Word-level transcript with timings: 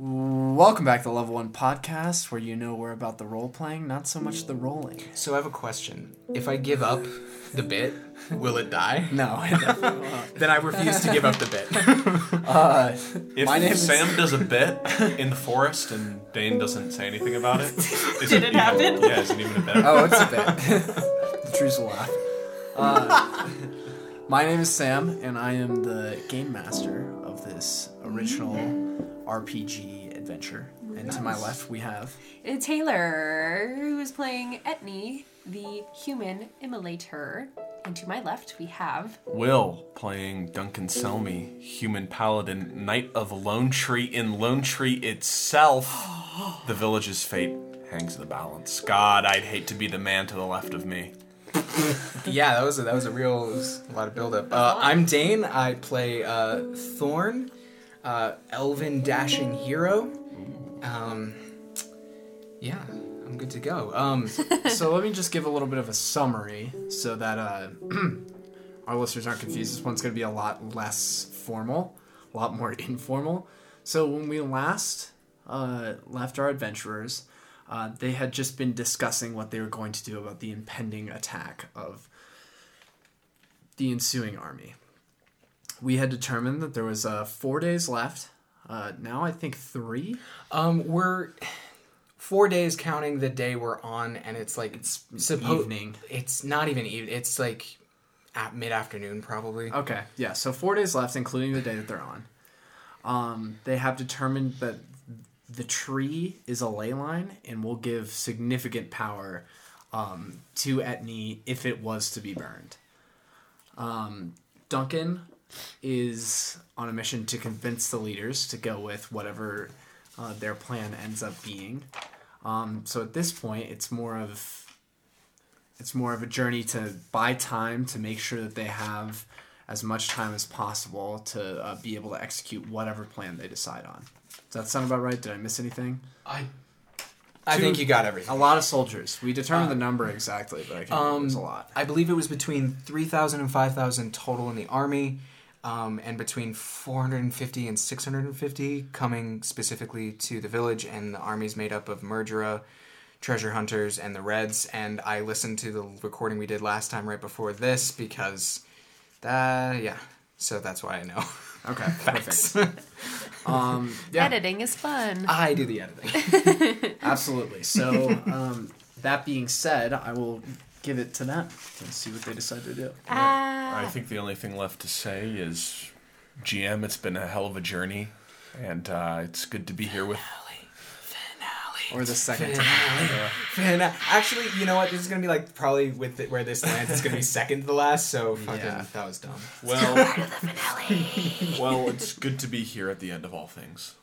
Welcome 0.00 0.84
back 0.84 1.02
to 1.02 1.10
Level 1.10 1.34
One 1.34 1.48
Podcast, 1.48 2.30
where 2.30 2.40
you 2.40 2.54
know 2.54 2.72
we're 2.76 2.92
about 2.92 3.18
the 3.18 3.26
role 3.26 3.48
playing, 3.48 3.88
not 3.88 4.06
so 4.06 4.20
much 4.20 4.46
the 4.46 4.54
rolling. 4.54 5.02
So 5.14 5.32
I 5.32 5.36
have 5.38 5.46
a 5.46 5.50
question. 5.50 6.14
If 6.32 6.46
I 6.46 6.56
give 6.56 6.84
up 6.84 7.02
the 7.52 7.64
bit, 7.64 7.94
will 8.30 8.58
it 8.58 8.70
die? 8.70 9.08
No, 9.10 9.34
I 9.36 9.50
definitely 9.58 10.08
won't. 10.08 10.34
Then 10.36 10.50
I 10.50 10.56
refuse 10.58 11.00
to 11.00 11.12
give 11.12 11.24
up 11.24 11.36
the 11.38 11.46
bit. 11.46 11.68
Uh, 12.48 12.92
If 13.36 13.44
My 13.46 13.58
name 13.58 13.72
is- 13.72 13.84
Sam 13.84 14.16
does 14.16 14.32
a 14.32 14.38
bit 14.38 14.78
in 15.18 15.28
the 15.30 15.36
forest 15.36 15.90
and 15.90 16.20
Dane 16.32 16.58
doesn't 16.58 16.92
say 16.92 17.06
anything 17.06 17.34
about 17.34 17.60
it, 17.60 17.76
is 17.76 18.30
Did 18.30 18.42
it 18.44 18.50
it 18.50 18.54
happen? 18.54 19.02
Yeah, 19.02 19.20
is 19.20 19.30
it 19.30 19.40
even 19.40 19.56
a 19.56 19.66
bit? 19.66 19.76
oh, 19.84 20.04
it's 20.04 20.18
a 20.20 20.26
bit. 20.26 20.46
the 21.44 21.54
trees 21.58 21.76
will 21.76 21.86
laugh. 21.88 22.10
Uh, 22.76 23.48
my 24.28 24.44
name 24.44 24.60
is 24.60 24.72
Sam, 24.72 25.10
and 25.22 25.36
I 25.36 25.54
am 25.54 25.82
the 25.82 26.18
game 26.30 26.52
master 26.52 27.12
of 27.24 27.44
this 27.44 27.90
original 28.04 28.54
RPG 29.28 30.16
adventure. 30.16 30.70
And 30.96 31.12
to 31.12 31.20
my 31.20 31.36
left, 31.38 31.68
we 31.70 31.78
have. 31.80 32.16
It's 32.44 32.66
Taylor, 32.66 33.74
who 33.78 34.00
is 34.00 34.10
playing 34.10 34.60
Etni, 34.66 35.24
the 35.46 35.84
human 35.94 36.48
immolator. 36.62 37.48
And 37.84 37.94
to 37.96 38.08
my 38.08 38.20
left, 38.22 38.56
we 38.58 38.66
have. 38.66 39.18
Will 39.26 39.84
playing 39.94 40.46
Duncan 40.52 40.88
Selmy, 40.88 41.60
human 41.60 42.06
paladin, 42.06 42.84
knight 42.84 43.10
of 43.14 43.30
Lone 43.30 43.70
Tree. 43.70 44.04
In 44.04 44.38
Lone 44.38 44.62
Tree 44.62 44.94
itself, 44.94 46.06
the 46.66 46.74
village's 46.74 47.22
fate 47.22 47.54
hangs 47.90 48.14
in 48.14 48.20
the 48.20 48.26
balance. 48.26 48.80
God, 48.80 49.24
I'd 49.24 49.44
hate 49.44 49.66
to 49.68 49.74
be 49.74 49.86
the 49.86 49.98
man 49.98 50.26
to 50.26 50.34
the 50.34 50.44
left 50.44 50.74
of 50.74 50.84
me. 50.84 51.12
yeah, 52.26 52.54
that 52.54 52.64
was 52.64 52.78
a, 52.78 52.82
that 52.82 52.94
was 52.94 53.06
a 53.06 53.10
real 53.10 53.46
was 53.46 53.82
a 53.88 53.92
lot 53.92 54.08
of 54.08 54.14
build 54.14 54.34
up. 54.34 54.52
Uh, 54.52 54.74
I'm 54.78 55.04
Dane. 55.04 55.44
I 55.44 55.74
play 55.74 56.22
uh, 56.24 56.74
Thorn, 56.74 57.50
uh, 58.08 58.36
elven 58.48 59.02
dashing 59.02 59.52
hero. 59.52 60.10
Um, 60.82 61.34
yeah, 62.58 62.80
I'm 63.26 63.36
good 63.36 63.50
to 63.50 63.58
go. 63.58 63.92
Um, 63.94 64.28
so 64.68 64.94
let 64.94 65.04
me 65.04 65.12
just 65.12 65.30
give 65.30 65.44
a 65.44 65.50
little 65.50 65.68
bit 65.68 65.78
of 65.78 65.90
a 65.90 65.94
summary 65.94 66.72
so 66.88 67.16
that 67.16 67.38
uh, 67.38 67.68
our 68.86 68.96
listeners 68.96 69.26
aren't 69.26 69.40
confused. 69.40 69.76
This 69.76 69.84
one's 69.84 70.00
going 70.00 70.14
to 70.14 70.18
be 70.18 70.22
a 70.22 70.30
lot 70.30 70.74
less 70.74 71.26
formal, 71.44 71.98
a 72.32 72.36
lot 72.38 72.56
more 72.56 72.72
informal. 72.78 73.46
So 73.84 74.06
when 74.06 74.26
we 74.26 74.40
last 74.40 75.10
uh, 75.46 75.94
left 76.06 76.38
our 76.38 76.48
adventurers, 76.48 77.26
uh, 77.68 77.90
they 77.98 78.12
had 78.12 78.32
just 78.32 78.56
been 78.56 78.72
discussing 78.72 79.34
what 79.34 79.50
they 79.50 79.60
were 79.60 79.66
going 79.66 79.92
to 79.92 80.02
do 80.02 80.18
about 80.18 80.40
the 80.40 80.50
impending 80.50 81.10
attack 81.10 81.66
of 81.74 82.08
the 83.76 83.92
ensuing 83.92 84.38
army. 84.38 84.76
We 85.80 85.96
had 85.96 86.10
determined 86.10 86.62
that 86.62 86.74
there 86.74 86.84
was 86.84 87.06
uh, 87.06 87.24
four 87.24 87.60
days 87.60 87.88
left. 87.88 88.28
Uh, 88.68 88.92
now 88.98 89.24
I 89.24 89.30
think 89.30 89.56
three. 89.56 90.16
um, 90.50 90.86
we're 90.86 91.30
four 92.16 92.48
days 92.48 92.76
counting 92.76 93.20
the 93.20 93.28
day 93.28 93.56
we're 93.56 93.80
on, 93.82 94.16
and 94.16 94.36
it's 94.36 94.58
like 94.58 94.74
it's 94.74 95.04
evening. 95.30 95.96
It's 96.10 96.44
not 96.44 96.68
even 96.68 96.84
even. 96.84 97.08
It's 97.08 97.38
like 97.38 97.78
at 98.34 98.54
mid 98.54 98.72
afternoon 98.72 99.22
probably. 99.22 99.72
Okay, 99.72 100.02
yeah. 100.16 100.32
So 100.34 100.52
four 100.52 100.74
days 100.74 100.94
left, 100.94 101.16
including 101.16 101.52
the 101.52 101.62
day 101.62 101.76
that 101.76 101.88
they're 101.88 102.00
on. 102.02 102.24
Um, 103.04 103.58
they 103.64 103.78
have 103.78 103.96
determined 103.96 104.54
that 104.54 104.76
the 105.48 105.64
tree 105.64 106.36
is 106.46 106.60
a 106.60 106.68
ley 106.68 106.92
line 106.92 107.38
and 107.46 107.64
will 107.64 107.76
give 107.76 108.10
significant 108.10 108.90
power 108.90 109.44
um, 109.92 110.40
to 110.56 110.78
Etni 110.78 111.38
if 111.46 111.64
it 111.64 111.82
was 111.82 112.10
to 112.10 112.20
be 112.20 112.34
burned. 112.34 112.76
Um, 113.78 114.34
Duncan 114.68 115.22
is 115.82 116.58
on 116.76 116.88
a 116.88 116.92
mission 116.92 117.26
to 117.26 117.38
convince 117.38 117.90
the 117.90 117.96
leaders 117.98 118.46
to 118.48 118.56
go 118.56 118.78
with 118.78 119.10
whatever 119.12 119.70
uh, 120.18 120.32
their 120.38 120.54
plan 120.54 120.94
ends 121.02 121.22
up 121.22 121.40
being. 121.42 121.82
Um, 122.44 122.82
so 122.84 123.02
at 123.02 123.12
this 123.14 123.32
point, 123.32 123.70
it's 123.70 123.90
more 123.90 124.16
of 124.18 124.64
it's 125.78 125.94
more 125.94 126.12
of 126.12 126.22
a 126.22 126.26
journey 126.26 126.64
to 126.64 126.92
buy 127.12 127.34
time 127.34 127.84
to 127.86 127.98
make 128.00 128.18
sure 128.18 128.40
that 128.40 128.54
they 128.56 128.64
have 128.64 129.24
as 129.68 129.84
much 129.84 130.08
time 130.08 130.34
as 130.34 130.44
possible 130.46 131.20
to 131.20 131.62
uh, 131.64 131.76
be 131.82 131.94
able 131.94 132.10
to 132.10 132.20
execute 132.22 132.68
whatever 132.68 133.04
plan 133.04 133.36
they 133.36 133.46
decide 133.48 133.84
on. 133.84 134.04
Does 134.50 134.62
that 134.62 134.68
sound 134.68 134.86
about 134.86 135.02
right? 135.02 135.20
Did 135.20 135.32
I 135.32 135.36
miss 135.36 135.60
anything? 135.60 136.00
I 136.26 136.46
I 137.46 137.58
think 137.58 137.78
you 137.78 137.86
got 137.86 138.04
everything. 138.04 138.30
A 138.30 138.36
lot 138.36 138.58
of 138.58 138.64
soldiers. 138.64 139.18
We 139.22 139.32
determined 139.32 139.70
the 139.70 139.74
number 139.74 140.08
exactly, 140.10 140.64
but 140.68 140.76
I 140.76 140.84
can't 140.84 140.90
remember. 140.90 141.16
It 141.20 141.24
was 141.24 141.34
a 141.34 141.38
Um, 141.38 141.44
lot. 141.44 141.70
I 141.74 141.84
believe 141.84 142.10
it 142.10 142.14
was 142.14 142.28
between 142.28 142.76
3,000 142.84 143.40
and 143.40 143.50
5,000 143.50 144.12
total 144.12 144.50
in 144.50 144.56
the 144.56 144.66
army, 144.66 145.20
um, 145.64 146.00
and 146.04 146.16
between 146.16 146.54
450 146.54 147.68
and 147.68 147.78
650 147.78 148.86
coming 148.92 149.42
specifically 149.42 150.12
to 150.12 150.40
the 150.40 150.48
village. 150.48 150.84
And 150.84 151.14
the 151.14 151.18
army's 151.18 151.56
made 151.56 151.72
up 151.72 151.88
of 151.88 152.00
Murdera, 152.02 152.62
treasure 153.20 153.50
hunters, 153.50 153.98
and 153.98 154.14
the 154.14 154.22
Reds. 154.22 154.66
And 154.72 155.00
I 155.02 155.20
listened 155.20 155.58
to 155.60 155.72
the 155.72 155.82
recording 156.02 156.38
we 156.38 156.46
did 156.46 156.62
last 156.62 156.90
time 156.90 157.08
right 157.08 157.20
before 157.20 157.52
this 157.52 157.90
because 157.92 158.60
that, 159.20 159.82
yeah. 159.82 159.98
So 160.36 160.60
that's 160.60 160.82
why 160.82 161.00
I 161.00 161.02
know. 161.02 161.24
Okay, 161.68 161.92
perfect. 162.04 162.70
um, 163.46 163.92
yeah, 164.12 164.26
Editing 164.26 164.60
is 164.60 164.74
fun. 164.76 165.26
I 165.28 165.54
do 165.54 165.66
the 165.66 165.80
editing. 165.80 166.94
absolutely. 167.02 167.64
So 167.64 168.10
um, 168.26 168.70
that 169.02 169.24
being 169.24 169.48
said, 169.48 169.92
I 169.92 170.12
will 170.12 170.42
give 170.88 170.98
it 170.98 171.12
to 171.12 171.24
them 171.24 171.40
and 171.80 171.92
see 171.92 172.10
what 172.10 172.22
they 172.22 172.32
decide 172.32 172.64
to 172.64 172.72
do. 172.72 172.90
Ah. 173.10 173.80
I 173.82 173.86
think 173.88 174.08
the 174.08 174.16
only 174.18 174.34
thing 174.34 174.56
left 174.56 174.80
to 174.80 174.88
say 174.88 175.28
is, 175.28 175.90
GM, 176.42 176.82
it's 176.82 176.96
been 176.96 177.14
a 177.14 177.26
hell 177.26 177.44
of 177.44 177.58
a 177.58 177.60
journey, 177.60 178.08
and 178.58 178.88
uh, 178.88 179.20
it's 179.22 179.44
good 179.44 179.66
to 179.66 179.74
be 179.74 179.84
here 179.84 180.06
with. 180.06 180.18
Or 181.94 182.04
the 182.04 182.14
second 182.14 182.54
time. 182.54 183.30
Finale. 183.52 183.94
Actually, 184.10 184.44
you 184.58 184.66
know 184.66 184.76
what? 184.76 184.90
This 184.90 185.00
is 185.00 185.08
gonna 185.08 185.22
be 185.22 185.28
like 185.28 185.54
probably 185.54 185.90
with 185.90 186.20
it, 186.20 186.30
where 186.30 186.44
this 186.44 186.62
lands. 186.62 186.90
It's 186.90 187.00
gonna 187.00 187.16
be 187.16 187.22
second 187.22 187.62
to 187.62 187.66
the 187.66 187.72
last. 187.72 188.10
So 188.10 188.36
fucking 188.36 188.60
Yeah. 188.60 188.84
that 188.92 189.06
was 189.06 189.18
dumb. 189.18 189.32
Well, 189.62 189.94
well, 191.58 191.88
it's 191.88 192.12
good 192.12 192.38
to 192.40 192.46
be 192.46 192.62
here 192.62 192.90
at 192.90 193.00
the 193.00 193.10
end 193.10 193.24
of 193.24 193.32
all 193.32 193.46
things. 193.46 193.94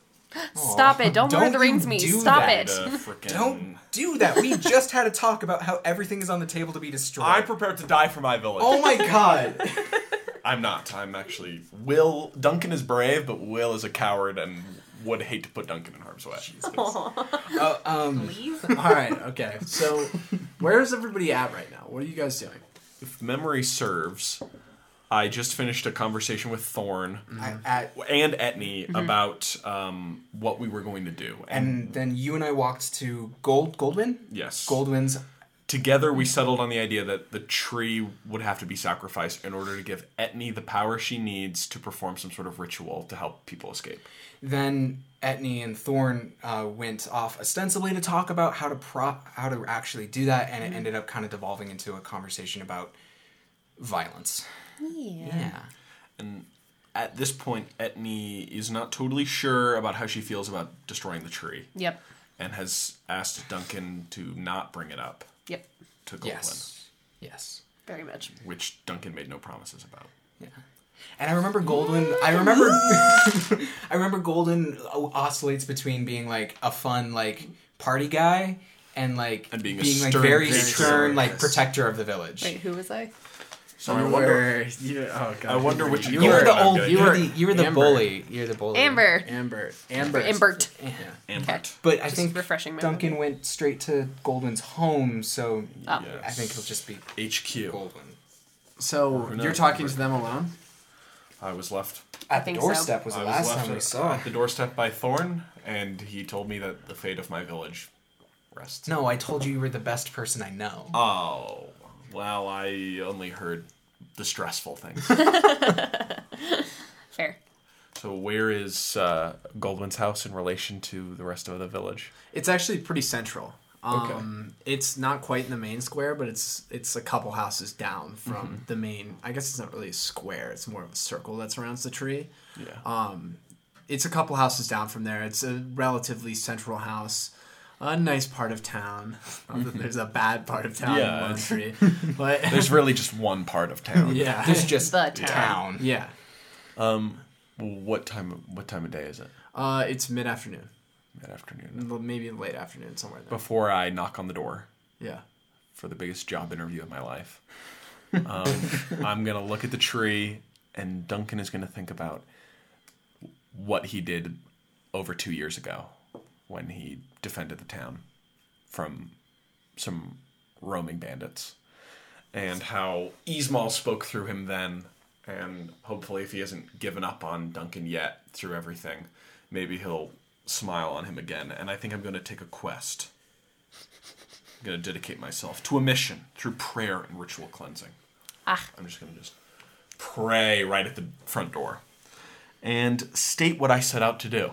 Stop 0.56 1.00
it. 1.00 1.14
Don't, 1.14 1.30
Don't 1.30 1.40
Lord 1.40 1.48
of 1.48 1.54
the 1.54 1.60
Rings 1.60 1.86
me. 1.88 1.98
do 1.98 2.08
Stop 2.20 2.42
that. 2.44 2.70
it. 2.70 2.70
Uh, 2.70 2.90
frickin- 2.98 3.30
Don't 3.34 3.78
do 3.92 4.18
that. 4.20 4.38
We 4.38 4.58
just 4.58 4.92
had 4.92 5.08
a 5.08 5.12
talk 5.12 5.44
about 5.44 5.62
how 5.64 5.82
everything 5.86 6.22
is 6.22 6.30
on 6.30 6.40
the 6.40 6.46
table 6.46 6.74
to 6.74 6.80
be 6.80 6.92
destroyed. 6.92 7.28
I'm 7.28 7.44
prepared 7.44 7.78
to 7.78 7.86
die 7.88 8.08
for 8.08 8.22
my 8.22 8.38
village. 8.38 8.64
oh 8.66 8.82
my 8.82 8.98
god. 8.98 9.62
I'm 10.46 10.62
not. 10.62 10.94
I'm 10.94 11.16
actually. 11.16 11.62
Will 11.84 12.32
Duncan 12.40 12.72
is 12.72 12.84
brave, 12.84 13.26
but 13.26 13.40
Will 13.40 13.74
is 13.74 13.84
a 13.84 13.90
coward 13.90 14.38
and 14.38 14.62
would 15.04 15.22
hate 15.24 15.44
to 15.44 15.50
put 15.50 15.68
Duncan 15.68 15.96
in 15.96 16.02
harm's 16.02 16.26
way. 16.26 16.38
Uh, 16.78 17.78
um, 17.86 18.28
Please. 18.28 18.64
All 18.70 18.76
right, 18.76 19.20
okay. 19.30 19.58
So 19.66 20.06
where 20.60 20.82
is 20.82 20.94
everybody 20.94 21.32
at 21.32 21.54
right 21.54 21.70
now? 21.72 21.86
What 21.88 22.04
are 22.04 22.06
you 22.06 22.16
guys 22.16 22.40
doing? 22.40 22.52
If 23.02 23.22
memory 23.22 23.64
serves, 23.64 24.42
I 25.12 25.28
just 25.28 25.54
finished 25.56 25.86
a 25.86 25.92
conversation 25.92 26.52
with 26.52 26.64
Thorn 26.66 27.20
I, 27.40 27.58
at, 27.64 27.94
and 28.10 28.34
Etni 28.34 28.90
about 28.96 29.56
um, 29.64 30.24
what 30.32 30.60
we 30.60 30.68
were 30.68 30.82
going 30.82 31.06
to 31.06 31.12
do, 31.12 31.38
and 31.48 31.68
and 31.68 31.94
then 31.94 32.16
you 32.16 32.36
and 32.36 32.44
I 32.44 32.52
walked 32.52 32.94
to 32.96 33.34
Gold 33.42 33.78
Goldwyn. 33.78 34.18
yes, 34.32 34.66
Goldwyn's. 34.66 35.20
together 35.68 36.12
we 36.12 36.26
settled 36.26 36.60
on 36.60 36.70
the 36.70 36.80
idea 36.80 37.04
that 37.04 37.32
the 37.32 37.40
tree 37.40 38.08
would 38.28 38.42
have 38.42 38.60
to 38.60 38.66
be 38.66 38.76
sacrificed 38.76 39.46
in 39.46 39.54
order 39.54 39.78
to 39.78 39.84
give 39.84 40.06
Etni 40.18 40.54
the 40.54 40.62
power 40.62 40.98
she 40.98 41.18
needs 41.18 41.68
to 41.68 41.80
perform 41.80 42.18
some 42.18 42.32
sort 42.32 42.48
of 42.48 42.60
ritual 42.60 43.04
to 43.10 43.16
help 43.16 43.46
people 43.46 43.72
escape. 43.72 44.00
Then 44.42 45.04
Etni 45.24 45.64
and 45.64 45.78
Thorn 45.78 46.34
uh, 46.44 46.68
went 46.68 47.08
off 47.12 47.40
ostensibly 47.40 47.94
to 47.94 48.02
talk 48.02 48.30
about 48.30 48.54
how 48.54 48.70
to 48.70 48.76
pro- 48.76 49.18
how 49.34 49.50
to 49.50 49.66
actually 49.66 50.08
do 50.08 50.26
that, 50.26 50.50
and 50.50 50.64
it 50.64 50.76
ended 50.76 50.94
up 50.96 51.08
kind 51.08 51.26
of 51.26 51.32
devolving 51.32 51.70
into 51.70 51.94
a 51.94 52.00
conversation 52.00 52.62
about 52.62 52.94
violence. 53.80 54.46
Yeah. 54.82 55.26
Yeah. 55.28 55.60
And 56.20 56.46
at 56.94 57.18
this 57.18 57.32
point, 57.32 57.68
Etni 57.80 58.48
is 58.48 58.72
not 58.72 58.92
totally 58.92 59.26
sure 59.26 59.76
about 59.76 59.96
how 59.96 60.06
she 60.06 60.22
feels 60.22 60.48
about 60.50 60.72
destroying 60.88 61.24
the 61.24 61.30
tree, 61.30 61.66
Yep. 61.76 62.02
and 62.40 62.54
has 62.54 62.98
asked 63.10 63.48
Duncan 63.50 64.08
to 64.12 64.34
not 64.36 64.72
bring 64.72 64.92
it 64.92 65.00
up 65.00 65.26
Yep. 65.48 65.66
to 66.08 66.18
Goldwyn, 66.18 66.26
Yes. 66.26 66.86
Yes. 67.20 67.62
Very 67.88 68.04
much. 68.04 68.32
which 68.44 68.84
Duncan 68.86 69.14
made 69.14 69.30
no 69.30 69.38
promises 69.38 69.84
about. 69.84 70.08
Yeah. 70.40 70.48
And 71.20 71.30
I 71.30 71.34
remember 71.34 71.60
Golden. 71.60 72.16
I 72.24 72.32
remember. 72.32 72.66
I 73.92 73.94
remember 73.94 74.18
Golden 74.20 74.78
oscillates 74.94 75.64
between 75.66 76.04
being 76.04 76.28
like 76.28 76.58
a 76.64 76.72
fun 76.72 77.14
like 77.14 77.48
party 77.78 78.08
guy 78.08 78.58
and 78.96 79.16
like 79.16 79.48
And 79.52 79.62
being 79.62 79.76
a 79.80 79.84
like 79.84 80.10
stern 80.12 80.22
very 80.22 80.52
stern 80.52 81.16
like 81.16 81.38
protector 81.38 81.88
of 81.88 81.98
the 81.98 82.04
village. 82.04 82.44
Wait, 82.44 82.58
who 82.62 82.72
was 82.72 82.90
I? 82.90 83.12
So 83.86 83.94
I 83.96 84.02
wonder. 84.04 84.28
Where 84.28 84.68
you, 84.82 85.08
oh 85.12 85.36
god. 85.42 85.46
I 85.52 85.56
wonder 85.58 85.88
which 85.88 86.08
You 86.08 86.20
Gold 86.22 86.32
were 86.34 86.44
the 86.44 86.52
I'm 86.54 86.66
old. 86.68 86.78
You 86.90 86.98
do. 86.98 87.04
were 87.04 87.18
the. 87.18 87.26
You 87.28 87.48
were 87.48 87.54
the 87.54 87.66
Amber. 87.68 87.82
bully. 87.82 88.26
You're 88.32 88.48
the 88.48 88.56
bully. 88.56 88.80
Amber. 88.80 89.24
Amber. 89.28 89.72
Amber. 89.92 90.22
Ambert. 90.22 90.70
Yeah. 90.82 90.90
Ambert. 91.30 91.76
But 91.84 92.00
I 92.02 92.06
Just 92.06 92.16
think 92.16 92.36
refreshing 92.36 92.78
Duncan 92.78 93.12
memory. 93.12 93.30
went 93.30 93.46
straight 93.46 93.80
to 93.82 94.10
Goldwyn's 94.24 94.62
home, 94.62 95.22
so 95.22 95.66
Oh. 95.88 96.04
I 96.26 96.32
think 96.32 96.52
he'll 96.54 96.64
just 96.64 96.88
be 96.88 96.96
HQ. 96.96 97.72
Goldwyn. 97.72 98.16
So 98.80 99.28
you're 99.30 99.36
knows? 99.38 99.58
talking 99.58 99.88
to 99.88 99.96
them 99.96 100.12
alone? 100.12 100.48
I 101.42 101.54
was 101.54 101.72
left 101.72 102.02
At 102.30 102.44
think 102.44 102.58
the 102.58 102.62
so. 102.62 102.68
doorstep 102.70 103.06
was 103.06 103.14
the 103.14 103.22
I 103.22 103.26
last 103.26 103.50
left 103.50 103.66
time 103.68 103.74
we 103.76 103.80
saw. 103.82 104.14
at 104.16 104.24
the 104.24 104.32
doorstep 104.32 104.76
by 104.76 104.90
Thorn, 104.90 105.44
and 105.64 106.02
he 106.02 106.24
told 106.24 106.50
me 106.50 106.58
that 106.58 106.88
the 106.88 106.96
fate 106.96 107.20
of 107.20 107.30
my 107.30 107.44
village 107.44 107.90
rests. 108.56 108.88
No, 108.88 109.06
I 109.06 109.16
told 109.16 109.46
you 109.46 109.52
you 109.54 109.60
were 109.60 109.70
the 109.70 109.78
best 109.80 110.12
person 110.12 110.42
I 110.42 110.50
know. 110.50 110.88
Oh, 110.94 111.68
well, 112.12 112.48
I 112.48 113.00
only 113.06 113.30
heard 113.30 113.66
the 114.18 114.26
stressful 114.26 114.76
things. 114.76 115.06
Fair. 117.12 117.38
so, 117.96 118.14
where 118.14 118.52
is 118.52 118.98
uh, 118.98 119.36
Goldwyn's 119.60 119.96
house 119.98 120.26
in 120.26 120.34
relation 120.34 120.82
to 120.82 121.16
the 121.16 121.24
rest 121.24 121.48
of 121.48 121.60
the 121.60 121.68
village? 121.68 122.12
It's 122.34 122.50
actually 122.50 122.80
pretty 122.80 123.02
central. 123.02 123.54
Um, 123.84 124.56
It's 124.66 124.98
not 124.98 125.22
quite 125.22 125.46
in 125.46 125.52
the 125.52 125.58
main 125.58 125.80
square, 125.80 126.16
but 126.16 126.28
it's 126.28 126.64
it's 126.72 126.96
a 126.96 127.02
couple 127.02 127.32
houses 127.32 127.72
down 127.72 128.16
from 128.16 128.64
the 128.68 128.76
main. 128.76 129.18
I 129.24 129.32
guess 129.32 129.48
it's 129.50 129.60
not 129.60 129.72
really 129.74 129.90
a 129.90 129.94
square; 129.94 130.50
it's 130.52 130.68
more 130.68 130.84
of 130.84 130.92
a 130.92 130.96
circle 130.96 131.38
that 131.38 131.52
surrounds 131.52 131.84
the 131.84 131.92
tree. 131.92 132.28
Yeah. 132.60 132.78
Um, 132.86 133.38
It's 133.88 134.06
a 134.06 134.10
couple 134.10 134.36
houses 134.38 134.68
down 134.68 134.88
from 134.88 135.04
there. 135.04 135.22
It's 135.22 135.44
a 135.44 135.64
relatively 135.76 136.34
central 136.34 136.80
house, 136.80 137.30
a 137.82 137.98
nice 137.98 138.26
part 138.28 138.52
of 138.52 138.64
town. 138.64 139.18
There's 139.54 139.96
a 139.98 140.06
bad 140.06 140.46
part 140.48 140.66
of 140.66 140.78
town 140.78 140.98
Yeah, 140.98 141.16
in 141.18 141.22
Lone 141.24 141.32
it's- 141.68 142.16
but 142.18 142.42
There's 142.52 142.72
really 142.72 142.94
just 142.94 143.14
one 143.14 143.46
part 143.46 143.72
of 143.72 143.84
town. 143.84 144.16
yeah, 144.16 144.46
There's 144.46 144.66
just 144.66 144.92
The 144.92 145.12
town. 145.14 145.28
town. 145.28 145.78
yeah. 145.82 146.08
What 147.58 148.06
time? 148.06 148.44
What 148.54 148.68
time 148.68 148.84
of 148.86 148.92
day 148.92 149.04
is 149.04 149.20
it? 149.20 149.28
Uh, 149.54 149.86
it's 149.88 150.10
mid 150.10 150.28
afternoon, 150.28 150.68
Mid 151.22 151.30
afternoon. 151.30 152.06
maybe 152.06 152.30
late 152.32 152.56
afternoon, 152.56 152.98
somewhere 152.98 153.22
there. 153.22 153.30
Before 153.30 153.72
I 153.72 153.90
knock 153.90 154.20
on 154.20 154.28
the 154.28 154.34
door 154.34 154.66
Yeah. 155.00 155.20
for 155.74 155.88
the 155.88 155.96
biggest 155.96 156.28
job 156.28 156.52
interview 156.52 156.82
of 156.82 156.90
my 156.90 157.00
life, 157.02 157.40
um, 158.14 158.46
I'm 159.06 159.24
gonna 159.24 159.44
look 159.46 159.64
at 159.64 159.72
the 159.72 159.78
tree, 159.78 160.40
and 160.76 161.08
Duncan 161.08 161.40
is 161.40 161.50
gonna 161.50 161.66
think 161.68 161.90
about 161.90 162.24
what 163.56 163.86
he 163.88 164.02
did 164.02 164.38
over 164.94 165.14
two 165.16 165.32
years 165.32 165.58
ago 165.58 165.86
when 166.48 166.70
he 166.70 167.00
defended 167.22 167.58
the 167.58 167.66
town 167.66 168.00
from 168.68 169.12
some 169.78 170.18
roaming 170.62 170.98
bandits, 170.98 171.56
and 172.34 172.64
how 172.64 173.12
Ismail 173.26 173.70
spoke 173.70 174.06
through 174.06 174.26
him 174.26 174.46
then, 174.46 174.86
and 175.28 175.72
hopefully, 175.84 176.24
if 176.24 176.32
he 176.32 176.40
hasn't 176.40 176.80
given 176.80 177.04
up 177.04 177.24
on 177.24 177.52
Duncan 177.52 177.86
yet 177.86 178.22
through 178.34 178.56
everything, 178.56 179.06
maybe 179.50 179.78
he'll 179.78 180.12
smile 180.46 180.90
on 180.90 181.06
him 181.06 181.18
again. 181.18 181.52
And 181.52 181.70
I 181.70 181.76
think 181.76 181.94
I'm 181.94 182.02
going 182.02 182.14
to 182.14 182.20
take 182.20 182.42
a 182.42 182.46
quest. 182.46 183.10
I'm 184.60 184.66
going 184.66 184.82
to 184.82 184.92
dedicate 184.92 185.20
myself 185.20 185.64
to 185.64 185.78
a 185.78 185.82
mission 185.82 186.26
through 186.36 186.54
prayer 186.54 187.02
and 187.02 187.20
ritual 187.20 187.48
cleansing. 187.48 187.90
Ah. 188.46 188.70
I'm 188.78 188.86
just 188.86 189.00
going 189.00 189.14
to 189.14 189.20
just 189.20 189.34
pray 189.98 190.64
right 190.64 190.86
at 190.86 190.96
the 190.96 191.06
front 191.26 191.54
door 191.54 191.80
and 192.62 193.10
state 193.16 193.60
what 193.60 193.72
I 193.72 193.80
set 193.80 194.04
out 194.04 194.20
to 194.22 194.30
do. 194.30 194.52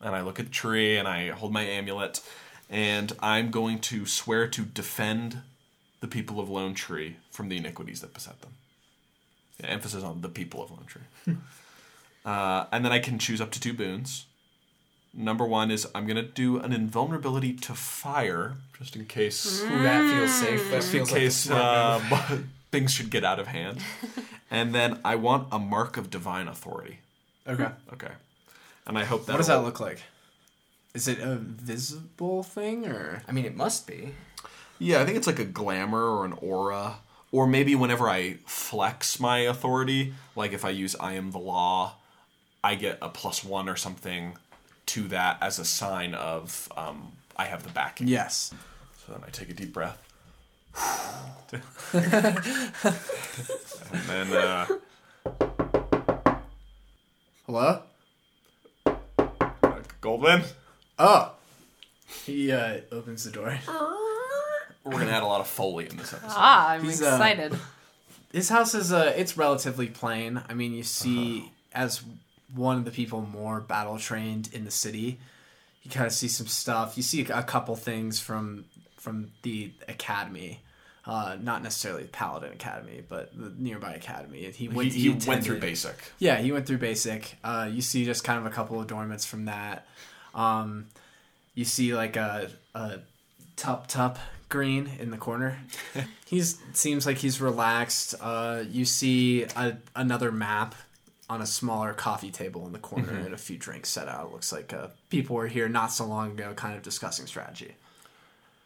And 0.00 0.14
I 0.14 0.20
look 0.22 0.38
at 0.38 0.46
the 0.46 0.52
tree 0.52 0.96
and 0.96 1.08
I 1.08 1.30
hold 1.30 1.52
my 1.52 1.62
amulet 1.62 2.20
and 2.68 3.12
I'm 3.20 3.50
going 3.50 3.78
to 3.80 4.06
swear 4.06 4.48
to 4.48 4.62
defend 4.62 5.42
the 6.00 6.08
people 6.08 6.40
of 6.40 6.48
Lone 6.48 6.74
Tree 6.74 7.16
from 7.30 7.48
the 7.48 7.56
iniquities 7.56 8.00
that 8.00 8.12
beset 8.12 8.40
them. 8.42 8.52
Yeah, 9.60 9.68
emphasis 9.68 10.02
on 10.02 10.20
the 10.20 10.28
people 10.28 10.62
of 10.62 10.70
Lone 10.70 10.86
Tree. 10.86 11.02
uh, 12.24 12.66
and 12.72 12.84
then 12.84 12.92
I 12.92 12.98
can 12.98 13.18
choose 13.18 13.40
up 13.40 13.50
to 13.52 13.60
two 13.60 13.72
boons. 13.72 14.26
Number 15.14 15.46
one 15.46 15.70
is 15.70 15.88
I'm 15.94 16.06
gonna 16.06 16.22
do 16.22 16.58
an 16.58 16.72
invulnerability 16.74 17.54
to 17.54 17.74
fire, 17.74 18.56
just 18.78 18.96
in 18.96 19.06
case 19.06 19.62
Ooh, 19.62 19.82
that 19.82 20.02
feels 20.02 20.34
safe. 20.34 20.70
That 20.70 20.84
feels 20.84 21.10
in 21.10 21.16
case 21.16 21.36
smart 21.36 22.02
move. 22.02 22.12
uh, 22.12 22.36
things 22.70 22.92
should 22.92 23.08
get 23.08 23.24
out 23.24 23.38
of 23.38 23.46
hand. 23.46 23.80
and 24.50 24.74
then 24.74 25.00
I 25.04 25.14
want 25.14 25.48
a 25.50 25.58
mark 25.58 25.96
of 25.96 26.10
divine 26.10 26.48
authority. 26.48 26.98
Okay. 27.48 27.68
Okay. 27.94 28.10
And 28.86 28.96
I 28.98 29.04
hope 29.04 29.26
that 29.26 29.32
What 29.32 29.38
does 29.38 29.48
that 29.48 29.62
look 29.62 29.80
like? 29.80 30.02
Is 30.94 31.08
it 31.08 31.18
a 31.18 31.36
visible 31.36 32.42
thing 32.42 32.86
or? 32.86 33.22
I 33.28 33.32
mean, 33.32 33.44
it 33.44 33.56
must 33.56 33.86
be. 33.86 34.14
Yeah, 34.78 35.00
I 35.00 35.04
think 35.04 35.16
it's 35.16 35.26
like 35.26 35.38
a 35.38 35.44
glamour 35.44 36.02
or 36.02 36.24
an 36.24 36.32
aura. 36.34 36.96
Or 37.32 37.46
maybe 37.46 37.74
whenever 37.74 38.08
I 38.08 38.34
flex 38.46 39.18
my 39.18 39.40
authority, 39.40 40.14
like 40.36 40.52
if 40.52 40.64
I 40.64 40.70
use 40.70 40.94
I 41.00 41.14
am 41.14 41.32
the 41.32 41.38
law, 41.38 41.96
I 42.62 42.76
get 42.76 42.98
a 43.02 43.08
plus 43.08 43.44
one 43.44 43.68
or 43.68 43.76
something 43.76 44.38
to 44.86 45.08
that 45.08 45.38
as 45.42 45.58
a 45.58 45.64
sign 45.64 46.14
of 46.14 46.72
um, 46.76 47.12
I 47.36 47.46
have 47.46 47.64
the 47.64 47.70
backing. 47.70 48.06
Yes. 48.06 48.54
So 49.04 49.12
then 49.12 49.22
I 49.26 49.30
take 49.30 49.50
a 49.50 49.54
deep 49.54 49.72
breath. 49.72 50.00
and 53.92 54.02
then 54.08 54.32
uh, 54.32 54.66
Hello. 57.46 57.82
Goldwyn. 60.06 60.44
Oh. 61.00 61.32
He 62.24 62.52
uh, 62.52 62.78
opens 62.92 63.24
the 63.24 63.32
door. 63.32 63.58
We're 64.84 64.92
gonna 64.92 65.10
add 65.10 65.24
a 65.24 65.26
lot 65.26 65.40
of 65.40 65.48
foley 65.48 65.88
in 65.90 65.96
this 65.96 66.12
episode. 66.12 66.30
Ah, 66.30 66.70
I'm 66.70 66.84
He's, 66.84 67.02
uh, 67.02 67.06
excited. 67.06 67.58
His 68.32 68.48
house 68.48 68.74
is 68.74 68.92
uh, 68.92 69.12
it's 69.16 69.36
relatively 69.36 69.88
plain. 69.88 70.40
I 70.48 70.54
mean, 70.54 70.74
you 70.74 70.84
see, 70.84 71.50
as 71.74 72.04
one 72.54 72.76
of 72.78 72.84
the 72.84 72.92
people 72.92 73.20
more 73.20 73.60
battle 73.60 73.98
trained 73.98 74.48
in 74.52 74.64
the 74.64 74.70
city, 74.70 75.18
you 75.82 75.90
kind 75.90 76.06
of 76.06 76.12
see 76.12 76.28
some 76.28 76.46
stuff. 76.46 76.96
You 76.96 77.02
see 77.02 77.22
a 77.22 77.42
couple 77.42 77.74
things 77.74 78.20
from 78.20 78.66
from 78.96 79.32
the 79.42 79.72
academy. 79.88 80.60
Uh, 81.06 81.36
not 81.40 81.62
necessarily 81.62 82.02
the 82.02 82.08
Paladin 82.08 82.52
Academy, 82.52 83.00
but 83.08 83.30
the 83.38 83.52
nearby 83.58 83.94
academy. 83.94 84.40
He 84.42 84.50
He, 84.50 84.68
went. 84.68 84.92
he 84.92 85.10
went 85.10 85.44
through 85.44 85.60
basic. 85.60 85.94
Yeah, 86.18 86.38
he 86.38 86.50
went 86.50 86.66
through 86.66 86.78
basic. 86.78 87.36
Uh, 87.44 87.68
you 87.70 87.80
see 87.80 88.04
just 88.04 88.24
kind 88.24 88.40
of 88.40 88.46
a 88.46 88.50
couple 88.50 88.78
of 88.80 88.86
adornments 88.86 89.24
from 89.24 89.44
that. 89.44 89.86
Um, 90.34 90.86
you 91.54 91.64
see 91.64 91.94
like 91.94 92.16
a, 92.16 92.50
a 92.74 92.98
tup 93.54 93.86
tup 93.86 94.18
green 94.48 94.90
in 94.98 95.10
the 95.12 95.16
corner. 95.16 95.58
he 96.26 96.40
seems 96.40 97.06
like 97.06 97.18
he's 97.18 97.40
relaxed. 97.40 98.16
Uh, 98.20 98.64
you 98.68 98.84
see 98.84 99.44
a, 99.44 99.76
another 99.94 100.32
map 100.32 100.74
on 101.28 101.40
a 101.40 101.46
smaller 101.46 101.92
coffee 101.92 102.30
table 102.30 102.66
in 102.66 102.72
the 102.72 102.78
corner 102.78 103.12
and 103.12 103.32
a 103.34 103.38
few 103.38 103.56
drinks 103.58 103.88
set 103.88 104.08
out. 104.08 104.26
It 104.26 104.32
looks 104.32 104.52
like 104.52 104.72
uh, 104.72 104.88
people 105.10 105.36
were 105.36 105.46
here 105.48 105.68
not 105.68 105.92
so 105.92 106.04
long 106.04 106.32
ago, 106.32 106.52
kind 106.54 106.76
of 106.76 106.82
discussing 106.82 107.26
strategy. 107.26 107.74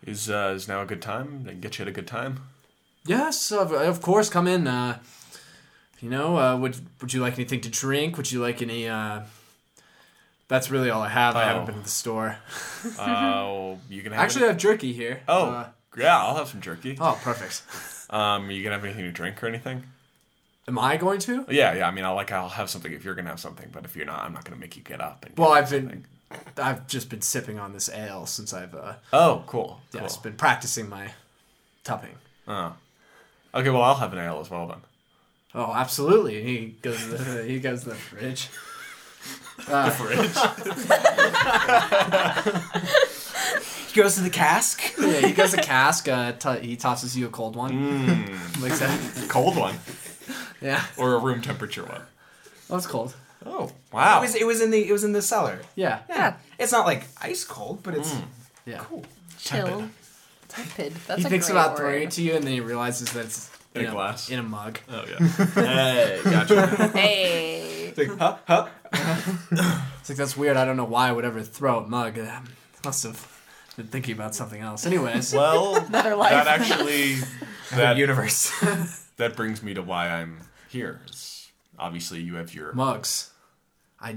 Is 0.07 0.31
uh, 0.31 0.53
is 0.57 0.67
now 0.69 0.83
a 0.83 0.87
good 0.87 1.03
time? 1.03 1.45
They 1.45 1.55
get 1.55 1.79
you 1.79 1.83
at 1.85 1.89
a 1.89 1.93
good 1.93 2.07
time. 2.07 2.41
Yes, 3.07 3.51
of, 3.53 3.73
of 3.73 4.01
course. 4.03 4.29
Come 4.29 4.47
in. 4.47 4.67
Uh, 4.67 4.99
you 6.01 6.09
know, 6.09 6.37
uh, 6.39 6.57
would 6.57 6.77
would 7.01 7.13
you 7.13 7.21
like 7.21 7.35
anything 7.35 7.61
to 7.63 7.69
drink? 7.69 8.17
Would 8.17 8.31
you 8.33 8.41
like 8.41 8.63
any? 8.63 8.89
Uh... 8.89 9.21
That's 10.49 10.69
really 10.71 10.91
all 10.91 11.01
I 11.03 11.09
have. 11.11 11.37
I 11.37 11.45
haven't 11.45 11.63
Oh. 11.63 11.67
been 11.67 11.75
to 11.77 11.81
the 11.83 11.89
store. 11.89 12.39
Oh, 12.99 13.79
you 13.89 14.03
can 14.03 14.11
have 14.13 14.21
Actually, 14.23 14.47
I 14.47 14.49
have 14.49 14.57
jerky 14.57 14.93
here. 14.93 15.21
Oh, 15.29 15.51
Uh, 15.51 15.67
yeah, 15.97 16.19
I'll 16.19 16.35
have 16.37 16.49
some 16.49 16.61
jerky. 16.61 16.97
oh, 17.01 17.17
perfect. 17.23 17.63
Um, 18.13 18.51
you 18.51 18.63
gonna 18.65 18.75
have 18.75 18.85
anything 18.85 19.05
to 19.05 19.13
drink 19.13 19.41
or 19.45 19.47
anything? 19.47 19.85
Am 20.67 20.77
I 20.79 20.97
going 20.97 21.21
to? 21.21 21.45
Yeah, 21.49 21.75
yeah. 21.75 21.87
I 21.87 21.91
mean, 21.93 22.05
I'll 22.05 22.17
like 22.17 22.33
I'll 22.33 22.49
have 22.49 22.69
something 22.69 22.93
if 22.93 23.05
you're 23.05 23.15
gonna 23.15 23.29
have 23.31 23.39
something, 23.41 23.69
but 23.73 23.85
if 23.85 23.95
you're 23.95 24.07
not, 24.07 24.25
I'm 24.25 24.33
not 24.33 24.45
gonna 24.45 24.61
make 24.61 24.77
you 24.77 24.83
get 24.83 25.01
up. 25.01 25.25
And 25.25 25.39
Well, 25.39 25.53
I've 25.53 25.71
been, 25.71 25.83
something. 25.83 26.05
I've 26.57 26.87
just 26.87 27.09
been 27.11 27.23
sipping 27.23 27.59
on 27.59 27.73
this 27.73 27.89
ale 27.89 28.27
since 28.27 28.53
I've, 28.53 28.75
uh, 28.75 28.95
Oh, 29.13 29.43
cool. 29.47 29.81
Yeah, 29.93 30.01
cool. 30.01 30.03
yes, 30.03 30.17
been 30.17 30.35
practicing 30.35 30.89
my 30.89 31.13
tupping. 31.85 32.15
Oh. 32.47 32.75
Okay, 33.55 33.71
well, 33.71 33.83
I'll 33.83 33.97
have 33.97 34.13
an 34.13 34.19
ale 34.21 34.39
as 34.41 34.49
well 34.51 34.67
then. 34.69 34.79
Oh, 35.55 35.73
absolutely. 35.73 36.43
He 36.43 36.77
goes, 36.83 36.99
to 36.99 37.09
the, 37.09 37.43
he 37.45 37.59
goes 37.59 37.83
to 37.85 37.91
the 37.91 37.95
fridge. 37.97 38.49
Uh, 39.69 39.91
He 43.89 44.01
goes 44.01 44.15
to 44.15 44.21
the 44.23 44.31
cask. 44.31 44.81
yeah, 45.01 45.27
he 45.27 45.33
goes 45.33 45.51
to 45.51 45.57
cask. 45.61 46.09
Uh, 46.09 46.33
t- 46.33 46.67
he 46.67 46.77
tosses 46.77 47.17
you 47.17 47.27
a 47.27 47.29
cold 47.31 47.57
one. 47.57 48.39
Like 48.61 48.75
that. 48.79 49.27
Cold 49.29 49.57
one 49.57 49.77
Yeah. 50.61 50.85
or 50.97 51.15
a 51.15 51.19
room 51.19 51.41
temperature 51.43 51.85
one. 51.85 52.03
Oh, 52.69 52.77
it's 52.77 52.87
cold. 52.87 53.15
Oh, 53.47 53.73
wow. 53.93 54.19
It 54.19 54.23
was 54.23 54.35
it 54.35 54.47
was 54.47 54.61
in 54.61 54.71
the 54.71 54.89
it 54.89 54.93
was 54.93 55.05
in 55.05 55.13
the 55.13 55.23
cellar. 55.23 55.61
Yeah. 55.75 56.01
Yeah, 56.09 56.35
it's 56.59 56.73
not 56.73 56.87
like 56.87 57.05
ice 57.21 57.45
cold, 57.45 57.83
but 57.83 57.95
it's 57.95 58.15
Yeah. 58.67 58.79
Cool. 58.79 59.05
Chill. 59.39 59.89
Tepid. 60.49 60.93
That's 61.07 61.21
He 61.23 61.27
a 61.27 61.31
thinks 61.31 61.47
great 61.47 61.53
about 61.57 61.71
word. 61.71 61.77
throwing 61.79 62.03
it 62.03 62.11
to 62.13 62.23
you, 62.23 62.35
and 62.35 62.45
then 62.45 62.53
he 62.53 62.61
realizes 62.61 63.13
that 63.13 63.27
it's 63.27 63.51
In 63.75 63.83
a 63.83 63.85
know, 63.85 63.93
glass. 63.93 64.29
in 64.31 64.39
a 64.39 64.43
mug. 64.43 64.79
Oh 64.91 65.05
yeah. 65.09 65.27
hey, 65.55 66.21
gotcha. 66.25 66.67
Hey. 66.89 67.93
It's 67.97 67.99
like, 67.99 68.19
huh, 68.19 68.37
huh. 68.47 68.69
It's 70.01 70.09
like 70.11 70.19
that's 70.19 70.37
weird. 70.37 70.57
I 70.57 70.65
don't 70.65 70.77
know 70.77 70.85
why 70.85 71.09
I 71.09 71.13
would 71.13 71.25
ever 71.25 71.43
throw 71.43 71.79
a 71.79 71.87
mug. 71.87 72.19
Uh, 72.19 72.41
must 72.85 73.05
have 73.05 73.27
been 73.77 73.87
thinking 73.87 74.15
about 74.15 74.35
something 74.35 74.61
else. 74.61 74.87
Anyways, 74.87 75.33
Well, 75.35 75.77
Another 75.77 76.17
life. 76.17 76.33
that 76.33 76.47
actually 76.47 77.17
that 77.73 77.97
universe. 77.97 78.53
that 79.17 79.37
brings 79.37 79.63
me 79.63 79.75
to 79.75 79.83
why 79.83 80.09
I'm 80.09 80.39
here. 80.69 81.01
It's 81.07 81.40
obviously, 81.81 82.21
you 82.21 82.37
have 82.37 82.55
your 82.55 82.73
mugs. 82.73 83.31
I 84.01 84.17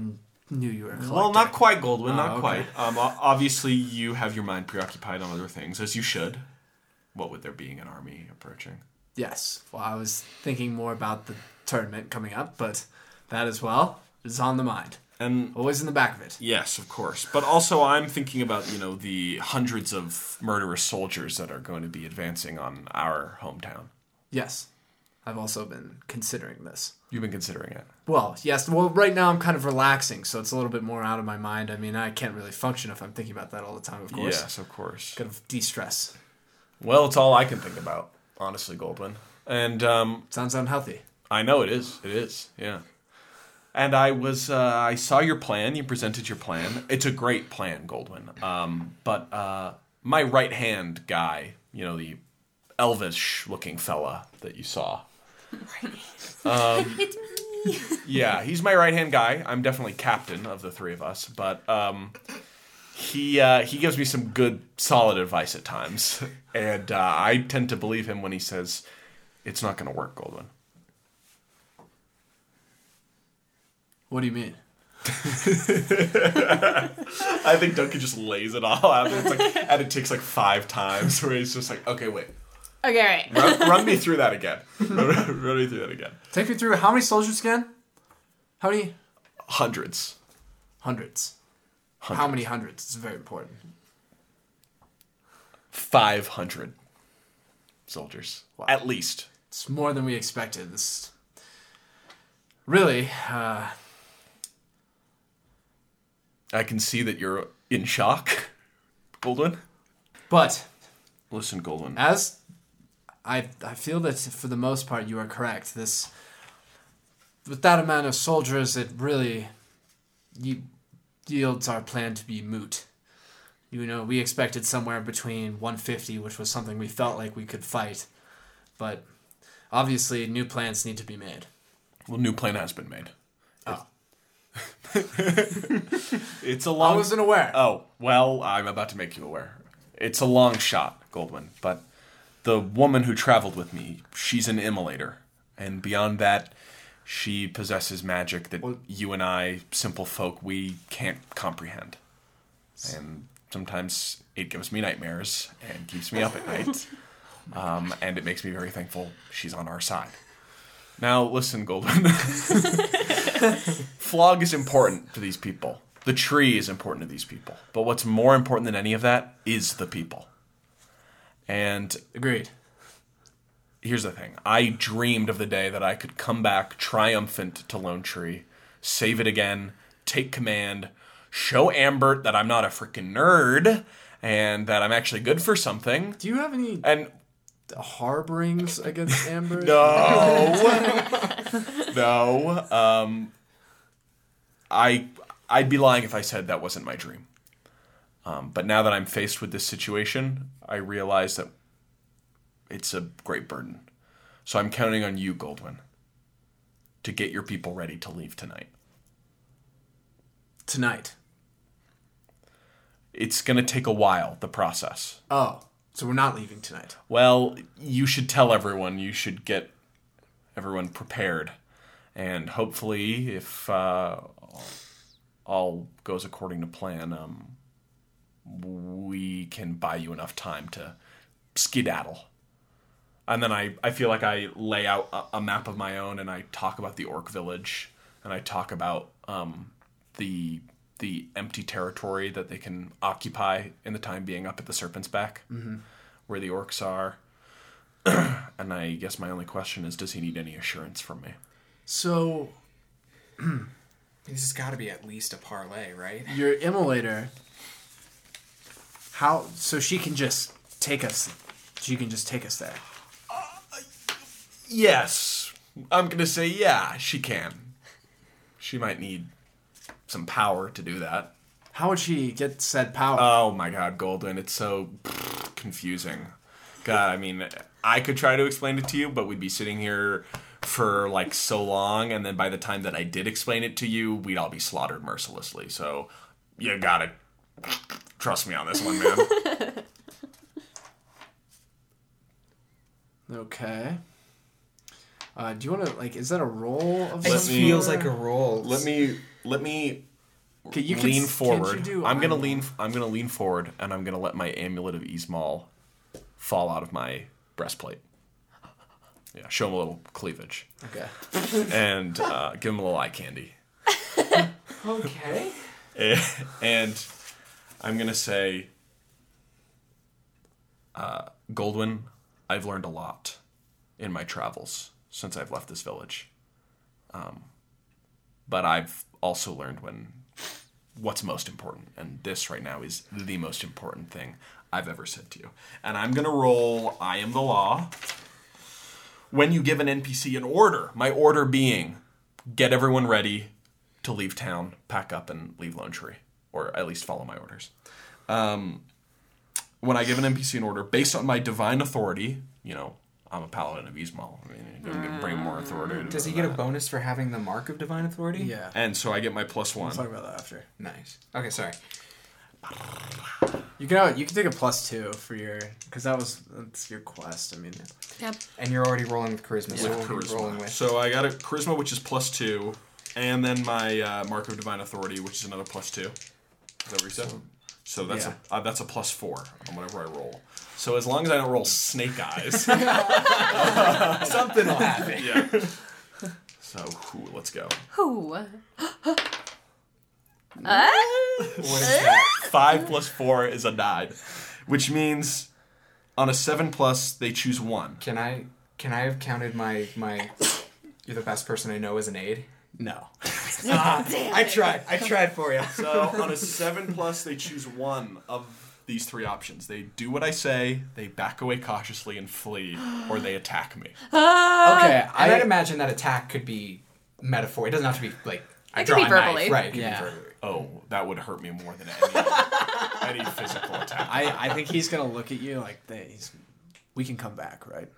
knew 0.50 0.70
you 0.70 0.84
were 0.84 0.90
a 0.92 0.96
collector. 0.96 1.14
well, 1.14 1.32
not 1.32 1.52
quite 1.52 1.80
Goldwyn, 1.80 2.12
Oh, 2.12 2.16
not 2.16 2.30
okay. 2.32 2.40
quite. 2.40 2.66
Um, 2.78 2.96
obviously, 2.98 3.72
you 3.72 4.14
have 4.14 4.34
your 4.34 4.44
mind 4.44 4.66
preoccupied 4.66 5.22
on 5.22 5.30
other 5.32 5.48
things, 5.48 5.80
as 5.80 5.96
you 5.96 6.02
should. 6.02 6.38
What 7.14 7.30
with 7.30 7.42
there 7.42 7.52
being 7.52 7.80
an 7.80 7.88
army 7.88 8.26
approaching? 8.30 8.78
Yes. 9.16 9.62
Well, 9.72 9.82
I 9.82 9.94
was 9.94 10.20
thinking 10.42 10.74
more 10.74 10.92
about 10.92 11.26
the 11.26 11.34
tournament 11.66 12.10
coming 12.10 12.34
up, 12.34 12.56
but 12.58 12.86
That 13.30 13.46
as 13.46 13.62
well 13.62 14.00
is 14.24 14.38
on 14.40 14.56
the 14.58 14.64
mind. 14.64 14.98
And 15.20 15.54
Always 15.56 15.80
in 15.80 15.86
the 15.86 15.92
back 15.92 16.16
of 16.16 16.22
it. 16.22 16.36
yes, 16.40 16.76
of 16.78 16.88
course. 16.88 17.24
But 17.32 17.44
also, 17.44 17.82
I'm 17.82 18.08
thinking 18.08 18.42
about 18.42 18.70
you 18.72 18.78
know 18.78 18.96
the 18.96 19.38
hundreds 19.38 19.92
of 19.92 20.36
murderous 20.40 20.82
soldiers 20.82 21.36
that 21.36 21.50
are 21.52 21.60
going 21.60 21.82
to 21.82 21.88
be 21.88 22.04
advancing 22.04 22.58
on 22.58 22.88
our 22.90 23.38
hometown. 23.40 23.84
Yes. 24.30 24.66
I've 25.26 25.38
also 25.38 25.64
been 25.64 25.96
considering 26.06 26.64
this. 26.64 26.94
You've 27.10 27.22
been 27.22 27.30
considering 27.30 27.72
it. 27.72 27.84
Well, 28.06 28.36
yes. 28.42 28.68
Well, 28.68 28.90
right 28.90 29.14
now 29.14 29.30
I'm 29.30 29.38
kind 29.38 29.56
of 29.56 29.64
relaxing, 29.64 30.24
so 30.24 30.38
it's 30.38 30.52
a 30.52 30.56
little 30.56 30.70
bit 30.70 30.82
more 30.82 31.02
out 31.02 31.18
of 31.18 31.24
my 31.24 31.38
mind. 31.38 31.70
I 31.70 31.76
mean, 31.76 31.96
I 31.96 32.10
can't 32.10 32.34
really 32.34 32.50
function 32.50 32.90
if 32.90 33.02
I'm 33.02 33.12
thinking 33.12 33.32
about 33.32 33.50
that 33.52 33.64
all 33.64 33.74
the 33.74 33.80
time, 33.80 34.02
of 34.02 34.12
course. 34.12 34.40
Yes, 34.40 34.58
of 34.58 34.68
course. 34.68 35.14
Kind 35.14 35.30
of 35.30 35.46
de 35.48 35.60
stress. 35.60 36.16
Well, 36.82 37.06
it's 37.06 37.16
all 37.16 37.32
I 37.32 37.46
can 37.46 37.58
think 37.58 37.78
about, 37.78 38.10
honestly, 38.36 38.76
Goldwyn. 38.76 39.14
And 39.46 39.82
um, 39.82 40.24
Sounds 40.28 40.54
unhealthy. 40.54 41.00
I 41.30 41.42
know 41.42 41.62
it 41.62 41.70
is. 41.70 42.00
It 42.04 42.10
is. 42.10 42.50
Yeah. 42.58 42.80
And 43.74 43.94
I 43.94 44.12
was, 44.12 44.50
uh, 44.50 44.58
I 44.58 44.94
saw 44.94 45.20
your 45.20 45.36
plan. 45.36 45.74
You 45.74 45.84
presented 45.84 46.28
your 46.28 46.36
plan. 46.36 46.84
It's 46.88 47.06
a 47.06 47.10
great 47.10 47.50
plan, 47.50 47.86
Goldwyn. 47.86 48.40
Um, 48.42 48.96
but 49.02 49.32
uh, 49.32 49.74
my 50.02 50.22
right 50.22 50.52
hand 50.52 51.06
guy, 51.06 51.54
you 51.72 51.84
know, 51.84 51.96
the 51.96 52.16
elvish 52.78 53.46
looking 53.48 53.78
fella 53.78 54.26
that 54.40 54.56
you 54.56 54.62
saw. 54.62 55.00
It's 56.44 57.16
me. 57.66 57.78
Yeah, 58.06 58.42
he's 58.42 58.62
my 58.62 58.74
right 58.74 58.92
hand 58.92 59.12
guy. 59.12 59.42
I'm 59.46 59.62
definitely 59.62 59.94
captain 59.94 60.46
of 60.46 60.60
the 60.60 60.70
three 60.70 60.92
of 60.92 61.02
us, 61.02 61.26
but 61.26 61.66
um, 61.68 62.12
he 62.94 63.40
uh, 63.40 63.62
he 63.62 63.78
gives 63.78 63.96
me 63.96 64.04
some 64.04 64.26
good, 64.28 64.60
solid 64.76 65.16
advice 65.16 65.54
at 65.54 65.64
times, 65.64 66.22
and 66.54 66.92
uh, 66.92 67.14
I 67.16 67.38
tend 67.48 67.70
to 67.70 67.76
believe 67.76 68.06
him 68.06 68.20
when 68.20 68.32
he 68.32 68.38
says 68.38 68.86
it's 69.44 69.62
not 69.62 69.78
going 69.78 69.90
to 69.90 69.96
work, 69.96 70.16
Goldwyn. 70.16 70.44
What 74.10 74.20
do 74.20 74.26
you 74.26 74.32
mean? 74.32 74.54
I 75.06 75.10
think 77.58 77.74
Duncan 77.74 78.00
just 78.00 78.16
lays 78.16 78.54
it 78.54 78.64
all 78.64 78.90
out. 78.90 79.10
It's 79.10 79.28
like, 79.28 79.70
and 79.70 79.82
it 79.82 79.90
takes 79.90 80.10
like 80.10 80.20
five 80.20 80.66
times 80.68 81.22
where 81.22 81.34
he's 81.34 81.52
just 81.52 81.68
like, 81.68 81.86
okay, 81.86 82.08
wait, 82.08 82.28
Okay, 82.84 83.00
all 83.34 83.42
right. 83.42 83.58
run, 83.60 83.68
run 83.70 83.86
me 83.86 83.96
through 84.02 84.16
that 84.18 84.32
again. 84.34 84.58
Run, 84.80 85.42
run 85.42 85.56
me 85.56 85.66
through 85.66 85.78
that 85.78 85.90
again. 85.90 86.10
Take 86.32 86.48
me 86.50 86.54
through 86.54 86.76
how 86.76 86.90
many 86.90 87.00
soldiers 87.00 87.40
again? 87.40 87.66
How 88.58 88.70
many? 88.70 88.94
Hundreds. 89.48 90.16
Hundreds. 90.80 91.34
How 92.00 92.28
many 92.28 92.42
hundreds? 92.42 92.84
It's 92.84 92.94
very 92.96 93.14
important. 93.14 93.52
Five 95.70 96.28
hundred 96.28 96.74
soldiers, 97.86 98.42
at 98.68 98.86
least. 98.86 99.28
It's 99.48 99.68
more 99.68 99.92
than 99.94 100.04
we 100.04 100.14
expected. 100.14 100.70
This 100.72 101.10
really, 102.66 103.08
uh, 103.30 103.68
I 106.52 106.62
can 106.62 106.78
see 106.78 107.02
that 107.02 107.18
you're 107.18 107.48
in 107.70 107.84
shock, 107.84 108.50
Goldwyn. 109.22 109.56
but 110.28 110.66
Listen, 111.30 111.62
Goldwyn. 111.62 111.94
as 111.96 112.38
I, 113.24 113.48
I 113.64 113.74
feel 113.74 114.00
that 114.00 114.18
for 114.18 114.48
the 114.48 114.56
most 114.56 114.86
part 114.86 115.08
you 115.08 115.18
are 115.18 115.26
correct. 115.26 115.74
This, 115.74 116.10
with 117.48 117.62
that 117.62 117.78
amount 117.78 118.06
of 118.06 118.14
soldiers, 118.14 118.76
it 118.76 118.90
really 118.96 119.48
yields 121.26 121.68
our 121.68 121.80
plan 121.80 122.14
to 122.14 122.26
be 122.26 122.42
moot. 122.42 122.84
You 123.70 123.86
know, 123.86 124.04
we 124.04 124.20
expected 124.20 124.66
somewhere 124.66 125.00
between 125.00 125.58
150, 125.58 126.18
which 126.18 126.38
was 126.38 126.50
something 126.50 126.78
we 126.78 126.86
felt 126.86 127.18
like 127.18 127.34
we 127.34 127.44
could 127.44 127.64
fight, 127.64 128.06
but 128.78 129.02
obviously 129.72 130.26
new 130.26 130.44
plans 130.44 130.84
need 130.84 130.98
to 130.98 131.04
be 131.04 131.16
made. 131.16 131.46
Well, 132.06 132.18
new 132.18 132.32
plan 132.32 132.54
has 132.54 132.72
been 132.72 132.88
made. 132.88 133.10
Oh. 133.66 133.86
It's 134.94 136.66
a 136.66 136.70
long. 136.70 136.92
I 136.92 136.96
wasn't 136.96 137.20
aware. 137.20 137.50
Oh 137.54 137.84
well, 137.98 138.42
I'm 138.42 138.68
about 138.68 138.90
to 138.90 138.96
make 138.96 139.16
you 139.16 139.24
aware. 139.24 139.56
It's 139.96 140.20
a 140.20 140.26
long 140.26 140.58
shot, 140.58 141.02
Goldwyn, 141.10 141.48
but 141.60 141.82
the 142.44 142.58
woman 142.60 143.02
who 143.04 143.14
traveled 143.14 143.56
with 143.56 143.72
me, 143.74 144.02
she's 144.14 144.48
an 144.48 144.58
immolator, 144.58 145.14
and 145.58 145.82
beyond 145.82 146.18
that, 146.20 146.52
she 147.04 147.46
possesses 147.46 148.02
magic 148.02 148.48
that 148.50 148.62
Well- 148.62 148.78
you 148.86 149.12
and 149.12 149.22
I, 149.22 149.60
simple 149.70 150.04
folk, 150.06 150.42
we 150.42 150.76
can't 150.88 151.18
comprehend. 151.34 151.96
And 152.96 153.28
sometimes 153.50 154.22
it 154.36 154.48
gives 154.50 154.72
me 154.72 154.80
nightmares 154.80 155.48
and 155.68 155.86
keeps 155.86 156.10
me 156.12 156.22
up 156.22 156.34
at 156.36 156.46
night. 156.46 156.86
Um, 157.52 157.94
and 158.00 158.16
it 158.16 158.24
makes 158.24 158.42
me 158.42 158.50
very 158.52 158.70
thankful 158.70 159.12
she's 159.30 159.52
on 159.52 159.68
our 159.68 159.78
side. 159.78 160.08
Now, 160.98 161.24
listen, 161.24 161.66
Golden. 161.66 162.06
Flog 163.98 164.42
is 164.42 164.54
important 164.54 165.12
to 165.12 165.20
these 165.20 165.36
people. 165.36 165.82
The 166.06 166.14
tree 166.14 166.56
is 166.56 166.70
important 166.70 167.02
to 167.06 167.10
these 167.12 167.26
people. 167.26 167.56
But 167.74 167.82
what's 167.82 168.06
more 168.06 168.34
important 168.34 168.64
than 168.64 168.74
any 168.74 168.94
of 168.94 169.02
that 169.02 169.34
is 169.44 169.74
the 169.74 169.86
people. 169.86 170.26
And 171.48 171.96
Agreed. 172.14 172.48
here's 173.82 174.02
the 174.02 174.12
thing 174.12 174.34
I 174.46 174.68
dreamed 174.70 175.28
of 175.28 175.38
the 175.38 175.46
day 175.46 175.68
that 175.70 175.82
I 175.82 175.94
could 175.94 176.16
come 176.16 176.42
back 176.42 176.76
triumphant 176.78 177.68
to 177.68 177.78
Lone 177.78 178.02
Tree, 178.02 178.44
save 178.80 179.20
it 179.20 179.26
again, 179.26 179.72
take 180.06 180.32
command, 180.32 180.88
show 181.30 181.70
Ambert 181.70 182.22
that 182.24 182.34
I'm 182.34 182.48
not 182.48 182.64
a 182.64 182.68
freaking 182.68 183.12
nerd 183.12 183.84
and 184.22 184.66
that 184.66 184.82
I'm 184.82 184.92
actually 184.92 185.20
good 185.20 185.42
for 185.42 185.54
something. 185.54 186.14
Do 186.18 186.28
you 186.28 186.36
have 186.36 186.54
any 186.54 186.80
And 186.82 187.08
harborings 187.76 188.78
against 188.84 189.26
Amber? 189.28 189.60
no, 189.62 190.52
no, 191.96 192.66
um, 192.70 193.32
I 194.70 195.08
I'd 195.48 195.68
be 195.68 195.76
lying 195.78 196.04
if 196.04 196.14
I 196.14 196.22
said 196.22 196.46
that 196.48 196.62
wasn't 196.62 196.86
my 196.86 196.96
dream. 196.96 197.26
Um, 198.26 198.50
but 198.50 198.66
now 198.66 198.82
that 198.82 198.92
I'm 198.92 199.06
faced 199.06 199.40
with 199.40 199.52
this 199.52 199.66
situation, 199.66 200.50
I 200.66 200.76
realize 200.76 201.36
that 201.36 201.48
it's 202.70 202.94
a 202.94 203.08
great 203.22 203.48
burden. 203.48 203.80
So 204.44 204.58
I'm 204.58 204.70
counting 204.70 205.04
on 205.04 205.18
you, 205.18 205.34
Goldwyn, 205.34 205.76
to 207.02 207.12
get 207.12 207.30
your 207.30 207.42
people 207.42 207.74
ready 207.74 207.96
to 207.98 208.10
leave 208.10 208.36
tonight. 208.36 208.68
Tonight. 210.66 211.14
It's 213.12 213.42
going 213.42 213.58
to 213.58 213.62
take 213.62 213.86
a 213.86 213.92
while, 213.92 214.38
the 214.40 214.48
process. 214.48 215.20
Oh, 215.30 215.60
so 215.92 216.06
we're 216.06 216.14
not 216.14 216.34
leaving 216.34 216.60
tonight. 216.60 216.96
Well, 217.08 217.56
you 217.78 218.06
should 218.06 218.28
tell 218.28 218.52
everyone. 218.52 218.98
You 218.98 219.12
should 219.12 219.44
get 219.44 219.70
everyone 220.56 220.88
prepared, 220.88 221.52
and 222.14 222.50
hopefully, 222.50 223.34
if 223.34 223.70
uh, 223.70 224.20
all 225.44 225.86
goes 226.02 226.24
according 226.24 226.60
to 226.62 226.66
plan, 226.66 227.12
um, 227.12 227.56
we 228.44 229.46
can 229.46 229.74
buy 229.74 229.96
you 229.96 230.12
enough 230.12 230.36
time 230.36 230.68
to 230.70 230.94
skedaddle. 231.54 232.18
And 233.26 233.42
then 233.42 233.52
I, 233.52 233.74
I 233.82 233.90
feel 233.90 234.08
like 234.08 234.22
I 234.22 234.48
lay 234.54 234.86
out 234.86 235.08
a, 235.12 235.38
a 235.38 235.40
map 235.40 235.66
of 235.66 235.76
my 235.76 235.98
own, 235.98 236.18
and 236.18 236.30
I 236.30 236.44
talk 236.52 236.78
about 236.78 236.96
the 236.96 237.04
orc 237.04 237.30
village, 237.30 237.90
and 238.22 238.32
I 238.32 238.40
talk 238.40 238.70
about 238.72 239.10
um, 239.28 239.70
the 240.16 240.60
the 241.00 241.26
empty 241.34 241.62
territory 241.62 242.30
that 242.30 242.48
they 242.48 242.56
can 242.56 242.92
occupy 243.02 243.70
in 243.84 243.92
the 243.92 243.98
time 243.98 244.24
being 244.24 244.46
up 244.46 244.60
at 244.60 244.66
the 244.66 244.72
Serpent's 244.72 245.08
Back, 245.08 245.42
where 246.26 246.38
the 246.38 246.48
orcs 246.48 246.80
are. 246.84 247.16
and 248.06 248.72
I 248.72 248.92
guess 248.92 249.18
my 249.18 249.30
only 249.30 249.44
question 249.44 249.84
is, 249.84 249.96
does 249.96 250.12
he 250.12 250.20
need 250.20 250.36
any 250.36 250.54
assurance 250.54 251.00
from 251.00 251.22
me? 251.22 251.30
So 251.84 252.50
This 254.24 254.40
has 254.40 254.52
got 254.54 254.70
to 254.70 254.76
be 254.76 254.88
at 254.90 255.04
least 255.04 255.32
a 255.34 255.36
parlay, 255.36 255.92
right? 255.92 256.24
your 256.34 256.56
immolator, 256.56 257.28
how? 259.14 259.46
So 259.54 259.78
she 259.78 259.98
can 259.98 260.14
just 260.14 260.52
take 260.80 261.04
us. 261.04 261.32
She 261.80 261.96
can 261.96 262.10
just 262.10 262.26
take 262.26 262.44
us 262.44 262.56
there. 262.56 262.74
Uh, 263.30 263.78
yes, 264.68 265.52
I'm 265.90 266.08
gonna 266.08 266.26
say 266.26 266.46
yeah, 266.46 266.96
she 266.96 267.20
can. 267.20 267.54
She 268.58 268.76
might 268.76 268.98
need 268.98 269.26
some 270.06 270.26
power 270.26 270.68
to 270.70 270.82
do 270.82 270.98
that. 270.98 271.34
How 271.72 271.90
would 271.90 271.98
she 271.98 272.32
get 272.32 272.60
said 272.60 272.92
power? 272.92 273.18
Oh 273.20 273.50
my 273.52 273.70
god, 273.70 273.98
Golden, 273.98 274.36
it's 274.36 274.52
so 274.52 274.90
confusing. 275.54 276.26
God, 276.82 277.10
I 277.10 277.16
mean, 277.16 277.46
I 277.82 278.00
could 278.00 278.16
try 278.16 278.36
to 278.36 278.44
explain 278.44 278.78
it 278.78 278.88
to 278.88 278.96
you, 278.96 279.08
but 279.08 279.26
we'd 279.26 279.40
be 279.40 279.48
sitting 279.48 279.78
here 279.78 280.24
for 280.62 281.08
like 281.08 281.34
so 281.34 281.62
long, 281.62 282.12
and 282.12 282.26
then 282.26 282.36
by 282.36 282.48
the 282.48 282.58
time 282.58 282.82
that 282.82 282.96
I 282.96 283.04
did 283.04 283.26
explain 283.26 283.62
it 283.62 283.76
to 283.78 283.86
you, 283.86 284.14
we'd 284.14 284.38
all 284.38 284.50
be 284.50 284.58
slaughtered 284.58 285.04
mercilessly. 285.04 285.68
So 285.68 286.08
you 286.58 286.78
gotta 286.78 287.12
trust 288.24 288.48
me 288.48 288.54
on 288.54 288.66
this 288.66 288.80
one, 288.82 288.98
man. 288.98 289.18
okay. 293.32 293.98
Uh, 295.36 295.52
do 295.52 295.64
you 295.66 295.72
want 295.72 295.84
to 295.86 295.92
like? 295.96 296.16
Is 296.16 296.30
that 296.30 296.40
a 296.40 296.44
roll 296.44 297.02
of? 297.12 297.26
It 297.26 297.32
me- 297.32 297.38
feels 297.38 297.86
like 297.86 298.04
a 298.04 298.10
roll. 298.10 298.62
let 298.62 298.82
me 298.82 299.18
let 299.44 299.60
me 299.60 300.04
Okay, 300.66 300.80
you 300.80 300.96
can 300.96 301.04
lean 301.04 301.24
s- 301.24 301.38
can't 301.38 301.60
forward. 301.60 301.76
you 301.86 302.00
do 302.00 302.06
I'm 302.06 302.18
gonna 302.18 302.34
lean. 302.34 302.62
I'm 302.78 302.92
gonna 302.92 303.06
lean 303.06 303.28
forward, 303.28 303.72
and 303.78 303.92
I'm 303.92 304.04
gonna 304.04 304.18
let 304.18 304.34
my 304.34 304.48
amulet 304.56 304.94
of 304.94 305.02
Ismal 305.04 305.68
fall 306.38 306.70
out 306.70 306.82
of 306.82 306.92
my 306.92 307.24
breastplate. 307.56 307.98
Yeah, 309.36 309.48
show 309.50 309.66
him 309.66 309.74
a 309.74 309.76
little 309.78 310.00
cleavage 310.14 310.66
Okay. 310.84 311.66
and 311.74 312.18
uh, 312.20 312.52
give 312.52 312.72
him 312.72 312.78
a 312.78 312.82
little 312.82 312.96
eye 312.98 313.10
candy. 313.10 313.52
Okay. 314.86 315.50
and 316.60 316.92
I'm 317.84 317.98
gonna 317.98 318.14
say, 318.14 318.68
uh, 320.94 321.26
Goldwyn, 321.52 322.04
I've 322.48 322.64
learned 322.64 322.86
a 322.86 322.88
lot 322.88 323.36
in 323.98 324.10
my 324.10 324.24
travels 324.24 324.90
since 325.10 325.36
I've 325.36 325.50
left 325.50 325.68
this 325.68 325.82
village. 325.82 326.30
Um, 327.12 327.44
but 328.48 328.64
I've 328.64 329.04
also 329.20 329.52
learned 329.52 329.80
when 329.80 330.08
what's 330.98 331.22
most 331.22 331.46
important, 331.46 331.88
and 331.94 332.20
this 332.22 332.48
right 332.48 332.62
now 332.62 332.80
is 332.80 333.02
the 333.12 333.36
most 333.36 333.62
important 333.62 334.10
thing 334.10 334.36
I've 334.72 334.88
ever 334.88 335.04
said 335.04 335.30
to 335.32 335.40
you. 335.40 335.50
And 335.82 335.98
I'm 335.98 336.12
gonna 336.12 336.30
roll. 336.30 336.96
I 337.02 337.18
am 337.18 337.32
the 337.32 337.42
law. 337.42 337.90
When 339.30 339.52
you 339.52 339.62
give 339.62 339.78
an 339.78 339.88
NPC 339.88 340.38
an 340.38 340.44
order, 340.44 340.90
my 340.94 341.10
order 341.10 341.44
being, 341.44 341.98
get 342.56 342.72
everyone 342.72 343.06
ready 343.06 343.48
to 344.04 344.12
leave 344.12 344.34
town, 344.34 344.74
pack 344.88 345.12
up, 345.12 345.28
and 345.28 345.54
leave 345.58 345.74
Lone 345.74 345.90
Tree, 345.90 346.14
or 346.54 346.74
at 346.76 346.86
least 346.86 347.04
follow 347.04 347.24
my 347.24 347.36
orders. 347.36 347.70
Um, 348.28 348.82
when 349.80 349.96
I 349.96 350.04
give 350.04 350.18
an 350.18 350.34
NPC 350.34 350.56
an 350.56 350.62
order, 350.62 350.82
based 350.82 351.14
on 351.14 351.26
my 351.26 351.38
divine 351.38 351.82
authority, 351.82 352.38
you 352.62 352.74
know, 352.74 352.94
I'm 353.30 353.42
a 353.42 353.48
paladin 353.48 353.88
of 353.88 353.98
Ismail. 353.98 354.40
I 354.44 354.52
mean, 354.52 354.64
I'm 354.86 354.92
gonna 355.02 355.20
bring 355.20 355.36
more 355.36 355.58
authority. 355.58 356.08
Does 356.08 356.24
he 356.24 356.32
get 356.32 356.44
a 356.44 356.48
bonus 356.48 356.88
for 356.88 357.00
having 357.00 357.32
the 357.32 357.38
mark 357.38 357.68
of 357.68 357.78
divine 357.78 358.06
authority? 358.06 358.44
Yeah. 358.44 358.70
And 358.74 358.96
so 358.96 359.12
I 359.12 359.20
get 359.20 359.34
my 359.34 359.44
plus 359.44 359.74
one. 359.74 359.88
We'll 359.88 359.96
talk 359.96 360.08
about 360.08 360.22
that 360.22 360.40
after. 360.40 360.64
Nice. 360.78 361.18
Okay, 361.34 361.50
sorry. 361.50 361.72
You 363.78 363.88
can 363.88 364.16
you 364.16 364.24
can 364.24 364.34
take 364.34 364.46
a 364.46 364.50
plus 364.50 364.88
two 364.88 365.12
for 365.12 365.34
your 365.34 365.58
because 365.84 366.04
that 366.04 366.16
was 366.16 366.40
that's 366.56 366.90
your 366.90 367.00
quest. 367.00 367.54
I 367.54 367.58
mean, 367.58 367.72
Yep. 368.20 368.36
And 368.58 368.70
you're 368.70 368.86
already 368.86 369.04
rolling 369.04 369.32
with 369.32 369.42
charisma, 369.42 369.76
so 369.76 369.90
with 369.90 370.08
we'll 370.08 370.38
rolling 370.38 370.58
with. 370.58 370.70
So 370.70 370.96
I 370.96 371.10
got 371.10 371.26
a 371.26 371.28
charisma, 371.28 371.76
which 371.76 371.92
is 371.92 371.98
plus 371.98 372.30
two, 372.30 372.72
and 373.16 373.44
then 373.44 373.64
my 373.64 374.00
uh, 374.00 374.24
mark 374.28 374.48
of 374.48 374.56
divine 374.56 374.80
authority, 374.80 375.20
which 375.20 375.34
is 375.34 375.44
another 375.44 375.64
plus 375.64 375.90
two. 375.90 376.10
Is 376.86 376.90
that 376.90 377.00
what 377.00 377.02
you 377.04 377.10
said? 377.10 377.32
So 377.84 378.04
that's 378.06 378.24
Yeah. 378.26 378.32
a 378.50 378.54
uh, 378.54 378.60
that's 378.60 378.80
a 378.80 378.84
plus 378.84 379.10
four 379.10 379.44
on 379.68 379.76
whatever 379.76 380.00
I 380.00 380.04
roll. 380.04 380.40
So 380.76 380.96
as 380.96 381.06
long 381.06 381.24
as 381.24 381.30
I 381.30 381.36
don't 381.36 381.50
roll 381.50 381.64
snake 381.64 382.18
eyes, 382.18 382.62
Something 384.28 384.66
will 384.66 384.74
happen. 384.76 385.22
yeah. 385.24 385.48
So 386.60 386.80
whew, 386.82 387.28
let's 387.34 387.50
go. 387.50 387.68
Who? 387.92 388.30
What 388.30 388.48
is 391.56 391.88
that? 391.88 392.22
Five 392.50 392.86
plus 392.86 393.08
four 393.08 393.46
is 393.46 393.64
a 393.64 393.70
nine, 393.72 394.10
which 394.66 394.90
means 394.90 395.48
on 396.16 396.28
a 396.28 396.34
seven 396.34 396.70
plus 396.70 397.12
they 397.12 397.32
choose 397.32 397.60
one. 397.60 397.96
Can 398.00 398.18
I 398.18 398.46
can 398.78 398.92
I 398.92 399.00
have 399.00 399.18
counted 399.18 399.54
my 399.54 399.88
my 399.96 400.30
you're 401.06 401.14
the 401.16 401.20
best 401.22 401.46
person 401.46 401.70
I 401.70 401.78
know 401.78 401.96
as 401.96 402.08
an 402.08 402.16
aid? 402.16 402.44
No. 402.78 403.06
Uh, 403.66 404.04
I 404.34 404.44
tried. 404.44 404.82
I 404.90 404.98
tried 404.98 405.32
for 405.32 405.50
you. 405.54 405.62
So 405.74 406.10
on 406.20 406.30
a 406.30 406.36
seven 406.36 406.92
plus, 406.92 407.24
they 407.24 407.34
choose 407.34 407.66
one 407.66 408.18
of 408.28 408.44
these 408.84 409.06
three 409.06 409.24
options. 409.24 409.68
They 409.68 409.82
do 409.96 410.10
what 410.10 410.22
I 410.22 410.32
say, 410.32 410.82
they 410.96 411.06
back 411.06 411.40
away 411.40 411.56
cautiously 411.56 412.18
and 412.18 412.28
flee, 412.28 412.76
or 413.08 413.20
they 413.20 413.36
attack 413.36 413.74
me. 413.74 413.92
Ah! 414.12 414.84
Okay, 414.84 415.08
I, 415.14 415.30
I 415.30 415.32
would 415.32 415.42
imagine 415.42 415.78
that 415.78 415.88
attack 415.88 416.28
could 416.28 416.44
be 416.44 416.82
metaphor. 417.22 417.66
It 417.68 417.70
doesn't 417.70 417.86
have 417.86 417.96
to 417.96 418.02
be 418.02 418.12
like 418.26 418.42
I 418.74 418.82
It 418.82 418.84
could 418.84 418.88
draw 418.88 418.96
be 418.98 419.02
a 419.04 419.08
knife. 419.08 419.24
verbally. 419.24 419.50
Right. 419.50 419.64
It 419.66 419.70
could 419.72 419.80
Yeah. 419.80 420.00
be 420.02 420.10
verbally. 420.10 420.30
Oh, 420.42 420.82
that 420.90 421.06
would 421.08 421.18
hurt 421.20 421.40
me 421.40 421.50
more 421.52 421.74
than 421.78 421.88
any 421.88 423.20
any 423.20 423.24
physical 423.30 423.76
attack. 423.76 424.08
I 424.10 424.50
I 424.50 424.52
think 424.52 424.68
he's 424.68 424.88
gonna 424.90 425.10
look 425.10 425.32
at 425.32 425.40
you 425.40 425.58
like 425.60 425.80
they, 425.86 426.08
he's, 426.10 426.32
we 426.94 427.06
can 427.06 427.16
come 427.16 427.34
back, 427.34 427.66
right? 427.66 427.88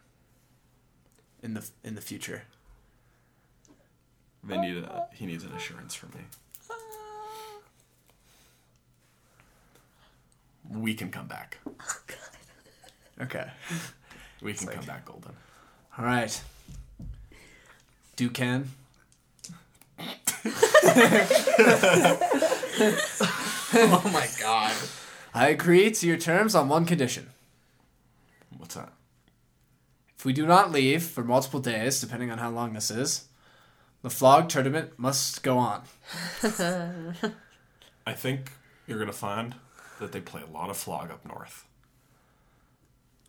In 1.42 1.54
the 1.54 1.68
in 1.82 1.96
the 1.96 2.00
future. 2.00 2.44
They 4.46 4.58
need 4.58 4.76
a, 4.84 4.92
uh, 4.92 5.04
he 5.12 5.26
needs 5.26 5.44
an 5.44 5.52
assurance 5.52 5.94
from 5.94 6.10
me. 6.10 6.20
Uh, 6.70 6.74
we 10.78 10.94
can 10.94 11.10
come 11.10 11.26
back. 11.26 11.58
Oh, 11.66 11.72
okay. 13.22 13.50
We 14.42 14.52
can 14.52 14.66
like- 14.66 14.76
come 14.76 14.84
back, 14.84 15.06
Golden. 15.06 15.32
All 15.98 16.04
right. 16.04 16.40
Ducan. 18.16 18.70
Oh 23.78 24.10
my 24.12 24.28
god. 24.40 24.72
I 25.34 25.48
agree 25.48 25.90
to 25.90 26.06
your 26.06 26.16
terms 26.16 26.54
on 26.54 26.68
one 26.68 26.84
condition. 26.86 27.28
What's 28.56 28.74
that? 28.74 28.90
If 30.16 30.24
we 30.24 30.32
do 30.32 30.46
not 30.46 30.70
leave 30.72 31.02
for 31.02 31.22
multiple 31.24 31.60
days, 31.60 32.00
depending 32.00 32.30
on 32.30 32.38
how 32.38 32.50
long 32.50 32.72
this 32.72 32.90
is, 32.90 33.25
the 34.06 34.10
flog 34.10 34.48
tournament 34.48 34.92
must 34.98 35.42
go 35.42 35.58
on. 35.58 35.82
I 38.06 38.12
think 38.12 38.52
you're 38.86 39.00
gonna 39.00 39.12
find 39.12 39.56
that 39.98 40.12
they 40.12 40.20
play 40.20 40.42
a 40.42 40.46
lot 40.46 40.70
of 40.70 40.76
flog 40.76 41.10
up 41.10 41.26
north. 41.26 41.66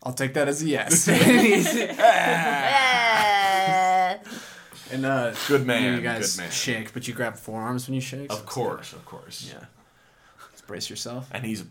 I'll 0.04 0.12
take 0.12 0.34
that 0.34 0.46
as 0.46 0.62
a 0.62 0.68
yes. 0.68 1.08
and 4.92 5.04
uh, 5.04 5.32
Good 5.48 5.66
man, 5.66 5.96
you 5.96 6.00
guys 6.00 6.36
good 6.36 6.42
man. 6.42 6.50
shake, 6.52 6.92
but 6.92 7.08
you 7.08 7.14
grab 7.14 7.34
forearms 7.34 7.88
when 7.88 7.96
you 7.96 8.00
shake. 8.00 8.30
so 8.30 8.36
Of 8.38 8.44
it's 8.44 8.52
course, 8.54 8.92
of 8.92 9.04
course. 9.04 9.52
yeah. 9.52 9.64
Let's 10.52 10.60
brace 10.62 10.88
yourself. 10.88 11.28
And 11.32 11.44
he's 11.44 11.64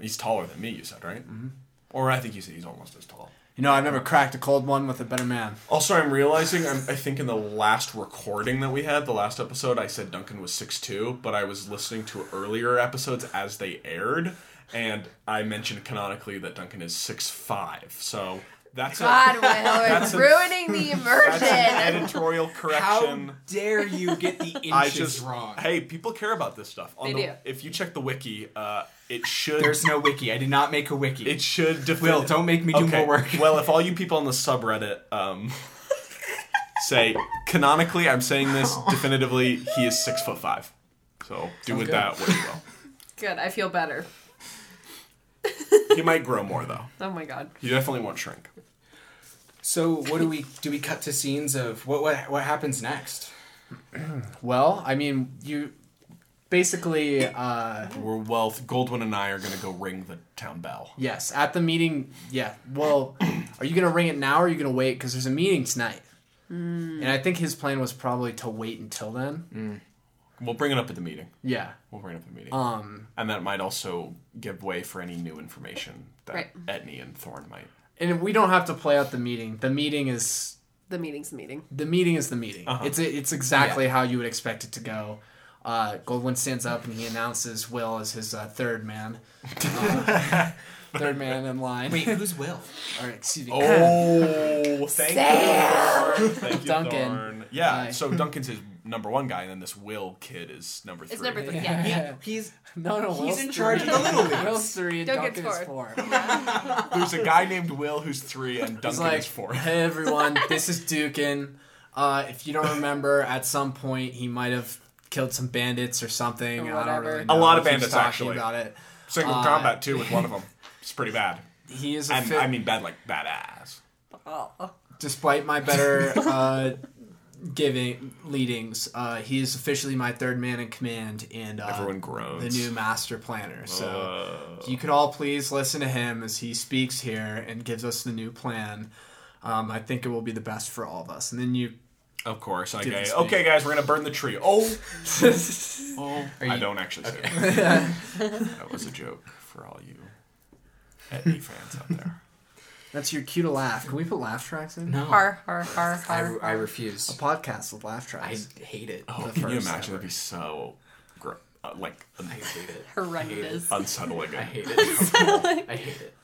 he's 0.00 0.16
taller 0.16 0.46
than 0.46 0.58
me. 0.58 0.70
You 0.70 0.84
said 0.84 1.04
right? 1.04 1.20
Mm-hmm. 1.22 1.48
Or 1.90 2.10
I 2.10 2.18
think 2.18 2.34
you 2.34 2.40
said 2.40 2.54
he's 2.54 2.64
almost 2.64 2.96
as 2.96 3.04
tall. 3.04 3.30
You 3.58 3.62
know, 3.62 3.72
I've 3.72 3.82
never 3.82 3.98
cracked 3.98 4.36
a 4.36 4.38
cold 4.38 4.68
one 4.68 4.86
with 4.86 5.00
a 5.00 5.04
better 5.04 5.24
man. 5.24 5.56
Also, 5.68 5.96
I'm 5.96 6.12
realizing 6.12 6.64
I'm, 6.64 6.76
I 6.76 6.94
think 6.94 7.18
in 7.18 7.26
the 7.26 7.34
last 7.34 7.92
recording 7.92 8.60
that 8.60 8.70
we 8.70 8.84
had, 8.84 9.04
the 9.04 9.12
last 9.12 9.40
episode, 9.40 9.80
I 9.80 9.88
said 9.88 10.12
Duncan 10.12 10.40
was 10.40 10.52
6'2", 10.52 11.20
but 11.20 11.34
I 11.34 11.42
was 11.42 11.68
listening 11.68 12.04
to 12.04 12.24
earlier 12.32 12.78
episodes 12.78 13.24
as 13.34 13.58
they 13.58 13.80
aired, 13.84 14.30
and 14.72 15.08
I 15.26 15.42
mentioned 15.42 15.82
canonically 15.84 16.38
that 16.38 16.54
Duncan 16.54 16.82
is 16.82 16.94
6'5". 16.94 17.90
So 17.90 18.38
that's 18.74 19.00
God, 19.00 19.38
a 19.38 19.40
Will, 19.40 20.02
it's 20.02 20.14
a- 20.14 20.18
ruining 20.18 20.70
the 20.70 20.90
that's 21.04 21.42
an 21.42 21.48
immersion. 21.48 21.96
editorial 21.96 22.46
correction. 22.54 23.28
How 23.28 23.34
dare 23.48 23.84
you 23.84 24.14
get 24.14 24.38
the 24.38 24.52
inches 24.52 24.72
I 24.72 24.88
just 24.88 25.26
wrong? 25.26 25.56
hey, 25.58 25.80
people 25.80 26.12
care 26.12 26.32
about 26.32 26.54
this 26.54 26.68
stuff. 26.68 26.94
On 26.96 27.08
They 27.08 27.12
the, 27.12 27.26
do. 27.26 27.32
If 27.44 27.64
you 27.64 27.70
check 27.70 27.92
the 27.92 28.00
wiki, 28.00 28.46
uh, 28.54 28.84
it 29.08 29.26
should 29.26 29.62
There's 29.62 29.84
no 29.84 29.98
wiki. 29.98 30.32
I 30.32 30.38
did 30.38 30.48
not 30.50 30.70
make 30.70 30.90
a 30.90 30.96
wiki. 30.96 31.28
it 31.28 31.40
should 31.40 31.84
defend. 31.84 32.02
Will, 32.02 32.22
don't 32.22 32.44
make 32.46 32.64
me 32.64 32.72
do 32.72 32.84
Okay, 32.84 32.98
more 32.98 33.06
work. 33.08 33.28
well, 33.40 33.58
if 33.58 33.68
all 33.68 33.80
you 33.80 33.92
people 34.02 34.18
on 34.18 34.24
the 34.24 34.30
subreddit 34.32 35.00
um, 35.12 35.50
say 36.86 37.16
canonically, 37.46 38.08
I'm 38.08 38.20
saying 38.20 38.52
this 38.52 38.76
definitively, 38.90 39.56
he 39.76 39.86
is 39.86 40.02
six 40.04 40.22
foot 40.22 40.38
five. 40.38 40.72
So 41.26 41.50
do 41.66 41.76
with 41.76 41.86
good. 41.88 41.94
that 41.94 42.18
what 42.20 42.28
you 42.28 42.34
will. 42.34 42.62
Good, 43.16 43.38
I 43.38 43.48
feel 43.48 43.68
better. 43.68 44.06
He 45.94 46.02
might 46.02 46.22
grow 46.24 46.42
more 46.44 46.64
though. 46.64 46.82
Oh 47.00 47.10
my 47.10 47.24
god. 47.24 47.50
He 47.60 47.68
definitely 47.68 48.00
won't 48.00 48.18
shrink. 48.18 48.48
So 49.62 49.96
what 49.96 50.18
do 50.18 50.28
we 50.28 50.44
do? 50.62 50.70
We 50.70 50.78
cut 50.78 51.02
to 51.02 51.12
scenes 51.12 51.54
of 51.56 51.86
what 51.86 52.02
what 52.02 52.30
what 52.30 52.44
happens 52.44 52.80
next? 52.82 53.30
Well, 54.42 54.82
I 54.86 54.94
mean, 54.94 55.32
you 55.42 55.72
basically, 56.50 57.26
uh, 57.26 57.88
We're 58.00 58.16
well. 58.16 58.50
Goldwyn 58.52 59.02
and 59.02 59.14
I 59.14 59.30
are 59.30 59.38
gonna 59.38 59.56
go 59.56 59.70
ring 59.70 60.04
the 60.08 60.18
town 60.36 60.60
bell. 60.60 60.92
yes, 60.96 61.32
at 61.32 61.52
the 61.52 61.60
meeting. 61.60 62.10
Yeah. 62.30 62.54
Well, 62.72 63.16
are 63.58 63.64
you 63.64 63.74
gonna 63.74 63.90
ring 63.92 64.08
it 64.08 64.16
now 64.18 64.40
or 64.40 64.44
are 64.44 64.48
you 64.48 64.56
gonna 64.56 64.70
wait? 64.70 64.94
Because 64.94 65.12
there's 65.12 65.26
a 65.26 65.30
meeting 65.30 65.64
tonight. 65.64 66.00
And 66.50 67.06
I 67.06 67.18
think 67.18 67.36
his 67.36 67.54
plan 67.54 67.78
was 67.78 67.92
probably 67.92 68.32
to 68.34 68.48
wait 68.48 68.80
until 68.80 69.12
then. 69.12 69.80
We'll 70.40 70.54
bring 70.54 70.72
it 70.72 70.78
up 70.78 70.88
at 70.88 70.94
the 70.94 71.02
meeting. 71.02 71.26
Yeah. 71.42 71.72
We'll 71.90 72.00
bring 72.00 72.14
it 72.14 72.18
up 72.20 72.22
at 72.22 72.28
the 72.28 72.34
meeting. 72.34 72.54
Um, 72.54 73.08
and 73.18 73.28
that 73.28 73.42
might 73.42 73.60
also 73.60 74.14
give 74.40 74.62
way 74.62 74.82
for 74.82 75.02
any 75.02 75.16
new 75.16 75.38
information 75.38 76.04
that 76.26 76.34
Right. 76.34 76.66
Etney 76.66 77.02
and 77.02 77.14
Thorn 77.18 77.46
might. 77.50 77.66
and 78.00 78.20
we 78.22 78.32
don't 78.32 78.48
have 78.50 78.64
to 78.66 78.74
play 78.74 78.96
out 78.96 79.10
the 79.10 79.18
meeting. 79.18 79.58
The 79.58 79.68
meeting 79.68 80.08
is 80.08 80.56
The 80.88 80.98
meeting's 80.98 81.28
the 81.30 81.36
meeting. 81.36 81.64
the 81.70 81.84
meeting 81.84 82.14
is 82.14 82.30
the 82.30 82.36
meeting. 82.36 82.64
It's 82.82 82.98
it's 82.98 83.32
exactly 83.32 83.88
how 83.88 84.02
you 84.02 84.16
would 84.16 84.26
expect 84.26 84.64
it 84.64 84.72
to 84.72 84.80
go. 84.80 85.18
Uh, 85.68 85.98
Goldwyn 86.06 86.34
stands 86.34 86.64
up 86.64 86.86
and 86.86 86.94
he 86.94 87.04
announces 87.06 87.70
Will 87.70 87.98
as 87.98 88.12
his 88.12 88.32
uh, 88.32 88.46
third 88.46 88.86
man, 88.86 89.18
Uh, 89.44 90.50
third 90.96 91.18
man 91.18 91.44
in 91.44 91.58
line. 91.58 91.90
Wait, 91.90 92.04
who's 92.04 92.34
Will? 92.38 92.58
or 93.02 93.10
excuse 93.10 93.46
me. 93.46 93.52
Oh, 93.54 94.86
thank 94.88 95.10
you, 95.14 96.16
Thorn. 96.24 96.34
Thank 96.34 96.60
you, 96.62 96.66
Duncan. 96.66 97.08
Thorn. 97.08 97.44
Yeah, 97.50 97.70
Hi. 97.70 97.90
so 97.90 98.10
Duncan's 98.10 98.46
his 98.46 98.58
number 98.82 99.10
one 99.10 99.26
guy, 99.26 99.42
and 99.42 99.50
then 99.50 99.60
this 99.60 99.76
Will 99.76 100.16
kid 100.20 100.50
is 100.50 100.80
number 100.86 101.04
three. 101.04 101.14
It's 101.16 101.22
number 101.22 101.42
three. 101.44 101.56
Yeah. 101.56 101.86
Yeah. 101.86 102.12
He's 102.22 102.50
No, 102.74 103.00
no, 103.02 103.12
He's 103.12 103.20
Will's 103.20 103.38
in 103.40 103.44
three. 103.46 103.52
charge 103.54 103.80
of 103.82 103.86
the 103.88 103.98
Little 103.98 104.22
Leagues. 104.24 104.42
Will's 104.44 104.74
three 104.74 104.98
and 105.00 105.06
Duncan's 105.06 105.36
Duncan 105.44 105.60
is 105.60 105.66
four. 105.66 105.92
There's 106.94 107.12
a 107.12 107.22
guy 107.22 107.44
named 107.44 107.70
Will 107.72 108.00
who's 108.00 108.22
three, 108.22 108.60
and 108.60 108.70
He's 108.70 108.80
Duncan 108.80 109.00
like, 109.02 109.18
is 109.18 109.26
four. 109.26 109.52
hey 109.52 109.82
everyone, 109.82 110.38
this 110.48 110.70
is 110.70 110.80
Dukin. 110.80 111.56
Uh, 111.94 112.24
if 112.30 112.46
you 112.46 112.54
don't 112.54 112.76
remember, 112.76 113.20
at 113.20 113.44
some 113.44 113.74
point 113.74 114.14
he 114.14 114.28
might 114.28 114.52
have 114.52 114.78
killed 115.10 115.32
some 115.32 115.46
bandits 115.48 116.02
or 116.02 116.08
something. 116.08 116.60
Or 116.60 116.62
I 116.62 116.66
don't 116.66 116.76
whatever. 116.76 117.10
really 117.16 117.24
A 117.28 117.34
lot 117.34 117.58
of 117.58 117.64
He 117.64 117.70
keeps 117.70 117.82
bandits, 117.82 117.92
talking 117.92 118.08
actually. 118.08 118.36
About 118.36 118.54
it. 118.54 118.76
Single 119.08 119.34
uh, 119.34 119.44
combat 119.44 119.82
too 119.82 119.98
with 119.98 120.10
one 120.10 120.24
of 120.24 120.30
them. 120.36 120.42
It's 120.82 120.92
pretty 120.92 121.12
bad. 121.12 121.38
He 121.68 121.96
is 121.96 122.10
a 122.10 122.14
And 122.14 122.26
fit- 122.26 122.42
I 122.42 122.46
mean 122.46 122.64
bad 122.64 122.82
like 122.82 122.94
badass. 123.08 123.80
despite 124.98 125.44
my 125.46 125.60
better 125.60 126.12
uh, 126.16 126.70
giving 127.54 128.14
leadings, 128.24 128.88
uh, 128.94 129.16
he 129.16 129.40
is 129.40 129.54
officially 129.54 129.94
my 129.94 130.12
third 130.12 130.38
man 130.38 130.60
in 130.60 130.68
command 130.68 131.26
and 131.32 131.60
uh, 131.60 131.68
Everyone 131.72 132.00
groans. 132.00 132.42
the 132.42 132.50
new 132.62 132.70
master 132.72 133.18
planner. 133.18 133.66
So 133.66 133.86
Uh, 134.60 134.64
you 134.66 134.76
could 134.76 134.90
all 134.90 135.12
please 135.12 135.52
listen 135.52 135.80
to 135.80 135.88
him 135.88 136.22
as 136.22 136.38
he 136.38 136.52
speaks 136.54 137.00
here 137.00 137.44
and 137.46 137.64
gives 137.64 137.84
us 137.84 138.02
the 138.02 138.12
new 138.12 138.30
plan. 138.32 138.90
Um, 139.42 139.70
I 139.70 139.78
think 139.78 140.04
it 140.04 140.08
will 140.08 140.22
be 140.22 140.32
the 140.32 140.40
best 140.40 140.70
for 140.70 140.84
all 140.84 141.02
of 141.02 141.10
us. 141.10 141.30
And 141.30 141.40
then 141.40 141.54
you, 141.54 141.74
of 142.26 142.40
course. 142.40 142.72
Give 142.74 142.80
Okay. 142.94 143.10
Okay, 143.12 143.44
guys, 143.44 143.64
we're 143.64 143.74
gonna 143.74 143.86
burn 143.86 144.04
the 144.04 144.10
tree. 144.10 144.38
Oh. 144.40 144.68
oh. 145.98 146.28
Are 146.40 146.46
I 146.48 146.58
don't 146.58 146.78
actually 146.78 147.10
say 147.10 147.20
that. 147.22 147.90
that 148.18 148.70
was 148.72 148.86
a 148.86 148.90
joke 148.90 149.26
for 149.28 149.64
all 149.66 149.80
you 149.86 149.94
Etney 151.10 151.40
fans 151.40 151.76
out 151.80 151.88
there. 151.88 152.20
that's 152.92 153.12
your 153.12 153.22
cue 153.22 153.42
to 153.44 153.50
laugh. 153.50 153.86
Can 153.86 153.96
we 153.96 154.04
put 154.04 154.18
laugh 154.18 154.46
tracks 154.46 154.76
in? 154.76 154.90
No, 154.90 155.04
Har 155.04 155.40
har 155.46 155.62
har 155.62 155.92
I, 156.08 156.16
har. 156.18 156.38
I 156.44 156.52
A 156.52 156.56
refuse. 156.58 157.08
A 157.08 157.12
podcast 157.14 157.72
with 157.72 157.82
laugh 157.84 158.06
tracks. 158.06 158.48
I 158.60 158.64
hate 158.64 158.90
it. 158.90 159.04
Oh, 159.08 159.26
The 159.28 159.40
can 159.40 159.50
you 159.50 159.58
imagine? 159.58 159.72
ever. 159.74 159.86
That'd 159.92 160.02
be 160.02 160.08
so, 160.10 160.74
gr- 161.18 161.32
uh, 161.64 161.70
like, 161.78 162.04
I 162.20 162.24
hate 162.24 162.68
it. 162.68 162.84
Horrendous. 162.94 163.68
unsettling. 163.70 164.34
I 164.36 164.42
hate 164.42 164.66
it. 164.68 164.74
I 165.68 165.76
hate 165.76 166.00
it. 166.02 166.14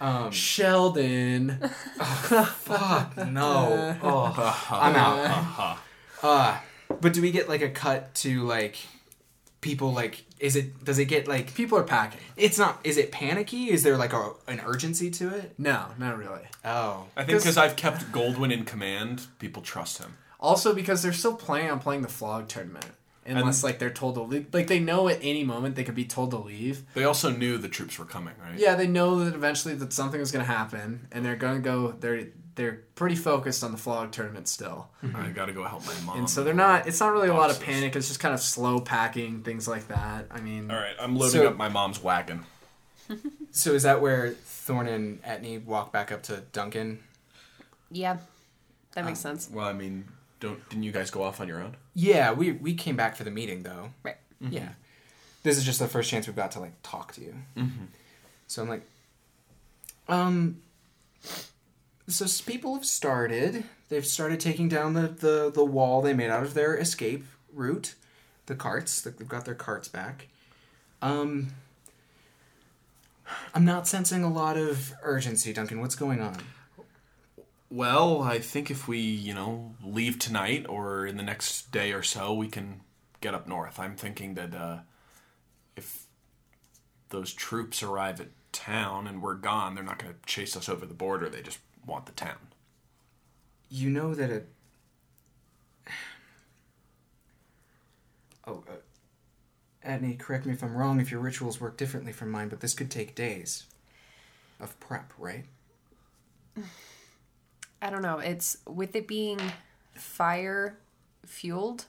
Um, 0.00 0.30
Sheldon. 0.32 1.58
Oh, 2.00 2.54
fuck 2.58 3.16
no. 3.28 3.96
Oh, 4.02 4.66
I'm 4.70 4.96
out. 4.96 5.78
Uh, 6.22 6.58
but 7.00 7.12
do 7.12 7.22
we 7.22 7.30
get 7.30 7.48
like 7.48 7.62
a 7.62 7.70
cut 7.70 8.14
to 8.16 8.42
like 8.44 8.76
people 9.60 9.92
like? 9.92 10.24
Is 10.40 10.56
it? 10.56 10.84
Does 10.84 10.98
it 10.98 11.06
get 11.06 11.26
like? 11.28 11.54
People 11.54 11.78
are 11.78 11.84
packing. 11.84 12.20
It's 12.36 12.58
not. 12.58 12.80
Is 12.84 12.98
it 12.98 13.12
panicky? 13.12 13.70
Is 13.70 13.82
there 13.82 13.96
like 13.96 14.12
a 14.12 14.32
an 14.46 14.60
urgency 14.64 15.10
to 15.12 15.34
it? 15.34 15.54
No, 15.58 15.86
not 15.98 16.18
really. 16.18 16.42
Oh, 16.64 17.06
I 17.16 17.24
think 17.24 17.38
because 17.38 17.56
I've 17.56 17.76
kept 17.76 18.12
Goldwyn 18.12 18.52
in 18.52 18.64
command, 18.64 19.26
people 19.38 19.62
trust 19.62 19.98
him. 19.98 20.16
Also, 20.40 20.74
because 20.74 21.02
they're 21.02 21.12
still 21.12 21.34
planning 21.36 21.70
on 21.70 21.78
playing 21.80 22.02
the 22.02 22.08
flog 22.08 22.48
tournament, 22.48 22.86
unless 23.26 23.64
like 23.64 23.78
they're 23.78 23.90
told 23.90 24.14
to 24.16 24.22
leave. 24.22 24.46
Like 24.52 24.66
they 24.66 24.78
know 24.80 25.08
at 25.08 25.18
any 25.22 25.44
moment 25.44 25.76
they 25.76 25.84
could 25.84 25.94
be 25.94 26.04
told 26.04 26.30
to 26.32 26.38
leave. 26.38 26.82
They 26.94 27.04
also 27.04 27.30
knew 27.30 27.58
the 27.58 27.68
troops 27.68 27.98
were 27.98 28.04
coming, 28.04 28.34
right? 28.42 28.58
Yeah, 28.58 28.74
they 28.74 28.86
know 28.86 29.24
that 29.24 29.34
eventually 29.34 29.74
that 29.74 29.92
something 29.92 30.20
is 30.20 30.30
going 30.32 30.44
to 30.44 30.50
happen, 30.50 31.08
and 31.12 31.24
they're 31.24 31.36
going 31.36 31.56
to 31.56 31.62
go. 31.62 31.92
They're 31.92 32.28
they're 32.54 32.82
pretty 32.94 33.16
focused 33.16 33.64
on 33.64 33.72
the 33.72 33.78
flog 33.78 34.12
tournament 34.12 34.46
still, 34.48 34.88
I 35.14 35.30
gotta 35.30 35.52
go 35.52 35.64
help 35.64 35.84
my 35.86 35.94
mom. 36.06 36.18
and 36.18 36.30
so 36.30 36.44
they're 36.44 36.54
not. 36.54 36.86
It's 36.86 37.00
not 37.00 37.12
really 37.12 37.28
a 37.28 37.34
lot 37.34 37.50
of 37.50 37.60
panic. 37.60 37.96
It's 37.96 38.08
just 38.08 38.20
kind 38.20 38.32
of 38.32 38.40
slow 38.40 38.80
packing 38.80 39.42
things 39.42 39.66
like 39.66 39.88
that. 39.88 40.26
I 40.30 40.40
mean, 40.40 40.70
All 40.70 40.76
right, 40.76 40.94
I'm 41.00 41.16
loading 41.16 41.40
So- 41.40 41.48
up 41.48 41.56
my 41.56 41.68
mom's 41.68 42.02
wagon. 42.02 42.44
so 43.50 43.72
is 43.72 43.82
that 43.82 44.00
where 44.00 44.30
Thorn 44.30 44.86
and 44.86 45.22
Etney 45.22 45.62
walk 45.64 45.92
back 45.92 46.10
up 46.12 46.22
to 46.24 46.42
Duncan? 46.52 47.00
Yeah, 47.90 48.18
that 48.92 49.04
makes 49.04 49.18
uh, 49.24 49.30
sense. 49.30 49.50
Well, 49.50 49.66
I 49.66 49.72
mean, 49.72 50.04
don't 50.40 50.66
didn't 50.68 50.84
you 50.84 50.92
guys 50.92 51.10
go 51.10 51.22
off 51.22 51.40
on 51.40 51.48
your 51.48 51.60
own? 51.60 51.76
Yeah, 51.94 52.32
we 52.32 52.52
we 52.52 52.74
came 52.74 52.96
back 52.96 53.16
for 53.16 53.24
the 53.24 53.30
meeting 53.30 53.62
though. 53.62 53.90
Right. 54.02 54.16
Yeah, 54.40 54.70
this 55.42 55.56
is 55.56 55.64
just 55.64 55.78
the 55.78 55.88
first 55.88 56.10
chance 56.10 56.26
we've 56.26 56.36
got 56.36 56.50
to 56.52 56.60
like 56.60 56.74
talk 56.82 57.12
to 57.14 57.20
you. 57.22 57.34
So 58.46 58.62
I'm 58.62 58.68
like, 58.68 58.82
um, 60.08 60.60
so 62.08 62.26
people 62.44 62.74
have 62.74 62.84
started. 62.84 63.64
They've 63.88 64.04
started 64.04 64.40
taking 64.40 64.68
down 64.68 64.94
the 64.94 65.08
the 65.08 65.50
the 65.54 65.64
wall 65.64 66.02
they 66.02 66.14
made 66.14 66.30
out 66.30 66.42
of 66.42 66.54
their 66.54 66.76
escape 66.76 67.24
route, 67.52 67.94
the 68.46 68.54
carts. 68.54 69.00
They've 69.00 69.28
got 69.28 69.44
their 69.44 69.54
carts 69.54 69.88
back. 69.88 70.28
Um, 71.00 71.48
I'm 73.54 73.64
not 73.64 73.86
sensing 73.86 74.22
a 74.22 74.30
lot 74.30 74.56
of 74.56 74.92
urgency, 75.02 75.52
Duncan. 75.52 75.80
What's 75.80 75.94
going 75.94 76.20
on? 76.20 76.38
Well, 77.74 78.22
I 78.22 78.38
think 78.38 78.70
if 78.70 78.86
we, 78.86 78.98
you 79.00 79.34
know, 79.34 79.74
leave 79.82 80.20
tonight 80.20 80.64
or 80.68 81.04
in 81.04 81.16
the 81.16 81.24
next 81.24 81.72
day 81.72 81.90
or 81.90 82.04
so, 82.04 82.32
we 82.32 82.46
can 82.46 82.82
get 83.20 83.34
up 83.34 83.48
north. 83.48 83.80
I'm 83.80 83.96
thinking 83.96 84.34
that 84.34 84.54
uh, 84.54 84.78
if 85.74 86.04
those 87.08 87.32
troops 87.32 87.82
arrive 87.82 88.20
at 88.20 88.28
town 88.52 89.08
and 89.08 89.20
we're 89.20 89.34
gone, 89.34 89.74
they're 89.74 89.82
not 89.82 89.98
going 89.98 90.14
to 90.14 90.20
chase 90.24 90.56
us 90.56 90.68
over 90.68 90.86
the 90.86 90.94
border. 90.94 91.28
They 91.28 91.42
just 91.42 91.58
want 91.84 92.06
the 92.06 92.12
town. 92.12 92.36
You 93.68 93.90
know 93.90 94.14
that 94.14 94.30
it. 94.30 94.48
Oh, 98.46 98.62
uh, 98.68 99.88
Etney, 99.88 100.16
correct 100.16 100.46
me 100.46 100.52
if 100.52 100.62
I'm 100.62 100.76
wrong 100.76 101.00
if 101.00 101.10
your 101.10 101.18
rituals 101.18 101.60
work 101.60 101.76
differently 101.76 102.12
from 102.12 102.30
mine, 102.30 102.50
but 102.50 102.60
this 102.60 102.74
could 102.74 102.90
take 102.90 103.16
days 103.16 103.64
of 104.60 104.78
prep, 104.78 105.12
right? 105.18 105.46
I 107.82 107.90
don't 107.90 108.02
know. 108.02 108.18
It's 108.18 108.58
with 108.66 108.96
it 108.96 109.06
being 109.06 109.40
fire 109.94 110.78
fueled. 111.26 111.86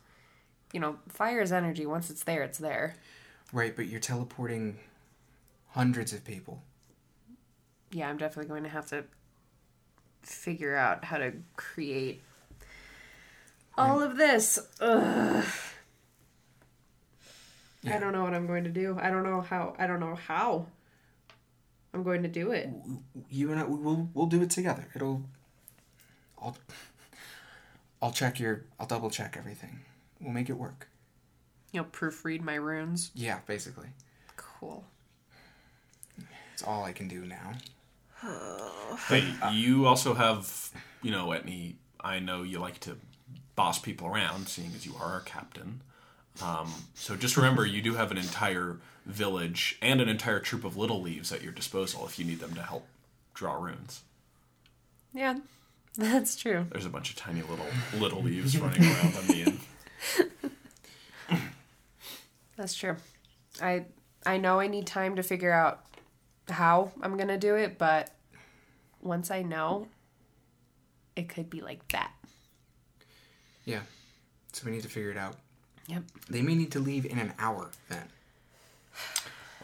You 0.73 0.79
know, 0.79 0.97
fire 1.07 1.41
is 1.41 1.51
energy. 1.51 1.85
Once 1.85 2.09
it's 2.09 2.23
there, 2.23 2.43
it's 2.43 2.57
there. 2.57 2.95
Right, 3.53 3.75
but 3.75 3.87
you're 3.87 3.99
teleporting 3.99 4.77
hundreds 5.69 6.11
of 6.13 6.25
people. 6.25 6.61
Yeah, 7.91 8.09
I'm 8.09 8.17
definitely 8.17 8.49
going 8.49 8.63
to 8.63 8.69
have 8.69 8.87
to 8.87 9.05
figure 10.23 10.75
out 10.75 11.05
how 11.05 11.17
to 11.17 11.33
create 11.55 12.21
all 13.77 14.01
of 14.01 14.17
this. 14.17 14.59
Ugh. 14.81 15.45
I 17.87 17.99
don't 17.99 18.13
know 18.13 18.23
what 18.23 18.33
I'm 18.33 18.47
going 18.47 18.63
to 18.63 18.69
do. 18.69 18.97
I 18.99 19.09
don't 19.09 19.23
know 19.23 19.41
how. 19.41 19.75
I 19.77 19.85
don't 19.85 19.99
know 19.99 20.15
how 20.15 20.65
I'm 21.93 22.03
going 22.03 22.23
to 22.23 22.27
do 22.27 22.51
it. 22.51 22.69
You 23.29 23.51
and 23.51 23.59
I, 23.59 23.63
we'll 23.63 24.09
we'll 24.13 24.25
do 24.25 24.41
it 24.41 24.49
together. 24.49 24.87
It'll. 24.95 25.21
I'll. 26.41 26.57
I'll 28.01 28.11
check 28.11 28.39
your. 28.39 28.65
I'll 28.79 28.87
double 28.87 29.09
check 29.09 29.35
everything. 29.37 29.79
We'll 30.19 30.33
make 30.33 30.49
it 30.49 30.53
work. 30.57 30.87
You'll 31.71 31.85
proofread 31.85 32.41
my 32.41 32.55
runes. 32.55 33.11
Yeah, 33.13 33.39
basically. 33.45 33.89
Cool. 34.37 34.85
It's 36.53 36.63
all 36.63 36.85
I 36.85 36.93
can 36.93 37.07
do 37.07 37.25
now. 37.25 37.53
Hey, 39.09 39.25
you 39.51 39.87
also 39.87 40.13
have, 40.13 40.71
you 41.01 41.11
know, 41.11 41.27
Etney, 41.27 41.73
I 41.99 42.19
know 42.19 42.43
you 42.43 42.59
like 42.59 42.79
to 42.81 42.95
boss 43.55 43.77
people 43.77 44.07
around, 44.07 44.47
seeing 44.47 44.71
as 44.73 44.85
you 44.85 44.93
are 44.97 45.11
our 45.11 45.19
captain. 45.21 45.81
Um, 46.41 46.71
so 46.93 47.17
just 47.17 47.35
remember, 47.35 47.65
you 47.65 47.81
do 47.81 47.95
have 47.95 48.11
an 48.11 48.17
entire 48.17 48.77
village 49.05 49.77
and 49.81 49.99
an 49.99 50.07
entire 50.07 50.39
troop 50.39 50.63
of 50.63 50.77
little 50.77 51.01
leaves 51.01 51.33
at 51.33 51.41
your 51.41 51.51
disposal 51.51 52.05
if 52.05 52.17
you 52.17 52.23
need 52.23 52.39
them 52.39 52.53
to 52.53 52.61
help 52.61 52.87
draw 53.33 53.61
runes. 53.61 54.03
Yeah, 55.13 55.35
that's 55.97 56.35
true. 56.35 56.65
There's 56.71 56.85
a 56.85 56.89
bunch 56.89 57.09
of 57.11 57.15
tiny 57.15 57.41
little 57.41 57.65
little 57.97 58.21
leaves 58.21 58.57
running 58.57 58.83
around 58.83 59.15
on 59.17 59.27
the 59.27 59.43
end. 59.43 59.59
That's 62.57 62.73
true. 62.73 62.95
I 63.61 63.85
I 64.25 64.37
know 64.37 64.59
I 64.59 64.67
need 64.67 64.87
time 64.87 65.15
to 65.17 65.23
figure 65.23 65.51
out 65.51 65.83
how 66.49 66.91
I'm 67.01 67.17
gonna 67.17 67.37
do 67.37 67.55
it, 67.55 67.77
but 67.77 68.11
once 69.01 69.29
I 69.29 69.41
know, 69.41 69.87
it 71.15 71.27
could 71.29 71.49
be 71.49 71.61
like 71.61 71.85
that. 71.89 72.11
Yeah. 73.65 73.81
So 74.53 74.63
we 74.65 74.71
need 74.71 74.83
to 74.83 74.89
figure 74.89 75.11
it 75.11 75.17
out. 75.17 75.35
Yep. 75.87 76.03
They 76.29 76.41
may 76.41 76.55
need 76.55 76.71
to 76.71 76.79
leave 76.79 77.05
in 77.05 77.19
an 77.19 77.33
hour 77.37 77.69
then. 77.89 78.07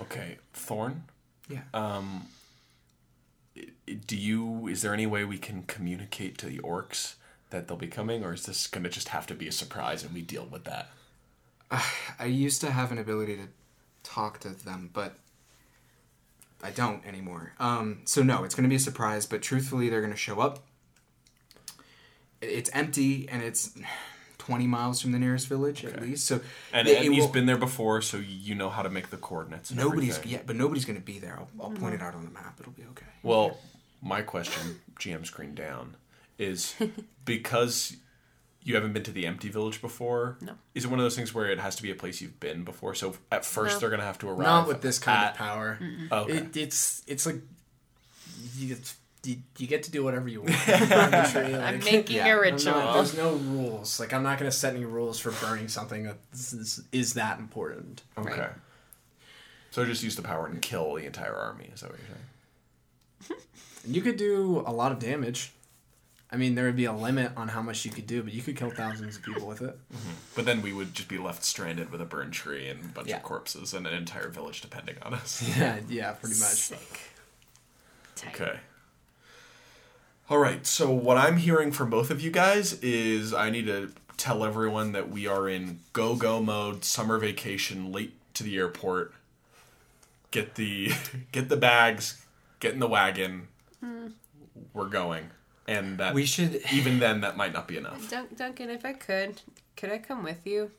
Okay, 0.02 0.38
Thorn, 0.54 1.04
Yeah. 1.48 1.62
um, 1.74 2.28
i- 2.28 2.41
do 4.06 4.16
you? 4.16 4.68
Is 4.68 4.82
there 4.82 4.94
any 4.94 5.06
way 5.06 5.26
we 5.26 5.38
can 5.38 5.64
communicate 5.64 6.38
to 6.40 6.46
the 6.46 6.60
orcs 6.60 7.16
that 7.50 7.68
they'll 7.68 7.78
be 7.78 7.88
coming, 7.88 8.24
or 8.24 8.34
is 8.34 8.46
this 8.46 8.68
going 8.68 8.84
to 8.84 8.90
just 8.90 9.10
have 9.10 9.28
to 9.28 9.34
be 9.34 9.48
a 9.48 9.52
surprise 9.52 10.04
and 10.04 10.14
we 10.14 10.22
deal 10.22 10.46
with 10.46 10.64
that? 10.66 10.90
I 12.20 12.26
used 12.26 12.62
to 12.62 12.72
have 12.72 12.92
an 12.92 12.98
ability 12.98 13.36
to 13.38 13.48
talk 14.04 14.40
to 14.40 14.50
them, 14.50 14.90
but 14.94 15.16
I 16.64 16.72
don't 16.72 17.06
anymore. 17.06 17.54
Um, 17.60 18.02
so 18.06 18.24
no, 18.24 18.44
it's 18.44 18.56
going 18.56 18.64
to 18.64 18.70
be 18.70 18.76
a 18.76 18.80
surprise. 18.80 19.26
But 19.26 19.42
truthfully, 19.42 19.90
they're 19.90 20.02
going 20.02 20.14
to 20.14 20.18
show 20.18 20.40
up. 20.40 20.60
It's 22.42 22.70
empty 22.74 23.30
and 23.30 23.44
it's 23.44 23.72
twenty 24.42 24.66
miles 24.66 25.00
from 25.02 25.12
the 25.12 25.20
nearest 25.20 25.48
village 25.48 25.86
at 25.86 26.02
least. 26.02 26.26
So 26.26 26.42
And, 26.74 26.88
they- 26.88 26.98
and 26.98 27.06
it 27.06 27.12
he's 27.12 27.26
will- 27.26 27.32
been 27.32 27.46
there 27.46 27.58
before, 27.58 28.02
so 28.02 28.18
you 28.18 28.56
know 28.56 28.70
how 28.72 28.82
to 28.82 28.90
make 28.90 29.12
the 29.12 29.18
coordinates. 29.18 29.70
And 29.70 29.78
nobody's 29.80 30.18
everything. 30.18 30.32
yeah, 30.40 30.44
but 30.48 30.56
nobody's 30.56 30.84
going 30.86 30.98
to 31.00 31.06
be 31.06 31.20
there. 31.20 31.36
I'll, 31.38 31.48
I'll 31.62 31.70
mm-hmm. 31.70 31.82
point 31.84 31.94
it 31.96 32.02
out 32.02 32.16
on 32.16 32.26
the 32.26 32.32
map. 32.32 32.58
It'll 32.60 32.72
be 32.72 32.84
okay. 32.92 33.06
Well, 33.22 33.58
my 34.02 34.24
question, 34.24 34.80
GM 35.00 35.28
screen 35.28 35.54
down, 35.54 35.96
is 36.40 36.74
because 37.26 37.96
you 38.64 38.74
haven't 38.76 38.94
been 38.94 39.04
to 39.04 39.12
the 39.12 39.26
empty 39.28 39.50
village 39.50 39.80
before. 39.80 40.38
No. 40.42 40.54
Is 40.74 40.86
it 40.86 40.88
one 40.90 41.00
of 41.00 41.04
those 41.06 41.16
things 41.16 41.34
where 41.36 41.48
it 41.52 41.60
has 41.60 41.76
to 41.76 41.84
be 41.84 41.92
a 41.92 41.96
place 41.96 42.20
you've 42.20 42.40
been 42.40 42.64
before? 42.64 42.96
So 42.96 43.16
at 43.32 43.46
first 43.46 43.76
No. 43.76 43.80
they're 43.80 43.90
gonna 43.92 44.04
have 44.04 44.18
to 44.20 44.28
arrive. 44.30 44.40
not 44.40 44.68
with 44.68 44.82
this 44.82 44.98
kind 44.98 45.24
at- 45.26 45.32
of 45.34 45.38
power. 45.38 45.80
Okay. 46.12 46.34
It, 46.38 46.58
it's 46.58 47.04
it's 47.08 47.26
like 47.28 47.42
you, 48.56 48.76
you, 49.24 49.38
you 49.58 49.68
get 49.68 49.84
to 49.84 49.92
do 49.92 50.04
whatever 50.04 50.28
you 50.28 50.42
want. 50.42 50.70
Arbitrary, 50.92 51.56
I'm 51.56 51.80
making 51.80 52.16
yeah. 52.16 52.28
a 52.28 52.40
ritual. 52.40 52.74
no, 52.74 52.94
there's 52.94 53.16
no 53.18 53.34
rules. 53.36 54.00
Like 54.00 54.14
I'm 54.14 54.24
not 54.24 54.40
going 54.40 54.50
to 54.50 54.56
set 54.58 54.76
any 54.76 54.86
rules 54.86 55.20
for 55.20 55.32
burning 55.46 55.68
something 55.68 56.04
that 56.04 56.18
is, 56.34 56.82
is 56.92 57.14
that 57.14 57.40
important. 57.40 58.02
okay. 58.18 58.40
Right. 58.40 58.50
So 59.70 59.86
just 59.86 60.04
use 60.04 60.16
the 60.16 60.22
power 60.22 60.48
and 60.48 60.62
kill 60.62 60.96
the 60.96 61.06
entire 61.06 61.34
army. 61.36 61.70
Is 61.74 61.82
that 61.82 61.92
what 61.92 62.00
you're 62.00 62.08
saying? 63.28 63.42
And 63.86 63.96
you 63.96 64.02
could 64.02 64.18
do 64.18 64.64
a 64.68 64.72
lot 64.74 64.92
of 64.92 65.00
damage. 65.00 65.54
I 66.34 66.38
mean, 66.38 66.56
there 66.56 66.66
would 66.66 66.76
be 66.76 66.86
a 66.86 66.94
limit 66.94 67.32
on 67.36 67.48
how 67.50 67.62
much 67.62 67.84
you 67.84 67.92
could 67.92 68.08
do, 68.08 68.24
but 68.24 68.32
you 68.34 68.42
could 68.42 68.56
kill 68.56 68.70
thousands 68.70 69.18
of 69.18 69.24
people 69.24 69.48
with 69.48 69.62
it. 69.62 69.78
Mm-hmm. 69.94 70.10
But 70.36 70.46
then 70.46 70.62
we 70.62 70.72
would 70.72 70.94
just 70.94 71.10
be 71.10 71.18
left 71.18 71.44
stranded 71.44 71.90
with 71.92 72.00
a 72.02 72.06
burned 72.06 72.32
tree 72.34 72.68
and 72.70 72.80
a 72.84 72.88
bunch 72.90 73.08
Yeah. 73.10 73.18
of 73.18 73.24
corpses 73.24 73.74
and 73.74 73.86
an 73.86 73.94
entire 73.94 74.30
village 74.30 74.62
depending 74.62 74.96
on 75.02 75.14
us. 75.14 75.42
Yeah, 75.58 75.80
yeah, 75.90 76.12
pretty 76.12 76.40
much. 76.40 76.52
Sick. 76.54 77.00
Tight. 78.16 78.42
Okay. 78.42 78.60
All 80.30 80.38
right. 80.38 80.66
So 80.66 80.90
what 80.92 81.18
I'm 81.18 81.38
hearing 81.38 81.72
from 81.72 81.90
both 81.90 82.10
of 82.10 82.22
you 82.22 82.32
guys 82.32 82.74
is 82.82 83.34
I 83.34 83.50
need 83.50 83.66
to 83.66 83.92
tell 84.18 84.44
everyone 84.44 84.92
that 84.94 85.10
we 85.10 85.28
are 85.28 85.50
in 85.50 85.80
go-go 85.94 86.42
mode, 86.42 86.86
summer 86.86 87.18
vacation, 87.18 87.92
late 87.92 88.14
to 88.36 88.44
the 88.44 88.58
airport. 88.58 89.14
Get 90.32 90.56
the 90.56 90.92
get 91.32 91.50
the 91.50 91.58
bags, 91.58 92.26
get 92.60 92.74
in 92.74 92.80
the 92.80 92.88
wagon. 92.88 93.48
Hmm. 93.80 94.08
We're 94.74 94.88
going. 94.90 95.30
And 95.68 95.98
that 95.98 96.14
We 96.14 96.26
should. 96.26 96.62
even 96.74 97.00
then 97.00 97.22
that 97.22 97.36
might 97.38 97.54
not 97.54 97.68
be 97.68 97.78
enough 97.78 98.10
Dun- 98.10 98.28
Duncan, 98.36 98.70
if 98.70 98.86
I 98.86 98.94
could, 98.94 99.42
could 99.76 99.90
I 99.92 99.98
come 99.98 100.24
with 100.24 100.46
you 100.46 100.72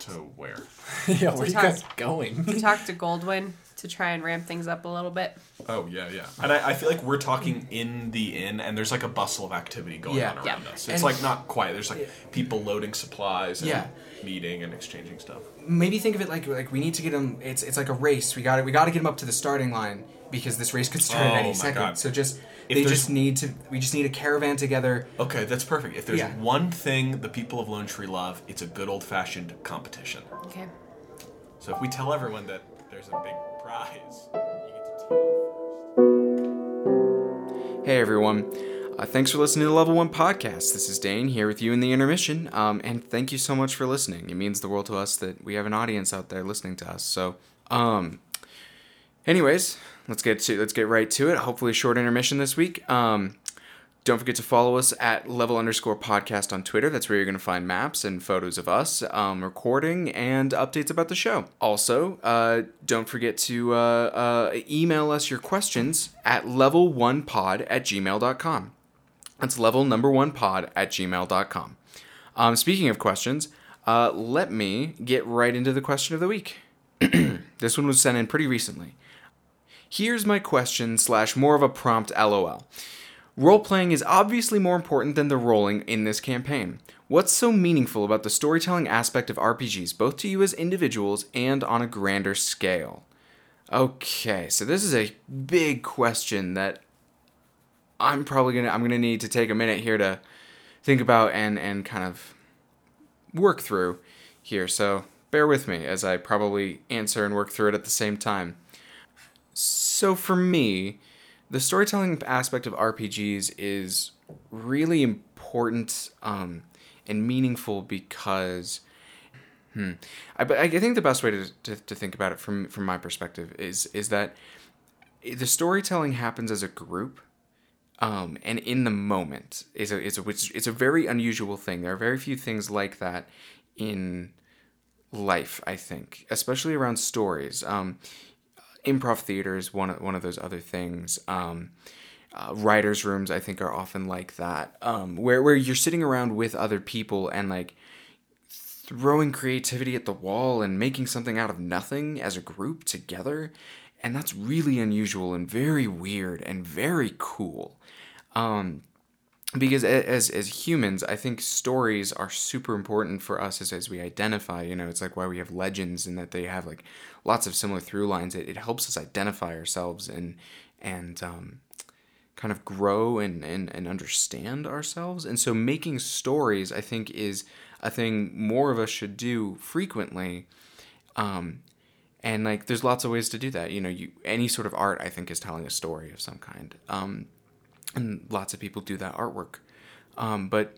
to 0.00 0.10
where. 0.10 0.62
yeah, 1.08 1.34
where 1.34 1.42
are 1.42 1.46
you 1.46 1.52
guys 1.52 1.82
going? 1.96 2.44
to 2.44 2.60
talk 2.60 2.84
to 2.86 2.92
Goldwyn 2.92 3.52
to 3.76 3.88
try 3.88 4.10
and 4.12 4.22
ramp 4.24 4.46
things 4.46 4.66
up 4.66 4.84
a 4.84 4.88
little 4.88 5.10
bit? 5.10 5.36
Oh 5.68 5.86
yeah, 5.86 6.08
yeah. 6.08 6.26
And 6.42 6.52
I, 6.52 6.70
I 6.70 6.74
feel 6.74 6.88
like 6.88 7.02
we're 7.02 7.18
talking 7.18 7.66
in 7.70 8.10
the 8.10 8.36
inn, 8.36 8.60
and 8.60 8.76
there's 8.76 8.90
like 8.90 9.02
a 9.02 9.08
bustle 9.08 9.46
of 9.46 9.52
activity 9.52 9.98
going 9.98 10.16
Yeah. 10.16 10.30
on 10.32 10.38
around 10.38 10.62
Yeah. 10.64 10.70
us. 10.70 10.88
It's 10.88 10.88
And- 10.88 11.02
like 11.02 11.20
not 11.22 11.46
quiet. 11.48 11.74
There's 11.74 11.90
like 11.90 12.08
people 12.32 12.62
loading 12.62 12.94
supplies, 12.94 13.60
and 13.60 13.68
Yeah. 13.68 13.86
meeting 14.24 14.62
and 14.62 14.72
exchanging 14.72 15.18
stuff. 15.18 15.42
maybe 15.68 15.98
think 15.98 16.14
of 16.14 16.20
it 16.20 16.28
like 16.28 16.46
like 16.46 16.70
we 16.72 16.78
need 16.80 16.94
to 16.94 17.02
get 17.02 17.12
him. 17.12 17.38
It's 17.42 17.62
it's 17.62 17.76
like 17.76 17.88
a 17.88 17.92
race. 17.92 18.36
We 18.36 18.42
got 18.42 18.56
to 18.56 18.62
We 18.62 18.72
got 18.72 18.84
to 18.86 18.90
get 18.90 19.00
him 19.00 19.06
up 19.06 19.16
to 19.18 19.26
the 19.26 19.32
starting 19.32 19.70
line 19.72 20.04
because 20.30 20.56
this 20.58 20.72
race 20.74 20.88
could 20.88 21.02
start 21.02 21.24
Oh 21.24 21.28
at 21.28 21.32
my 21.34 21.40
any 21.40 21.54
second. 21.54 21.82
God. 21.82 21.98
So 21.98 22.10
just 22.10 22.36
If 22.68 22.74
they 22.76 22.82
there's- 22.84 22.90
just 22.90 23.10
need 23.10 23.36
to. 23.38 23.50
We 23.70 23.78
just 23.78 23.92
need 23.94 24.06
a 24.06 24.08
caravan 24.08 24.56
together. 24.56 25.06
Okay, 25.20 25.44
that's 25.44 25.64
perfect. 25.64 25.96
If 25.96 26.06
there's 26.06 26.18
Yeah. 26.20 26.34
one 26.36 26.70
thing 26.70 27.20
the 27.20 27.28
people 27.28 27.60
of 27.60 27.68
Lone 27.68 27.86
Tree 27.86 28.06
love, 28.06 28.42
it's 28.48 28.62
a 28.62 28.66
good 28.66 28.88
old 28.88 29.04
fashioned 29.04 29.54
competition. 29.64 30.22
Okay. 30.46 30.66
So 31.60 31.74
if 31.74 31.80
we 31.80 31.88
tell 31.88 32.12
everyone 32.14 32.46
that 32.46 32.62
there's 32.90 33.08
a 33.08 33.20
big 33.22 33.34
Hey 37.84 38.00
everyone. 38.00 38.52
Uh, 38.96 39.04
thanks 39.04 39.32
for 39.32 39.38
listening 39.38 39.64
to 39.64 39.68
the 39.68 39.74
Level 39.74 39.94
One 39.94 40.08
Podcast. 40.08 40.72
This 40.72 40.88
is 40.88 41.00
Dane 41.00 41.28
here 41.28 41.48
with 41.48 41.60
you 41.60 41.72
in 41.72 41.80
the 41.80 41.92
intermission, 41.92 42.48
um, 42.52 42.80
and 42.84 43.02
thank 43.02 43.32
you 43.32 43.38
so 43.38 43.56
much 43.56 43.74
for 43.74 43.84
listening. 43.86 44.30
It 44.30 44.34
means 44.34 44.60
the 44.60 44.68
world 44.68 44.86
to 44.86 44.96
us 44.96 45.16
that 45.16 45.44
we 45.44 45.54
have 45.54 45.66
an 45.66 45.72
audience 45.72 46.12
out 46.14 46.28
there 46.28 46.44
listening 46.44 46.76
to 46.76 46.88
us. 46.88 47.02
So, 47.02 47.36
um, 47.68 48.20
anyways, 49.26 49.78
let's 50.06 50.22
get 50.22 50.38
to 50.40 50.58
let's 50.58 50.72
get 50.72 50.86
right 50.86 51.10
to 51.10 51.30
it. 51.30 51.38
Hopefully, 51.38 51.72
a 51.72 51.74
short 51.74 51.98
intermission 51.98 52.38
this 52.38 52.56
week. 52.56 52.88
Um, 52.88 53.36
don't 54.06 54.18
forget 54.18 54.36
to 54.36 54.42
follow 54.42 54.76
us 54.76 54.94
at 55.00 55.28
level 55.28 55.58
underscore 55.58 55.96
podcast 55.96 56.52
on 56.52 56.62
Twitter. 56.62 56.88
That's 56.88 57.08
where 57.08 57.16
you're 57.16 57.24
going 57.24 57.34
to 57.34 57.40
find 57.40 57.66
maps 57.66 58.04
and 58.04 58.22
photos 58.22 58.56
of 58.56 58.68
us 58.68 59.02
um, 59.10 59.42
recording 59.42 60.12
and 60.12 60.52
updates 60.52 60.90
about 60.90 61.08
the 61.08 61.16
show. 61.16 61.46
Also, 61.60 62.20
uh, 62.22 62.62
don't 62.84 63.08
forget 63.08 63.36
to 63.38 63.74
uh, 63.74 63.76
uh, 63.76 64.60
email 64.70 65.10
us 65.10 65.28
your 65.28 65.40
questions 65.40 66.10
at 66.24 66.44
level1pod 66.44 67.66
at 67.68 67.82
gmail.com. 67.82 68.72
That's 69.40 69.58
level 69.58 69.84
number 69.84 70.10
one 70.10 70.30
pod 70.30 70.70
at 70.76 70.90
gmail.com. 70.90 71.76
Um, 72.36 72.54
speaking 72.54 72.88
of 72.88 73.00
questions, 73.00 73.48
uh, 73.88 74.12
let 74.12 74.52
me 74.52 74.94
get 75.04 75.26
right 75.26 75.54
into 75.54 75.72
the 75.72 75.80
question 75.80 76.14
of 76.14 76.20
the 76.20 76.28
week. 76.28 76.58
this 77.58 77.76
one 77.76 77.88
was 77.88 78.00
sent 78.00 78.16
in 78.16 78.28
pretty 78.28 78.46
recently. 78.46 78.94
Here's 79.88 80.24
my 80.24 80.38
question 80.38 80.96
slash 80.96 81.34
more 81.34 81.56
of 81.56 81.62
a 81.62 81.68
prompt 81.68 82.12
LOL. 82.16 82.68
Role 83.36 83.60
playing 83.60 83.92
is 83.92 84.02
obviously 84.06 84.58
more 84.58 84.76
important 84.76 85.14
than 85.14 85.28
the 85.28 85.36
rolling 85.36 85.82
in 85.82 86.04
this 86.04 86.20
campaign. 86.20 86.80
What's 87.06 87.32
so 87.32 87.52
meaningful 87.52 88.04
about 88.04 88.22
the 88.22 88.30
storytelling 88.30 88.88
aspect 88.88 89.28
of 89.28 89.36
RPGs, 89.36 89.96
both 89.96 90.16
to 90.18 90.28
you 90.28 90.42
as 90.42 90.54
individuals 90.54 91.26
and 91.34 91.62
on 91.62 91.82
a 91.82 91.86
grander 91.86 92.34
scale? 92.34 93.04
Okay, 93.70 94.48
so 94.48 94.64
this 94.64 94.82
is 94.82 94.94
a 94.94 95.14
big 95.46 95.82
question 95.82 96.54
that 96.54 96.80
I'm 98.00 98.24
probably 98.24 98.54
gonna 98.54 98.68
I'm 98.68 98.82
gonna 98.82 98.98
need 98.98 99.20
to 99.20 99.28
take 99.28 99.50
a 99.50 99.54
minute 99.54 99.80
here 99.80 99.98
to 99.98 100.20
think 100.82 101.00
about 101.00 101.32
and 101.32 101.58
and 101.58 101.84
kind 101.84 102.04
of 102.04 102.34
work 103.34 103.60
through 103.60 103.98
here. 104.42 104.66
So 104.66 105.04
bear 105.30 105.46
with 105.46 105.68
me 105.68 105.84
as 105.84 106.04
I 106.04 106.16
probably 106.16 106.80
answer 106.88 107.26
and 107.26 107.34
work 107.34 107.50
through 107.50 107.68
it 107.68 107.74
at 107.74 107.84
the 107.84 107.90
same 107.90 108.16
time. 108.16 108.56
So 109.52 110.14
for 110.14 110.36
me, 110.36 111.00
the 111.50 111.60
storytelling 111.60 112.22
aspect 112.24 112.66
of 112.66 112.74
RPGs 112.74 113.54
is 113.58 114.12
really 114.50 115.02
important 115.02 116.10
um, 116.22 116.62
and 117.06 117.26
meaningful 117.26 117.82
because 117.82 118.80
hmm, 119.72 119.92
I, 120.36 120.44
I 120.44 120.68
think 120.68 120.94
the 120.94 121.02
best 121.02 121.22
way 121.22 121.30
to, 121.30 121.46
to, 121.64 121.76
to 121.76 121.94
think 121.94 122.14
about 122.14 122.32
it 122.32 122.40
from 122.40 122.68
from 122.68 122.84
my 122.84 122.98
perspective 122.98 123.54
is 123.58 123.86
is 123.86 124.08
that 124.08 124.34
the 125.22 125.46
storytelling 125.46 126.12
happens 126.12 126.50
as 126.50 126.62
a 126.62 126.68
group 126.68 127.20
um, 127.98 128.36
and 128.44 128.58
in 128.58 128.84
the 128.84 128.90
moment 128.90 129.64
is 129.74 129.90
a, 129.90 130.00
is 130.00 130.18
a 130.18 130.28
it's 130.28 130.66
a 130.66 130.72
very 130.72 131.06
unusual 131.06 131.56
thing. 131.56 131.80
There 131.80 131.92
are 131.92 131.96
very 131.96 132.18
few 132.18 132.36
things 132.36 132.70
like 132.70 132.98
that 132.98 133.28
in 133.76 134.32
life, 135.12 135.62
I 135.66 135.76
think, 135.76 136.26
especially 136.30 136.74
around 136.74 136.98
stories. 136.98 137.64
Um, 137.64 137.98
improv 138.86 139.18
theater 139.18 139.56
is 139.56 139.74
one 139.74 139.90
of, 139.90 140.00
one 140.00 140.14
of 140.14 140.22
those 140.22 140.38
other 140.38 140.60
things. 140.60 141.18
Um, 141.28 141.70
uh, 142.34 142.52
writers' 142.54 143.04
rooms, 143.04 143.30
I 143.30 143.40
think, 143.40 143.60
are 143.62 143.72
often 143.72 144.06
like 144.06 144.36
that, 144.36 144.76
um, 144.82 145.16
where 145.16 145.42
where 145.42 145.54
you're 145.54 145.74
sitting 145.74 146.02
around 146.02 146.36
with 146.36 146.54
other 146.54 146.80
people 146.80 147.28
and 147.28 147.48
like 147.48 147.74
throwing 148.48 149.32
creativity 149.32 149.96
at 149.96 150.04
the 150.04 150.12
wall 150.12 150.62
and 150.62 150.78
making 150.78 151.06
something 151.06 151.38
out 151.38 151.50
of 151.50 151.58
nothing 151.58 152.20
as 152.20 152.36
a 152.36 152.40
group 152.40 152.84
together, 152.84 153.52
and 154.02 154.14
that's 154.14 154.34
really 154.34 154.78
unusual 154.78 155.34
and 155.34 155.50
very 155.50 155.86
weird 155.86 156.42
and 156.42 156.66
very 156.66 157.14
cool. 157.16 157.78
Um, 158.34 158.82
because 159.56 159.84
as 159.84 160.28
as 160.30 160.66
humans, 160.66 161.04
I 161.04 161.16
think 161.16 161.40
stories 161.40 162.12
are 162.12 162.30
super 162.30 162.74
important 162.74 163.22
for 163.22 163.40
us 163.40 163.60
as, 163.60 163.72
as 163.72 163.88
we 163.88 164.00
identify. 164.00 164.62
You 164.62 164.76
know, 164.76 164.88
it's 164.88 165.00
like 165.00 165.16
why 165.16 165.26
we 165.26 165.38
have 165.38 165.50
legends 165.50 166.06
and 166.06 166.18
that 166.18 166.32
they 166.32 166.44
have 166.44 166.66
like 166.66 166.84
lots 167.24 167.46
of 167.46 167.54
similar 167.54 167.80
through 167.80 168.08
lines. 168.08 168.34
It, 168.34 168.48
it 168.48 168.56
helps 168.56 168.88
us 168.88 168.96
identify 168.96 169.54
ourselves 169.54 170.08
and 170.08 170.36
and 170.80 171.22
um, 171.22 171.60
kind 172.34 172.52
of 172.52 172.64
grow 172.64 173.18
and, 173.18 173.44
and 173.44 173.74
and 173.74 173.86
understand 173.88 174.66
ourselves. 174.66 175.24
And 175.24 175.38
so 175.38 175.54
making 175.54 176.00
stories, 176.00 176.72
I 176.72 176.80
think, 176.80 177.10
is 177.10 177.44
a 177.80 177.90
thing 177.90 178.32
more 178.38 178.70
of 178.72 178.78
us 178.78 178.90
should 178.90 179.16
do 179.16 179.56
frequently. 179.56 180.46
Um, 181.14 181.60
and 182.22 182.44
like, 182.44 182.66
there's 182.66 182.82
lots 182.82 183.04
of 183.04 183.12
ways 183.12 183.28
to 183.28 183.38
do 183.38 183.50
that. 183.52 183.70
You 183.70 183.80
know, 183.80 183.88
you 183.88 184.10
any 184.24 184.48
sort 184.48 184.66
of 184.66 184.74
art, 184.74 185.00
I 185.00 185.08
think, 185.08 185.30
is 185.30 185.38
telling 185.38 185.66
a 185.66 185.70
story 185.70 186.10
of 186.10 186.20
some 186.20 186.38
kind. 186.38 186.74
Um, 186.88 187.26
and 187.96 188.26
lots 188.30 188.54
of 188.54 188.60
people 188.60 188.82
do 188.82 188.96
that 188.98 189.16
artwork. 189.16 189.56
Um, 190.16 190.48
but 190.48 190.76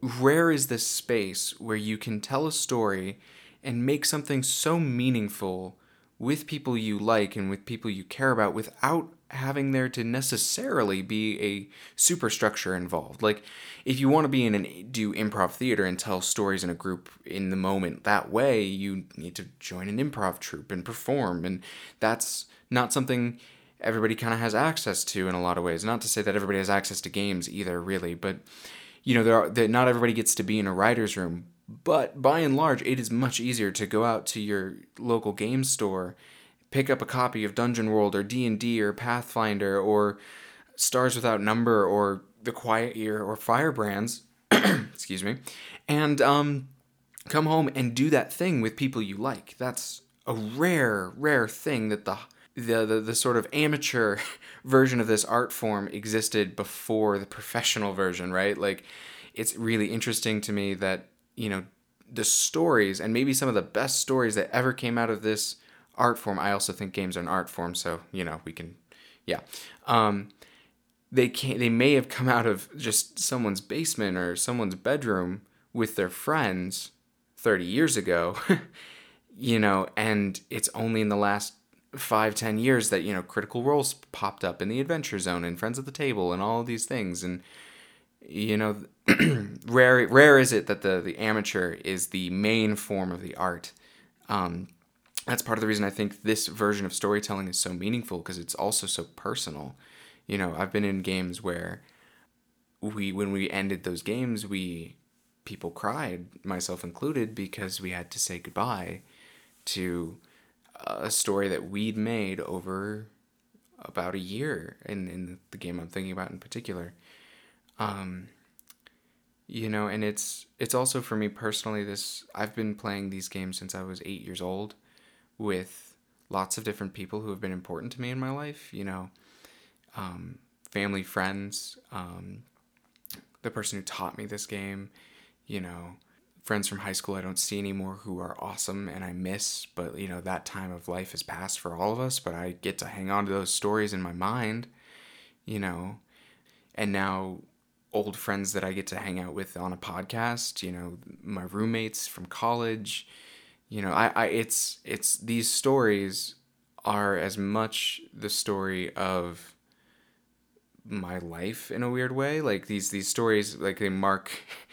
rare 0.00 0.50
is 0.50 0.66
this 0.66 0.86
space 0.86 1.60
where 1.60 1.76
you 1.76 1.96
can 1.96 2.20
tell 2.20 2.46
a 2.46 2.52
story 2.52 3.18
and 3.62 3.86
make 3.86 4.04
something 4.04 4.42
so 4.42 4.80
meaningful 4.80 5.78
with 6.18 6.46
people 6.46 6.76
you 6.76 6.98
like 6.98 7.36
and 7.36 7.50
with 7.50 7.66
people 7.66 7.90
you 7.90 8.04
care 8.04 8.30
about 8.30 8.54
without 8.54 9.12
having 9.28 9.72
there 9.72 9.88
to 9.88 10.04
necessarily 10.04 11.02
be 11.02 11.40
a 11.40 11.68
superstructure 11.96 12.74
involved. 12.74 13.22
Like 13.22 13.42
if 13.84 13.98
you 13.98 14.08
want 14.08 14.24
to 14.24 14.28
be 14.28 14.46
in 14.46 14.54
an 14.54 14.88
do 14.90 15.12
improv 15.14 15.52
theater 15.52 15.84
and 15.84 15.98
tell 15.98 16.20
stories 16.20 16.62
in 16.62 16.70
a 16.70 16.74
group 16.74 17.10
in 17.24 17.50
the 17.50 17.56
moment 17.56 18.04
that 18.04 18.30
way, 18.30 18.62
you 18.62 19.04
need 19.16 19.34
to 19.36 19.46
join 19.58 19.88
an 19.88 19.98
improv 19.98 20.38
troupe 20.38 20.70
and 20.70 20.84
perform 20.84 21.44
and 21.44 21.62
that's 22.00 22.46
not 22.70 22.92
something 22.92 23.40
everybody 23.84 24.14
kind 24.14 24.34
of 24.34 24.40
has 24.40 24.54
access 24.54 25.04
to 25.04 25.28
in 25.28 25.34
a 25.34 25.42
lot 25.42 25.58
of 25.58 25.64
ways. 25.64 25.84
Not 25.84 26.00
to 26.00 26.08
say 26.08 26.22
that 26.22 26.34
everybody 26.34 26.58
has 26.58 26.70
access 26.70 27.00
to 27.02 27.08
games 27.08 27.48
either, 27.48 27.80
really, 27.80 28.14
but 28.14 28.38
you 29.04 29.14
know, 29.14 29.22
there 29.22 29.34
are 29.34 29.48
that 29.50 29.70
not 29.70 29.86
everybody 29.86 30.12
gets 30.12 30.34
to 30.36 30.42
be 30.42 30.58
in 30.58 30.66
a 30.66 30.72
writer's 30.72 31.16
room. 31.16 31.46
But 31.68 32.20
by 32.20 32.40
and 32.40 32.56
large, 32.56 32.82
it 32.82 33.00
is 33.00 33.10
much 33.10 33.40
easier 33.40 33.70
to 33.70 33.86
go 33.86 34.04
out 34.04 34.26
to 34.26 34.40
your 34.40 34.74
local 34.98 35.32
game 35.32 35.64
store, 35.64 36.14
pick 36.70 36.90
up 36.90 37.00
a 37.00 37.06
copy 37.06 37.44
of 37.44 37.54
Dungeon 37.54 37.90
World 37.90 38.14
or 38.14 38.22
D 38.22 38.46
and 38.46 38.58
D 38.58 38.82
or 38.82 38.92
Pathfinder 38.92 39.78
or 39.80 40.18
Stars 40.76 41.14
Without 41.14 41.40
Number 41.40 41.86
or 41.86 42.22
The 42.42 42.52
Quiet 42.52 42.96
Year 42.96 43.22
or 43.22 43.36
Firebrands, 43.36 44.22
excuse 44.50 45.24
me, 45.24 45.36
and 45.88 46.20
um, 46.20 46.68
come 47.28 47.46
home 47.46 47.70
and 47.74 47.94
do 47.94 48.10
that 48.10 48.32
thing 48.32 48.60
with 48.60 48.76
people 48.76 49.00
you 49.00 49.16
like. 49.16 49.56
That's 49.56 50.02
a 50.26 50.34
rare, 50.34 51.12
rare 51.16 51.48
thing 51.48 51.88
that 51.88 52.04
the 52.04 52.18
the, 52.54 52.86
the, 52.86 53.00
the 53.00 53.14
sort 53.14 53.36
of 53.36 53.46
amateur 53.52 54.18
version 54.64 55.00
of 55.00 55.06
this 55.06 55.24
art 55.24 55.52
form 55.52 55.88
existed 55.88 56.56
before 56.56 57.18
the 57.18 57.26
professional 57.26 57.92
version, 57.92 58.32
right? 58.32 58.56
Like, 58.56 58.84
it's 59.34 59.56
really 59.56 59.86
interesting 59.86 60.40
to 60.42 60.52
me 60.52 60.74
that, 60.74 61.08
you 61.34 61.48
know, 61.48 61.64
the 62.12 62.24
stories 62.24 63.00
and 63.00 63.12
maybe 63.12 63.34
some 63.34 63.48
of 63.48 63.54
the 63.54 63.62
best 63.62 64.00
stories 64.00 64.36
that 64.36 64.50
ever 64.52 64.72
came 64.72 64.96
out 64.96 65.10
of 65.10 65.22
this 65.22 65.56
art 65.96 66.18
form. 66.18 66.38
I 66.38 66.52
also 66.52 66.72
think 66.72 66.92
games 66.92 67.16
are 67.16 67.20
an 67.20 67.28
art 67.28 67.48
form, 67.50 67.74
so, 67.74 68.00
you 68.12 68.24
know, 68.24 68.40
we 68.44 68.52
can, 68.52 68.76
yeah. 69.26 69.40
Um, 69.86 70.28
they 71.14 71.28
can 71.28 71.58
they 71.58 71.68
may 71.68 71.94
have 71.94 72.08
come 72.08 72.28
out 72.28 72.44
of 72.44 72.68
just 72.76 73.18
someone's 73.18 73.60
basement 73.60 74.18
or 74.18 74.34
someone's 74.34 74.74
bedroom 74.74 75.42
with 75.72 75.94
their 75.94 76.10
friends 76.10 76.90
30 77.36 77.64
years 77.64 77.96
ago 77.96 78.36
you 79.38 79.58
know 79.58 79.86
and 79.96 80.40
it's 80.50 80.68
only 80.74 81.00
in 81.00 81.08
the 81.08 81.16
last 81.16 81.54
five 81.96 82.34
ten 82.34 82.58
years 82.58 82.90
that 82.90 83.02
you 83.02 83.12
know 83.12 83.22
critical 83.22 83.62
roles 83.62 83.94
popped 84.12 84.44
up 84.44 84.60
in 84.60 84.68
the 84.68 84.80
adventure 84.80 85.18
zone 85.18 85.44
and 85.44 85.58
friends 85.58 85.78
at 85.78 85.84
the 85.84 85.92
table 85.92 86.32
and 86.32 86.42
all 86.42 86.60
of 86.60 86.66
these 86.66 86.84
things 86.84 87.22
and 87.22 87.42
you 88.26 88.56
know 88.56 88.76
rare 89.66 90.06
rare 90.08 90.38
is 90.38 90.52
it 90.52 90.66
that 90.66 90.82
the 90.82 91.00
the 91.00 91.18
amateur 91.18 91.74
is 91.84 92.08
the 92.08 92.30
main 92.30 92.76
form 92.76 93.12
of 93.12 93.22
the 93.22 93.34
art 93.36 93.72
um, 94.28 94.68
that's 95.26 95.42
part 95.42 95.58
of 95.58 95.60
the 95.60 95.66
reason 95.66 95.84
I 95.84 95.90
think 95.90 96.22
this 96.22 96.48
version 96.48 96.84
of 96.84 96.92
storytelling 96.92 97.48
is 97.48 97.58
so 97.58 97.72
meaningful 97.72 98.18
because 98.18 98.38
it's 98.38 98.54
also 98.54 98.86
so 98.86 99.04
personal. 99.16 99.74
You 100.26 100.38
know, 100.38 100.54
I've 100.56 100.72
been 100.72 100.84
in 100.84 101.02
games 101.02 101.42
where 101.42 101.82
we 102.80 103.12
when 103.12 103.32
we 103.32 103.50
ended 103.50 103.84
those 103.84 104.02
games, 104.02 104.46
we 104.46 104.96
people 105.44 105.70
cried, 105.70 106.26
myself 106.42 106.84
included, 106.84 107.34
because 107.34 107.80
we 107.80 107.90
had 107.90 108.10
to 108.10 108.18
say 108.18 108.38
goodbye 108.38 109.00
to 109.66 110.18
a 110.76 111.10
story 111.10 111.48
that 111.48 111.68
we'd 111.68 111.96
made 111.96 112.40
over 112.40 113.08
about 113.78 114.14
a 114.14 114.18
year 114.18 114.76
in, 114.86 115.08
in 115.08 115.38
the 115.50 115.58
game 115.58 115.78
I'm 115.78 115.88
thinking 115.88 116.12
about 116.12 116.30
in 116.30 116.38
particular. 116.38 116.94
Um, 117.78 118.28
you 119.46 119.68
know, 119.68 119.88
and 119.88 120.02
it's 120.02 120.46
it's 120.58 120.74
also 120.74 121.00
for 121.00 121.16
me 121.16 121.28
personally 121.28 121.84
this 121.84 122.24
I've 122.34 122.54
been 122.54 122.74
playing 122.74 123.10
these 123.10 123.28
games 123.28 123.58
since 123.58 123.74
I 123.74 123.82
was 123.82 124.00
8 124.04 124.22
years 124.22 124.40
old 124.40 124.74
with 125.36 125.94
lots 126.30 126.56
of 126.56 126.64
different 126.64 126.94
people 126.94 127.20
who 127.20 127.30
have 127.30 127.40
been 127.40 127.52
important 127.52 127.92
to 127.92 128.00
me 128.00 128.10
in 128.10 128.18
my 128.18 128.30
life, 128.30 128.72
you 128.72 128.84
know, 128.84 129.10
um, 129.96 130.38
family, 130.70 131.02
friends, 131.02 131.78
um, 131.92 132.44
the 133.42 133.50
person 133.50 133.78
who 133.78 133.84
taught 133.84 134.16
me 134.16 134.24
this 134.24 134.46
game, 134.46 134.90
you 135.46 135.60
know, 135.60 135.96
friends 136.44 136.68
from 136.68 136.78
high 136.78 136.92
school 136.92 137.14
I 137.14 137.22
don't 137.22 137.38
see 137.38 137.58
anymore 137.58 138.00
who 138.02 138.18
are 138.20 138.36
awesome 138.38 138.88
and 138.88 139.02
I 139.02 139.12
miss, 139.12 139.66
but 139.74 139.98
you 139.98 140.08
know, 140.08 140.20
that 140.20 140.44
time 140.44 140.70
of 140.70 140.88
life 140.88 141.12
has 141.12 141.22
passed 141.22 141.58
for 141.58 141.74
all 141.74 141.92
of 141.92 142.00
us, 142.00 142.20
but 142.20 142.34
I 142.34 142.52
get 142.60 142.78
to 142.78 142.86
hang 142.86 143.10
on 143.10 143.26
to 143.26 143.32
those 143.32 143.52
stories 143.52 143.92
in 143.92 144.02
my 144.02 144.12
mind, 144.12 144.66
you 145.46 145.58
know, 145.58 145.98
and 146.74 146.92
now 146.92 147.38
old 147.92 148.16
friends 148.16 148.52
that 148.52 148.64
I 148.64 148.72
get 148.72 148.86
to 148.88 148.96
hang 148.96 149.18
out 149.18 149.34
with 149.34 149.56
on 149.56 149.72
a 149.72 149.76
podcast, 149.76 150.62
you 150.62 150.72
know, 150.72 150.98
my 151.22 151.44
roommates 151.44 152.06
from 152.06 152.26
college, 152.26 153.06
you 153.68 153.80
know, 153.80 153.92
I, 153.92 154.12
I 154.14 154.26
it's 154.26 154.78
it's 154.84 155.16
these 155.16 155.48
stories 155.50 156.34
are 156.84 157.16
as 157.16 157.38
much 157.38 158.02
the 158.12 158.28
story 158.28 158.94
of 158.94 159.54
my 160.86 161.18
life 161.18 161.70
in 161.70 161.82
a 161.82 161.90
weird 161.90 162.12
way. 162.12 162.40
Like 162.40 162.66
these 162.66 162.90
these 162.90 163.08
stories 163.08 163.56
like 163.56 163.78
they 163.78 163.88
mark 163.88 164.30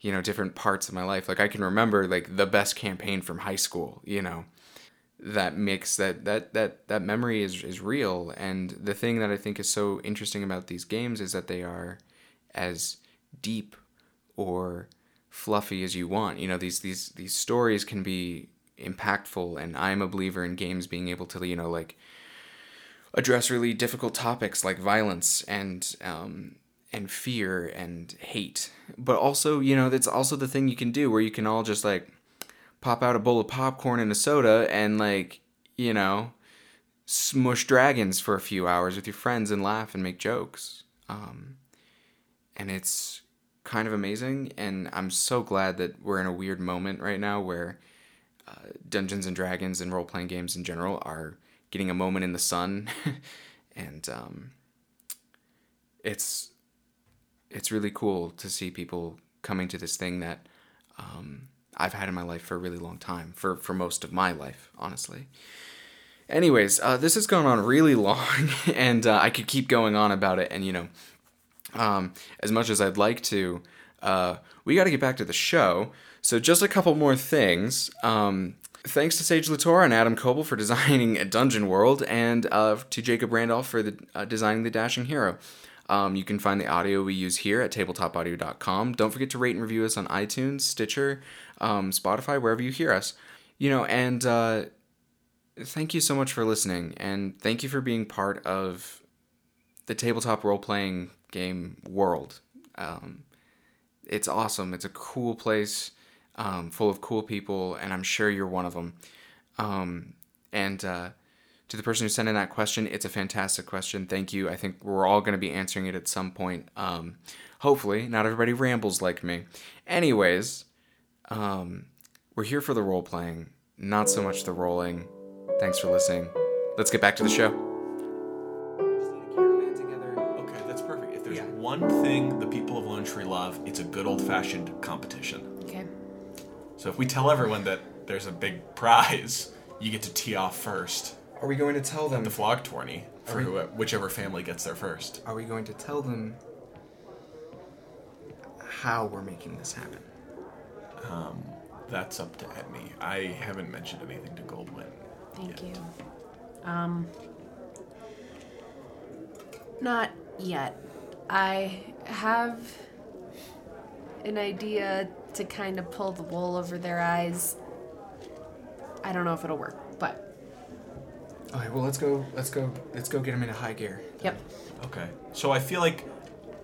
you 0.00 0.12
know 0.12 0.20
different 0.22 0.54
parts 0.54 0.88
of 0.88 0.94
my 0.94 1.04
life. 1.04 1.28
Like 1.28 1.40
I 1.40 1.48
can 1.48 1.62
remember 1.62 2.06
like 2.06 2.36
the 2.36 2.46
best 2.46 2.76
campaign 2.76 3.20
from 3.20 3.38
high 3.38 3.56
school, 3.56 4.00
you 4.04 4.22
know. 4.22 4.44
That 5.20 5.56
makes 5.56 5.96
that 5.96 6.24
that 6.26 6.54
that 6.54 6.86
that 6.88 7.02
memory 7.02 7.42
is 7.42 7.64
is 7.64 7.80
real 7.80 8.32
and 8.36 8.70
the 8.70 8.94
thing 8.94 9.18
that 9.18 9.30
I 9.30 9.36
think 9.36 9.58
is 9.58 9.68
so 9.68 10.00
interesting 10.02 10.44
about 10.44 10.68
these 10.68 10.84
games 10.84 11.20
is 11.20 11.32
that 11.32 11.48
they 11.48 11.62
are 11.62 11.98
as 12.54 12.98
deep 13.42 13.74
or 14.36 14.88
fluffy 15.28 15.82
as 15.82 15.96
you 15.96 16.06
want. 16.06 16.38
You 16.38 16.46
know, 16.48 16.58
these 16.58 16.80
these 16.80 17.08
these 17.10 17.34
stories 17.34 17.84
can 17.84 18.04
be 18.04 18.48
impactful 18.78 19.60
and 19.60 19.76
I'm 19.76 20.00
a 20.00 20.06
believer 20.06 20.44
in 20.44 20.54
games 20.54 20.86
being 20.86 21.08
able 21.08 21.26
to, 21.26 21.44
you 21.44 21.56
know, 21.56 21.68
like 21.68 21.96
address 23.14 23.50
really 23.50 23.74
difficult 23.74 24.14
topics 24.14 24.64
like 24.64 24.78
violence 24.78 25.42
and 25.44 25.96
um 26.02 26.56
and 26.92 27.10
fear 27.10 27.66
and 27.66 28.14
hate. 28.18 28.70
But 28.96 29.16
also, 29.16 29.60
you 29.60 29.76
know, 29.76 29.88
that's 29.88 30.06
also 30.06 30.36
the 30.36 30.48
thing 30.48 30.68
you 30.68 30.76
can 30.76 30.92
do 30.92 31.10
where 31.10 31.20
you 31.20 31.30
can 31.30 31.46
all 31.46 31.62
just 31.62 31.84
like 31.84 32.08
pop 32.80 33.02
out 33.02 33.16
a 33.16 33.18
bowl 33.18 33.40
of 33.40 33.48
popcorn 33.48 34.00
and 34.00 34.10
a 34.10 34.14
soda 34.14 34.66
and 34.70 34.98
like, 34.98 35.40
you 35.76 35.92
know, 35.92 36.32
smush 37.06 37.66
dragons 37.66 38.20
for 38.20 38.34
a 38.34 38.40
few 38.40 38.66
hours 38.66 38.96
with 38.96 39.06
your 39.06 39.14
friends 39.14 39.50
and 39.50 39.62
laugh 39.62 39.94
and 39.94 40.02
make 40.02 40.18
jokes. 40.18 40.84
Um, 41.08 41.56
and 42.56 42.70
it's 42.70 43.22
kind 43.64 43.86
of 43.86 43.94
amazing. 43.94 44.52
And 44.56 44.88
I'm 44.92 45.10
so 45.10 45.42
glad 45.42 45.76
that 45.76 46.02
we're 46.02 46.20
in 46.20 46.26
a 46.26 46.32
weird 46.32 46.60
moment 46.60 47.00
right 47.00 47.20
now 47.20 47.40
where 47.40 47.78
uh, 48.46 48.70
Dungeons 48.88 49.26
and 49.26 49.36
Dragons 49.36 49.80
and 49.80 49.92
role 49.92 50.04
playing 50.04 50.28
games 50.28 50.56
in 50.56 50.64
general 50.64 51.02
are 51.02 51.38
getting 51.70 51.90
a 51.90 51.94
moment 51.94 52.24
in 52.24 52.32
the 52.32 52.38
sun. 52.38 52.88
and 53.76 54.08
um, 54.08 54.50
it's 56.02 56.50
it's 57.50 57.72
really 57.72 57.90
cool 57.90 58.30
to 58.30 58.48
see 58.48 58.70
people 58.70 59.18
coming 59.42 59.68
to 59.68 59.78
this 59.78 59.96
thing 59.96 60.20
that 60.20 60.46
um, 60.98 61.48
I've 61.76 61.94
had 61.94 62.08
in 62.08 62.14
my 62.14 62.22
life 62.22 62.42
for 62.42 62.54
a 62.54 62.58
really 62.58 62.76
long 62.76 62.98
time, 62.98 63.32
for, 63.34 63.56
for 63.56 63.72
most 63.72 64.04
of 64.04 64.12
my 64.12 64.32
life, 64.32 64.70
honestly. 64.78 65.28
Anyways, 66.28 66.80
uh, 66.80 66.96
this 66.96 67.14
has 67.14 67.26
gone 67.26 67.46
on 67.46 67.64
really 67.64 67.94
long, 68.08 68.50
and 68.74 69.06
uh, 69.06 69.18
I 69.20 69.30
could 69.30 69.46
keep 69.46 69.68
going 69.68 69.96
on 69.96 70.12
about 70.12 70.38
it. 70.38 70.48
And, 70.50 70.64
you 70.64 70.72
know, 70.72 70.88
um, 71.74 72.14
as 72.40 72.52
much 72.52 72.68
as 72.68 72.80
I'd 72.80 72.96
like 72.96 73.22
to, 73.24 73.62
uh, 74.02 74.36
we 74.64 74.74
got 74.74 74.84
to 74.84 74.90
get 74.90 75.00
back 75.00 75.16
to 75.18 75.24
the 75.24 75.32
show. 75.32 75.92
So, 76.20 76.38
just 76.38 76.62
a 76.62 76.68
couple 76.68 76.94
more 76.94 77.16
things. 77.16 77.90
Um, 78.02 78.56
thanks 78.84 79.16
to 79.16 79.24
Sage 79.24 79.48
LaTorra 79.48 79.84
and 79.84 79.94
Adam 79.94 80.16
Koebel 80.16 80.44
for 80.44 80.56
designing 80.64 81.16
a 81.16 81.24
Dungeon 81.24 81.68
World, 81.68 82.02
and 82.04 82.46
uh, 82.50 82.76
to 82.90 83.02
Jacob 83.02 83.32
Randolph 83.32 83.68
for 83.68 83.82
the, 83.82 83.98
uh, 84.14 84.24
designing 84.24 84.64
the 84.64 84.70
Dashing 84.70 85.06
Hero. 85.06 85.38
Um, 85.88 86.16
you 86.16 86.24
can 86.24 86.38
find 86.38 86.60
the 86.60 86.66
audio 86.66 87.02
we 87.02 87.14
use 87.14 87.38
here 87.38 87.62
at 87.62 87.72
tabletopaudio.com. 87.72 88.92
Don't 88.92 89.10
forget 89.10 89.30
to 89.30 89.38
rate 89.38 89.54
and 89.54 89.62
review 89.62 89.84
us 89.84 89.96
on 89.96 90.06
iTunes, 90.08 90.60
Stitcher, 90.60 91.22
um, 91.60 91.90
Spotify, 91.90 92.40
wherever 92.40 92.62
you 92.62 92.70
hear 92.70 92.92
us. 92.92 93.14
You 93.56 93.70
know, 93.70 93.84
and 93.86 94.24
uh, 94.24 94.64
thank 95.58 95.94
you 95.94 96.00
so 96.00 96.14
much 96.14 96.32
for 96.32 96.44
listening, 96.44 96.94
and 96.98 97.40
thank 97.40 97.62
you 97.62 97.68
for 97.68 97.80
being 97.80 98.04
part 98.04 98.44
of 98.46 99.02
the 99.86 99.94
tabletop 99.94 100.44
role 100.44 100.58
playing 100.58 101.10
game 101.32 101.78
world. 101.88 102.40
Um, 102.76 103.24
it's 104.06 104.28
awesome. 104.28 104.74
It's 104.74 104.84
a 104.84 104.90
cool 104.90 105.34
place, 105.34 105.92
um, 106.36 106.70
full 106.70 106.90
of 106.90 107.00
cool 107.00 107.22
people, 107.22 107.74
and 107.76 107.92
I'm 107.92 108.02
sure 108.02 108.30
you're 108.30 108.46
one 108.46 108.66
of 108.66 108.74
them. 108.74 108.94
Um, 109.58 110.14
and 110.52 110.84
uh, 110.84 111.10
to 111.68 111.76
the 111.76 111.82
person 111.82 112.04
who 112.04 112.08
sent 112.08 112.28
in 112.28 112.34
that 112.34 112.50
question, 112.50 112.86
it's 112.86 113.04
a 113.04 113.08
fantastic 113.10 113.66
question. 113.66 114.06
Thank 114.06 114.32
you. 114.32 114.48
I 114.48 114.56
think 114.56 114.82
we're 114.82 115.06
all 115.06 115.20
going 115.20 115.32
to 115.32 115.38
be 115.38 115.50
answering 115.50 115.86
it 115.86 115.94
at 115.94 116.08
some 116.08 116.30
point. 116.30 116.68
Um, 116.76 117.16
hopefully, 117.60 118.08
not 118.08 118.24
everybody 118.26 118.52
rambles 118.52 119.02
like 119.02 119.22
me. 119.22 119.44
Anyways, 119.86 120.64
um, 121.30 121.86
we're 122.34 122.44
here 122.44 122.60
for 122.62 122.72
the 122.74 122.82
role 122.82 123.02
playing, 123.02 123.50
not 123.76 124.08
so 124.08 124.22
much 124.22 124.44
the 124.44 124.52
rolling. 124.52 125.06
Thanks 125.60 125.78
for 125.78 125.90
listening. 125.90 126.28
Let's 126.78 126.90
get 126.90 127.00
back 127.00 127.16
to 127.16 127.22
the 127.22 127.28
show. 127.28 127.48
Okay, 130.38 130.62
that's 130.66 130.80
perfect. 130.82 131.14
If 131.14 131.24
there's 131.24 131.36
Yeah. 131.36 131.44
one 131.44 131.80
thing 132.02 132.38
the 132.38 132.46
people 132.46 132.78
of 132.78 132.84
Lone 132.86 133.04
Tree 133.04 133.24
love, 133.24 133.60
it's 133.66 133.80
a 133.80 133.84
good 133.84 134.06
old 134.06 134.22
fashioned 134.22 134.70
competition. 134.80 135.58
Okay. 135.64 135.84
So 136.76 136.88
if 136.88 136.96
we 136.96 137.04
tell 137.04 137.30
everyone 137.30 137.64
that 137.64 137.80
there's 138.06 138.26
a 138.26 138.32
big 138.32 138.74
prize, 138.74 139.50
you 139.80 139.90
get 139.90 140.02
to 140.02 140.14
tee 140.14 140.34
off 140.36 140.56
first. 140.56 141.16
Are 141.40 141.46
we 141.48 141.56
going 141.56 141.74
to 141.74 141.80
tell 141.80 142.08
them? 142.08 142.24
The 142.24 142.30
flog 142.30 142.64
tourney 142.64 143.04
for 143.24 143.38
we- 143.38 143.44
who, 143.44 143.58
whichever 143.76 144.08
family 144.08 144.42
gets 144.42 144.64
there 144.64 144.74
first. 144.74 145.22
Are 145.26 145.34
we 145.34 145.44
going 145.44 145.64
to 145.64 145.72
tell 145.74 146.02
them 146.02 146.34
how 148.68 149.06
we're 149.06 149.22
making 149.22 149.56
this 149.56 149.72
happen? 149.72 150.00
Um, 151.08 151.42
That's 151.88 152.20
up 152.20 152.36
to 152.38 152.44
Edme. 152.46 152.90
I 153.00 153.18
haven't 153.40 153.70
mentioned 153.70 154.02
anything 154.02 154.34
to 154.36 154.42
Goldwyn. 154.42 154.90
Thank 155.34 155.62
you. 155.62 155.72
Um, 156.64 157.06
not 159.80 160.10
yet. 160.38 160.76
I 161.30 161.82
have 162.04 162.60
an 164.24 164.36
idea 164.36 165.08
to 165.34 165.44
kind 165.44 165.78
of 165.78 165.90
pull 165.90 166.12
the 166.12 166.24
wool 166.24 166.56
over 166.56 166.76
their 166.78 167.00
eyes. 167.00 167.56
I 169.04 169.12
don't 169.12 169.24
know 169.24 169.34
if 169.34 169.44
it'll 169.44 169.56
work, 169.56 169.98
but 169.98 170.27
Okay, 171.54 171.68
well 171.70 171.82
let's 171.84 171.98
go. 171.98 172.24
Let's 172.34 172.50
go. 172.50 172.72
Let's 172.94 173.08
go 173.08 173.20
get 173.20 173.34
him 173.34 173.42
into 173.42 173.54
high 173.54 173.72
gear. 173.72 174.02
yep. 174.22 174.38
Okay. 174.86 175.08
So 175.32 175.50
I 175.50 175.58
feel 175.60 175.80
like 175.80 176.04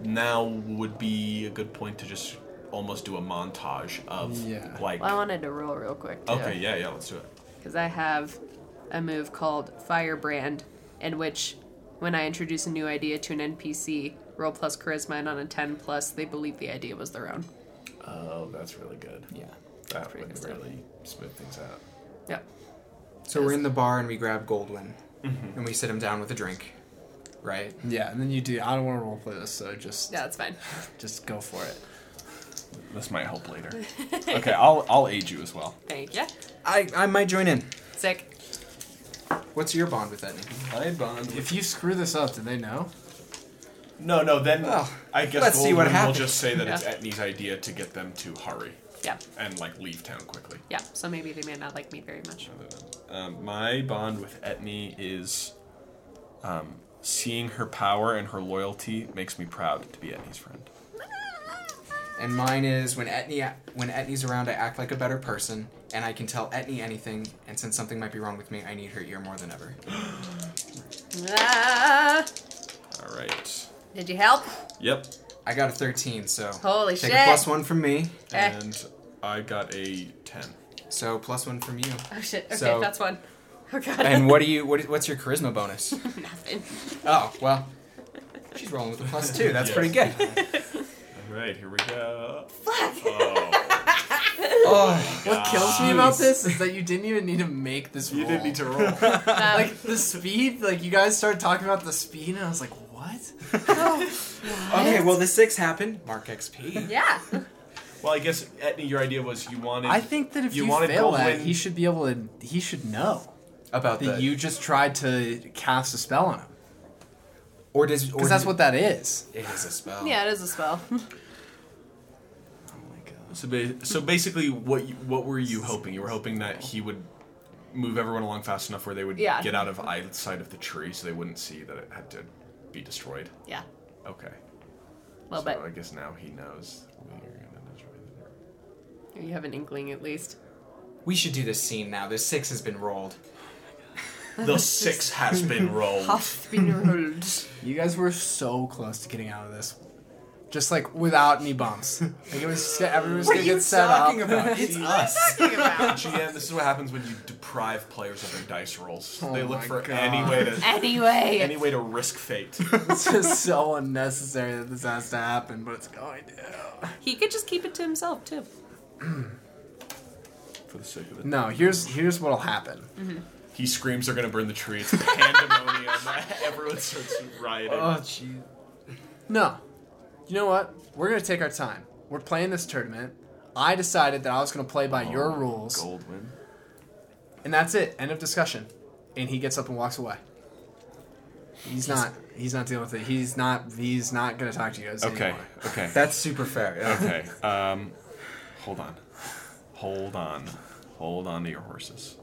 now 0.00 0.44
would 0.44 0.98
be 0.98 1.46
a 1.46 1.50
good 1.50 1.72
point 1.72 1.98
to 1.98 2.06
just 2.06 2.36
almost 2.70 3.04
do 3.04 3.16
a 3.16 3.20
montage 3.20 4.00
of 4.08 4.36
Yeah. 4.46 4.76
like. 4.80 5.00
Well, 5.00 5.10
I 5.10 5.14
wanted 5.14 5.42
to 5.42 5.50
roll 5.50 5.74
real 5.76 5.94
quick. 5.94 6.24
Too. 6.26 6.32
okay, 6.34 6.58
yeah, 6.58 6.76
yeah, 6.76 6.88
let's 6.88 7.08
do 7.08 7.16
it. 7.16 7.26
because 7.58 7.76
I 7.76 7.86
have 7.86 8.38
a 8.90 9.00
move 9.00 9.32
called 9.32 9.72
Firebrand, 9.86 10.64
in 11.00 11.16
which, 11.16 11.56
when 12.00 12.14
I 12.14 12.26
introduce 12.26 12.66
a 12.66 12.70
new 12.70 12.86
idea 12.86 13.16
to 13.18 13.32
an 13.32 13.56
NPC, 13.56 14.14
roll 14.36 14.52
plus 14.52 14.76
charisma, 14.76 15.14
and 15.20 15.28
on 15.28 15.38
a 15.38 15.46
10 15.46 15.76
plus, 15.76 16.10
they 16.10 16.24
believe 16.26 16.58
the 16.58 16.68
idea 16.70 16.94
was 16.94 17.10
their 17.10 17.32
own. 17.32 17.44
Oh, 18.06 18.50
that's 18.52 18.76
really 18.78 18.96
good. 18.96 19.24
Yeah. 19.34 19.44
That 19.90 20.10
pretty 20.10 20.26
would 20.26 20.34
good 20.34 20.42
stuff. 20.42 20.58
really 20.58 20.82
smooth 21.04 21.32
things 21.32 21.58
out. 21.58 21.80
Yep. 22.28 22.44
So 23.26 23.42
we're 23.42 23.52
in 23.52 23.62
the 23.62 23.70
bar 23.70 23.98
and 23.98 24.08
we 24.08 24.16
grab 24.16 24.46
Goldwyn, 24.46 24.92
mm-hmm. 25.22 25.56
and 25.56 25.64
we 25.66 25.72
sit 25.72 25.90
him 25.90 25.98
down 25.98 26.20
with 26.20 26.30
a 26.30 26.34
drink. 26.34 26.72
right? 27.42 27.74
Yeah, 27.86 28.10
and 28.10 28.20
then 28.20 28.30
you 28.30 28.40
do. 28.40 28.60
I 28.62 28.76
don't 28.76 28.84
want 28.84 29.00
to 29.00 29.30
roleplay 29.30 29.40
this, 29.40 29.50
so 29.50 29.74
just 29.74 30.12
Yeah, 30.12 30.22
that's 30.22 30.36
fine. 30.36 30.54
just 30.98 31.26
go 31.26 31.40
for 31.40 31.64
it. 31.64 31.78
This 32.94 33.10
might 33.10 33.26
help 33.26 33.48
later. 33.50 33.70
Okay, 34.28 34.52
I'll 34.52 34.86
I'll 34.88 35.08
aid 35.08 35.28
you 35.28 35.42
as 35.42 35.54
well. 35.54 35.74
Thank 35.86 36.14
you. 36.14 36.24
I, 36.64 36.88
I 36.96 37.06
might 37.06 37.28
join 37.28 37.46
in. 37.46 37.62
Sick. 37.92 38.30
What's 39.54 39.74
your 39.74 39.86
bond 39.86 40.10
with 40.10 40.22
Etney? 40.22 40.74
I 40.74 40.92
bond. 40.94 41.32
If 41.36 41.52
you 41.52 41.62
screw 41.62 41.94
this 41.94 42.14
up, 42.14 42.34
do 42.34 42.42
they 42.42 42.56
know? 42.56 42.88
No, 43.98 44.22
no. 44.22 44.40
Then 44.40 44.62
Well, 44.62 44.88
I 45.12 45.26
guess 45.26 45.42
let's 45.42 45.58
see 45.60 45.72
what 45.72 45.88
Goldwyn 45.88 46.06
will 46.06 46.12
just 46.14 46.36
say 46.38 46.54
that 46.54 46.66
it's 46.66 46.82
Yeah. 46.84 46.94
Etney's 46.94 47.20
idea 47.20 47.56
to 47.56 47.72
get 47.72 47.92
them 47.94 48.12
to 48.18 48.34
hurry 48.46 48.72
Yeah. 49.04 49.18
and 49.38 49.58
like 49.60 49.78
leave 49.80 50.02
town 50.02 50.20
quickly. 50.20 50.58
Yeah. 50.70 50.80
So 50.94 51.08
maybe 51.08 51.32
they 51.32 51.42
may 51.50 51.58
not 51.58 51.74
like 51.74 51.92
me 51.92 52.00
very 52.00 52.22
much. 52.26 52.48
Um, 53.10 53.44
my 53.44 53.82
bond 53.82 54.20
with 54.20 54.40
Etney 54.42 54.94
is 54.98 55.52
um, 56.42 56.76
seeing 57.02 57.48
her 57.50 57.66
power 57.66 58.16
and 58.16 58.28
her 58.28 58.40
loyalty 58.42 59.08
makes 59.14 59.38
me 59.38 59.44
proud 59.44 59.92
to 59.92 59.98
be 60.00 60.08
Etney's 60.08 60.38
friend. 60.38 60.62
And 62.20 62.34
mine 62.34 62.64
is 62.64 62.96
when 62.96 63.08
Etney 63.08 63.52
when 63.74 63.88
Etney's 63.88 64.24
around, 64.24 64.48
I 64.48 64.52
act 64.52 64.78
like 64.78 64.92
a 64.92 64.96
better 64.96 65.18
person, 65.18 65.66
and 65.92 66.04
I 66.04 66.12
can 66.12 66.26
tell 66.28 66.48
Etney 66.50 66.78
anything. 66.78 67.26
And 67.48 67.58
since 67.58 67.76
something 67.76 67.98
might 67.98 68.12
be 68.12 68.20
wrong 68.20 68.36
with 68.38 68.52
me, 68.52 68.62
I 68.66 68.74
need 68.74 68.90
her 68.90 69.00
ear 69.00 69.18
more 69.20 69.36
than 69.36 69.50
ever. 69.50 69.74
Ah, 71.38 72.24
All 73.02 73.16
right. 73.16 73.66
did 73.94 74.08
you 74.08 74.16
help? 74.16 74.44
Yep. 74.80 75.06
I 75.46 75.54
got 75.54 75.68
a 75.70 75.72
13, 75.72 76.26
so 76.26 76.50
Holy 76.62 76.96
take 76.96 77.10
shit. 77.12 77.20
a 77.20 77.24
plus 77.24 77.46
one 77.46 77.64
from 77.64 77.80
me. 77.80 78.06
Eh. 78.32 78.46
And 78.60 78.86
I 79.22 79.40
got 79.42 79.74
a 79.74 80.06
ten. 80.24 80.44
So 80.88 81.18
plus 81.18 81.46
one 81.46 81.60
from 81.60 81.78
you. 81.78 81.92
Oh 82.16 82.20
shit. 82.20 82.46
Okay, 82.46 82.56
So- 82.56 82.80
that's 82.80 82.98
one. 82.98 83.18
Oh 83.72 83.80
god. 83.80 84.00
And 84.00 84.28
what 84.28 84.40
do 84.40 84.44
you? 84.46 84.64
What, 84.66 84.82
what's 84.88 85.08
your 85.08 85.16
charisma 85.16 85.52
bonus? 85.52 85.92
Nothing. 85.92 86.62
Oh 87.04 87.32
well, 87.40 87.66
she's 88.56 88.70
rolling 88.72 88.90
with 88.92 89.00
a 89.00 89.04
plus 89.04 89.36
two. 89.36 89.52
That's 89.52 89.70
Yes. 89.70 89.76
pretty 89.76 89.92
good. 89.92 90.12
All 91.30 91.36
right, 91.36 91.56
here 91.56 91.68
we 91.68 91.76
go. 91.88 92.46
Oh, 94.66 95.22
What 95.24 95.46
kills 95.46 95.78
me 95.80 95.90
about 95.92 96.16
this 96.18 96.44
is 96.46 96.58
that 96.58 96.72
you 96.74 96.82
didn't 96.82 97.04
even 97.06 97.26
need 97.26 97.38
to 97.38 97.46
make 97.46 97.92
this 97.92 98.10
roll. 98.10 98.20
You 98.22 98.26
didn't 98.26 98.44
need 98.44 98.54
to 98.56 98.64
roll. 98.64 98.86
Um, 98.86 99.22
like 99.26 99.76
the 99.82 99.96
speed. 99.98 100.62
Like 100.62 100.82
you 100.82 100.90
guys 100.90 101.16
started 101.18 101.38
talking 101.40 101.66
about 101.66 101.84
the 101.84 101.92
speed, 101.92 102.30
and 102.36 102.44
I 102.44 102.48
was 102.48 102.60
like, 102.60 102.70
what? 103.04 103.62
Oh, 104.76 104.80
okay. 104.80 105.02
Well, 105.02 105.16
the 105.16 105.26
six 105.26 105.56
happened. 105.56 106.00
Mark 106.06 106.26
XP. 106.26 106.88
yeah. 106.90 107.18
well, 108.02 108.12
I 108.12 108.18
guess 108.18 108.44
Etney, 108.60 108.88
your 108.88 109.00
idea 109.00 109.22
was 109.22 109.50
you 109.50 109.58
wanted. 109.58 109.90
I 109.90 110.00
think 110.00 110.32
that 110.32 110.44
if 110.44 110.54
You 110.54 110.64
you, 110.64 110.70
wanted 110.70 110.88
fail 110.90 111.12
that, 111.12 111.38
Goldwyn- 111.38 111.42
he 111.44 111.52
should 111.54 111.74
be 111.74 111.84
able 111.86 112.04
to. 112.12 112.28
He 112.40 112.60
should 112.60 112.84
know 112.84 113.32
About 113.72 114.00
that 114.00 114.16
the 114.16 114.22
you 114.22 114.36
just 114.36 114.60
tried 114.60 114.94
to 114.96 115.38
cast 115.54 115.94
a 115.94 115.98
spell 115.98 116.26
on 116.26 116.40
him. 116.40 116.46
or 117.72 117.86
does 117.86 118.04
Because 118.10 118.28
that's 118.28 118.44
what 118.44 118.58
that 118.58 118.74
is. 118.74 119.26
it 119.32 119.44
is 119.48 119.64
a 119.64 119.70
spell. 119.70 120.06
Yeah, 120.06 120.26
it 120.26 120.32
is 120.32 120.42
a 120.42 120.46
spell. 120.48 120.80
Oh 122.68 122.74
my 122.90 122.98
god. 123.10 123.36
So, 123.36 123.48
ba- 123.48 123.84
so 123.86 124.00
basically, 124.00 124.50
what 124.50 124.86
you, 124.88 124.94
what 125.06 125.24
were 125.24 125.38
you 125.38 125.62
hoping? 125.62 125.94
You 125.94 126.02
were 126.02 126.08
hoping 126.08 126.38
that 126.40 126.62
he 126.62 126.80
would 126.80 127.02
move 127.72 127.98
everyone 127.98 128.22
along 128.22 128.42
fast 128.42 128.68
enough 128.68 128.86
where 128.86 128.94
they 128.94 129.04
would 129.04 129.18
Yeah. 129.18 129.42
get 129.42 129.54
out 129.54 129.68
of 129.68 129.80
eyesight 129.80 130.40
of 130.40 130.50
the 130.50 130.56
tree, 130.56 130.92
so 130.92 131.06
they 131.06 131.12
wouldn't 131.12 131.38
see 131.38 131.62
that 131.64 131.76
it 131.76 131.88
had 131.90 132.10
to 132.10 132.18
be 132.74 132.80
destroyed. 132.82 133.30
Yeah. 133.46 133.62
Okay. 134.06 134.32
Well, 135.30 135.42
little 135.42 135.62
so 135.62 135.66
I 135.66 135.70
guess 135.70 135.92
now 135.92 136.12
he 136.18 136.30
knows 136.30 136.84
we're 137.00 137.18
gonna 137.18 137.72
destroy 137.72 137.90
the 139.14 139.22
You 139.26 139.32
have 139.32 139.44
an 139.44 139.54
inkling 139.54 139.92
at 139.92 140.02
least. 140.02 140.36
We 141.04 141.14
should 141.14 141.32
do 141.32 141.42
this 141.42 141.62
scene 141.62 141.90
now. 141.90 142.08
The 142.08 142.18
six 142.18 142.50
has 142.50 142.60
been 142.60 142.78
rolled. 142.78 143.14
The 144.36 144.58
six 144.58 145.10
has 145.10 145.42
been 145.42 145.72
rolled. 145.72 146.06
Huff 146.06 146.50
been 146.50 146.72
rolled. 146.84 147.24
You 147.62 147.74
guys 147.76 147.96
were 147.96 148.10
so 148.10 148.66
close 148.66 148.98
to 149.02 149.08
getting 149.08 149.28
out 149.28 149.46
of 149.46 149.52
this. 149.52 149.76
Just 150.54 150.70
like 150.70 150.94
without 150.94 151.40
any 151.40 151.52
bumps. 151.52 152.00
Like 152.00 152.12
it 152.42 152.46
was 152.46 152.62
just, 152.62 152.80
everyone 152.80 153.18
was 153.18 153.26
What 153.26 153.32
are 153.32 153.40
gonna 153.40 153.46
you 153.48 153.54
get 153.54 153.62
set 153.64 153.88
talking 153.88 154.22
up. 154.22 154.28
about? 154.28 154.56
It's 154.60 154.76
us. 154.76 155.36
GM, 155.40 156.32
this 156.32 156.44
is 156.44 156.52
what 156.52 156.62
happens 156.62 156.92
when 156.92 157.02
you 157.02 157.14
deprive 157.26 157.90
players 157.90 158.22
of 158.22 158.32
their 158.32 158.42
dice 158.42 158.78
rolls. 158.78 159.18
Oh 159.20 159.32
they 159.32 159.42
look 159.42 159.62
for 159.62 159.80
God. 159.82 159.90
any 159.98 160.22
way 160.22 160.44
to 160.44 160.56
Anyway. 160.64 161.40
any 161.42 161.56
way 161.56 161.72
to 161.72 161.80
risk 161.80 162.14
fate. 162.14 162.56
it's 162.72 163.04
just 163.10 163.42
so 163.42 163.74
unnecessary 163.74 164.54
that 164.58 164.70
this 164.70 164.84
has 164.84 165.10
to 165.10 165.16
happen, 165.16 165.64
but 165.64 165.74
it's 165.74 165.88
going 165.88 166.22
to. 166.24 166.88
He 167.00 167.16
could 167.16 167.32
just 167.32 167.48
keep 167.48 167.64
it 167.64 167.74
to 167.74 167.82
himself 167.82 168.24
too. 168.24 168.44
for 170.68 170.78
the 170.78 170.84
sake 170.84 171.10
of 171.10 171.18
it. 171.18 171.24
No, 171.24 171.48
here's 171.48 171.84
here's 171.84 172.20
what'll 172.20 172.38
happen. 172.38 172.80
Mm-hmm. 172.96 173.16
He 173.54 173.66
screams 173.66 174.06
they're 174.06 174.14
gonna 174.14 174.28
burn 174.28 174.46
the 174.46 174.54
tree. 174.54 174.82
It's 174.82 174.94
pandemonium. 174.94 175.92
Everyone 176.44 176.78
starts 176.78 177.20
rioting. 177.40 177.72
Oh 177.76 177.96
jeez. 178.02 178.40
No. 179.28 179.56
You 180.28 180.34
know 180.34 180.46
what? 180.46 180.74
We're 180.96 181.08
gonna 181.08 181.20
take 181.20 181.40
our 181.42 181.50
time. 181.50 181.84
We're 182.08 182.20
playing 182.20 182.50
this 182.50 182.66
tournament. 182.66 183.14
I 183.56 183.74
decided 183.76 184.22
that 184.24 184.32
I 184.32 184.40
was 184.40 184.52
gonna 184.52 184.68
play 184.68 184.86
by 184.86 185.02
your 185.02 185.30
rules, 185.30 185.76
Goldwyn. 185.82 186.26
and 187.44 187.52
that's 187.54 187.74
it. 187.74 187.94
End 187.98 188.10
of 188.10 188.18
discussion. 188.18 188.66
And 189.16 189.28
he 189.28 189.38
gets 189.38 189.58
up 189.58 189.68
and 189.68 189.76
walks 189.76 189.98
away. 189.98 190.16
He's 191.68 191.88
not. 191.88 192.12
He's 192.34 192.52
not 192.52 192.66
dealing 192.66 192.82
with 192.84 192.94
it. 192.94 193.02
He's 193.02 193.36
not. 193.36 193.72
He's 193.76 194.12
not 194.12 194.38
gonna 194.38 194.52
talk 194.52 194.72
to 194.74 194.80
you 194.82 194.88
guys 194.90 195.04
Okay. 195.04 195.24
anymore. 195.26 195.46
Okay. 195.66 195.88
That's 195.94 196.16
super 196.16 196.44
fair. 196.44 196.76
Yeah. 196.80 196.98
Okay. 197.00 197.46
Um, 197.46 197.92
hold 198.62 198.80
on. 198.80 198.94
Hold 199.74 200.16
on. 200.16 200.44
Hold 200.98 201.26
on 201.26 201.44
to 201.44 201.50
your 201.50 201.60
horses. 201.60 202.16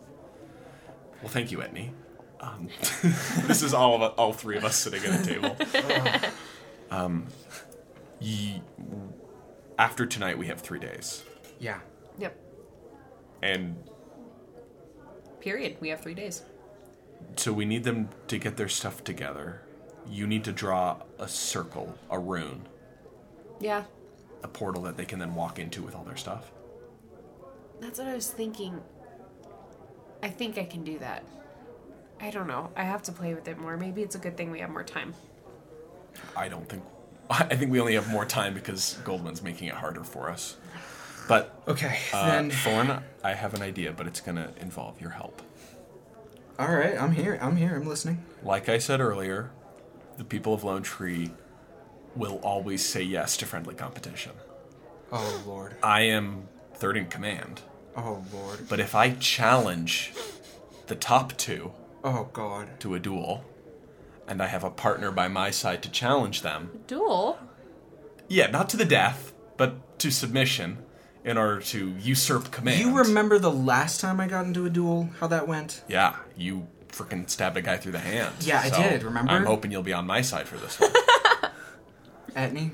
Well, 1.21 1.29
thank 1.31 1.51
you, 1.51 1.59
Etney. 1.59 1.91
Um, 2.39 2.67
this 3.47 3.61
is 3.61 3.73
all 3.73 3.95
of 3.95 4.01
us, 4.01 4.13
all 4.17 4.33
three 4.33 4.57
of 4.57 4.65
us 4.65 4.75
sitting 4.75 5.03
at 5.05 5.21
a 5.21 5.23
table. 5.25 5.55
um, 6.91 7.27
ye, 8.21 8.61
after 9.77 10.05
tonight, 10.05 10.37
we 10.37 10.47
have 10.47 10.61
three 10.61 10.79
days, 10.79 11.23
Yeah. 11.59 11.79
Yep. 12.17 12.37
and 13.41 13.75
Period. 15.39 15.77
We 15.79 15.89
have 15.89 16.01
three 16.01 16.13
days. 16.13 16.43
so 17.35 17.51
we 17.51 17.65
need 17.65 17.83
them 17.83 18.09
to 18.27 18.37
get 18.37 18.57
their 18.57 18.67
stuff 18.69 19.03
together. 19.03 19.61
You 20.07 20.27
need 20.27 20.43
to 20.43 20.51
draw 20.51 21.01
a 21.17 21.27
circle, 21.27 21.95
a 22.11 22.19
rune, 22.19 22.67
Yeah. 23.59 23.85
a 24.43 24.47
portal 24.47 24.83
that 24.83 24.97
they 24.97 25.05
can 25.05 25.17
then 25.19 25.33
walk 25.33 25.57
into 25.59 25.81
with 25.81 25.95
all 25.95 26.03
their 26.03 26.15
stuff. 26.17 26.51
That's 27.79 27.97
what 27.97 28.07
I 28.07 28.13
was 28.15 28.29
thinking. 28.29 28.81
I 30.21 30.29
think 30.29 30.57
I 30.59 30.65
can 30.65 30.83
do 30.83 30.99
that. 30.99 31.23
I 32.19 32.29
don't 32.29 32.47
know. 32.47 32.69
I 32.75 32.83
have 32.83 33.01
to 33.03 33.11
play 33.11 33.33
with 33.33 33.47
it 33.47 33.57
more. 33.57 33.77
Maybe 33.77 34.03
it's 34.03 34.13
a 34.15 34.19
good 34.19 34.37
thing 34.37 34.51
we 34.51 34.59
have 34.59 34.69
more 34.69 34.83
time. 34.83 35.15
I 36.37 36.47
don't 36.49 36.69
think. 36.69 36.83
I 37.49 37.55
think 37.55 37.71
we 37.71 37.79
only 37.79 37.95
have 37.95 38.09
more 38.09 38.25
time 38.25 38.53
because 38.53 38.97
Goldwyn's 39.03 39.41
making 39.41 39.67
it 39.69 39.75
harder 39.75 40.03
for 40.03 40.29
us. 40.29 40.57
But 41.27 41.61
Okay. 41.67 41.97
uh, 42.13 42.27
then. 42.29 42.51
Thorn, 42.51 43.03
I 43.23 43.33
have 43.33 43.53
an 43.53 43.61
idea, 43.61 43.93
but 43.93 44.07
it's 44.07 44.19
gonna 44.21 44.51
involve 44.59 44.99
your 44.99 45.11
help. 45.11 45.41
All 46.59 46.73
right. 46.75 46.99
I'm 46.99 47.11
here. 47.13 47.39
I'm 47.41 47.55
here. 47.55 47.75
I'm 47.75 47.87
listening. 47.87 48.23
Like 48.43 48.67
I 48.69 48.77
said 48.77 48.99
earlier, 48.99 49.51
the 50.17 50.23
people 50.23 50.53
of 50.53 50.63
Lone 50.63 50.83
Tree 50.83 51.31
will 52.15 52.39
always 52.43 52.85
say 52.85 53.01
yes 53.01 53.37
to 53.37 53.45
friendly 53.45 53.75
competition. 53.75 54.33
Oh 55.11 55.41
lord. 55.45 55.75
I 55.81 56.01
am 56.01 56.47
third 56.75 56.97
in 56.97 57.07
command, 57.07 57.61
Oh 57.95 58.23
lord. 58.33 58.67
but 58.67 58.79
if 58.79 58.93
I 58.95 59.11
challenge 59.11 60.13
the 60.87 60.95
top 60.95 61.37
two 61.37 61.71
Oh 62.03 62.29
god. 62.33 62.79
to 62.81 62.95
a 62.95 62.99
duel, 62.99 63.45
and 64.31 64.41
I 64.41 64.47
have 64.47 64.63
a 64.63 64.69
partner 64.69 65.11
by 65.11 65.27
my 65.27 65.51
side 65.51 65.83
to 65.83 65.91
challenge 65.91 66.41
them, 66.41 66.79
Duel? 66.87 67.37
yeah, 68.29 68.47
not 68.47 68.69
to 68.69 68.77
the 68.77 68.85
death, 68.85 69.33
but 69.57 69.99
to 69.99 70.09
submission, 70.09 70.77
in 71.25 71.37
order 71.37 71.59
to 71.59 71.89
usurp 71.99 72.49
command. 72.49 72.79
You 72.79 72.97
remember 72.97 73.37
the 73.39 73.51
last 73.51 73.99
time 73.99 74.21
I 74.21 74.27
got 74.27 74.45
into 74.45 74.65
a 74.65 74.69
duel? 74.69 75.09
How 75.19 75.27
that 75.27 75.49
went? 75.49 75.83
Yeah, 75.89 76.15
you 76.37 76.65
freaking 76.87 77.29
stabbed 77.29 77.57
a 77.57 77.61
guy 77.61 77.75
through 77.75 77.91
the 77.91 77.99
hand. 77.99 78.33
Yeah, 78.39 78.61
I 78.63 78.69
did, 78.69 79.03
remember? 79.03 79.33
I'm 79.33 79.45
hoping 79.45 79.69
you'll 79.69 79.83
be 79.83 79.93
on 79.93 80.07
my 80.07 80.21
side 80.21 80.47
for 80.47 80.55
this 80.55 80.79
one. 80.79 80.91
Etney. 82.35 82.71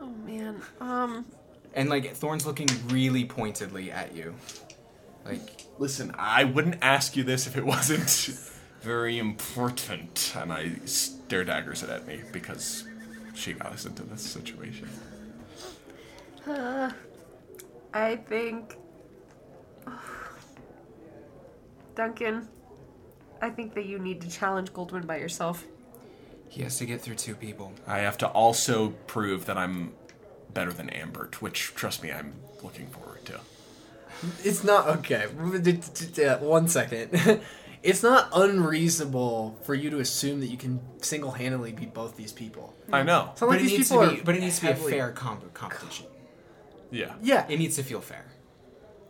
Oh 0.00 0.06
man. 0.06 0.62
Um. 0.80 1.26
And 1.74 1.90
like 1.90 2.14
Thorn's 2.14 2.46
looking 2.46 2.68
really 2.86 3.24
pointedly 3.24 3.90
at 3.90 4.14
you. 4.14 4.34
Like 5.24 5.66
Listen, 5.78 6.14
I 6.16 6.44
wouldn't 6.44 6.76
ask 6.82 7.16
you 7.16 7.24
this 7.24 7.48
if 7.48 7.56
it 7.56 7.66
wasn't 7.66 8.08
very 8.86 9.18
important. 9.18 10.32
And 10.36 10.52
I 10.52 10.72
stare 10.84 11.44
daggers 11.44 11.82
it 11.82 11.90
at 11.90 12.06
me 12.06 12.20
because 12.32 12.84
she 13.34 13.52
got 13.52 13.72
us 13.72 13.84
into 13.84 14.04
this 14.04 14.22
situation. 14.22 14.88
I 16.48 18.16
think. 18.16 18.76
Duncan, 21.96 22.48
I 23.42 23.50
think 23.50 23.74
that 23.74 23.86
you 23.86 23.98
need 23.98 24.20
to 24.20 24.28
challenge 24.30 24.72
Goldwyn 24.72 25.06
by 25.06 25.16
yourself. 25.18 25.64
he 26.48 26.62
has 26.62 26.78
to 26.78 26.86
get 26.86 27.00
through 27.00 27.16
two 27.16 27.34
people. 27.34 27.72
I 27.86 27.98
have 27.98 28.18
to 28.18 28.28
also 28.28 28.90
prove 29.06 29.46
that 29.46 29.56
I'm 29.58 29.92
better 30.52 30.72
than 30.72 30.90
Ambert, 30.90 31.42
which, 31.42 31.74
trust 31.74 32.02
me, 32.02 32.12
I'm 32.12 32.34
looking 32.62 32.86
forward 32.86 33.24
to. 33.26 33.40
It's 34.44 34.62
not 34.62 34.88
okay. 34.98 35.26
Uh, 35.26 36.38
One 36.40 36.68
second. 36.68 37.10
it's 37.86 38.02
not 38.02 38.28
unreasonable 38.34 39.58
for 39.62 39.74
you 39.74 39.90
to 39.90 39.98
assume 40.00 40.40
that 40.40 40.48
you 40.48 40.56
can 40.56 40.80
single-handedly 41.00 41.72
beat 41.72 41.94
both 41.94 42.16
these 42.16 42.32
people. 42.32 42.74
I 42.92 43.02
know. 43.02 43.30
It's 43.32 43.40
not 43.40 43.48
But 43.48 43.48
like 43.48 43.60
it, 43.60 43.62
these 43.62 43.72
needs 43.78 43.88
people 43.90 44.04
to 44.04 44.10
be, 44.14 44.20
are 44.20 44.24
but 44.24 44.34
it 44.36 44.40
needs 44.40 44.56
to 44.56 44.62
be 44.62 44.68
a 44.68 44.72
heavily- 44.74 44.92
fair 44.92 45.10
comp- 45.12 45.54
competition. 45.54 46.06
Yeah. 46.90 47.14
Yeah, 47.22 47.46
It 47.48 47.58
needs 47.58 47.76
to 47.76 47.82
feel 47.82 48.00
fair. 48.00 48.24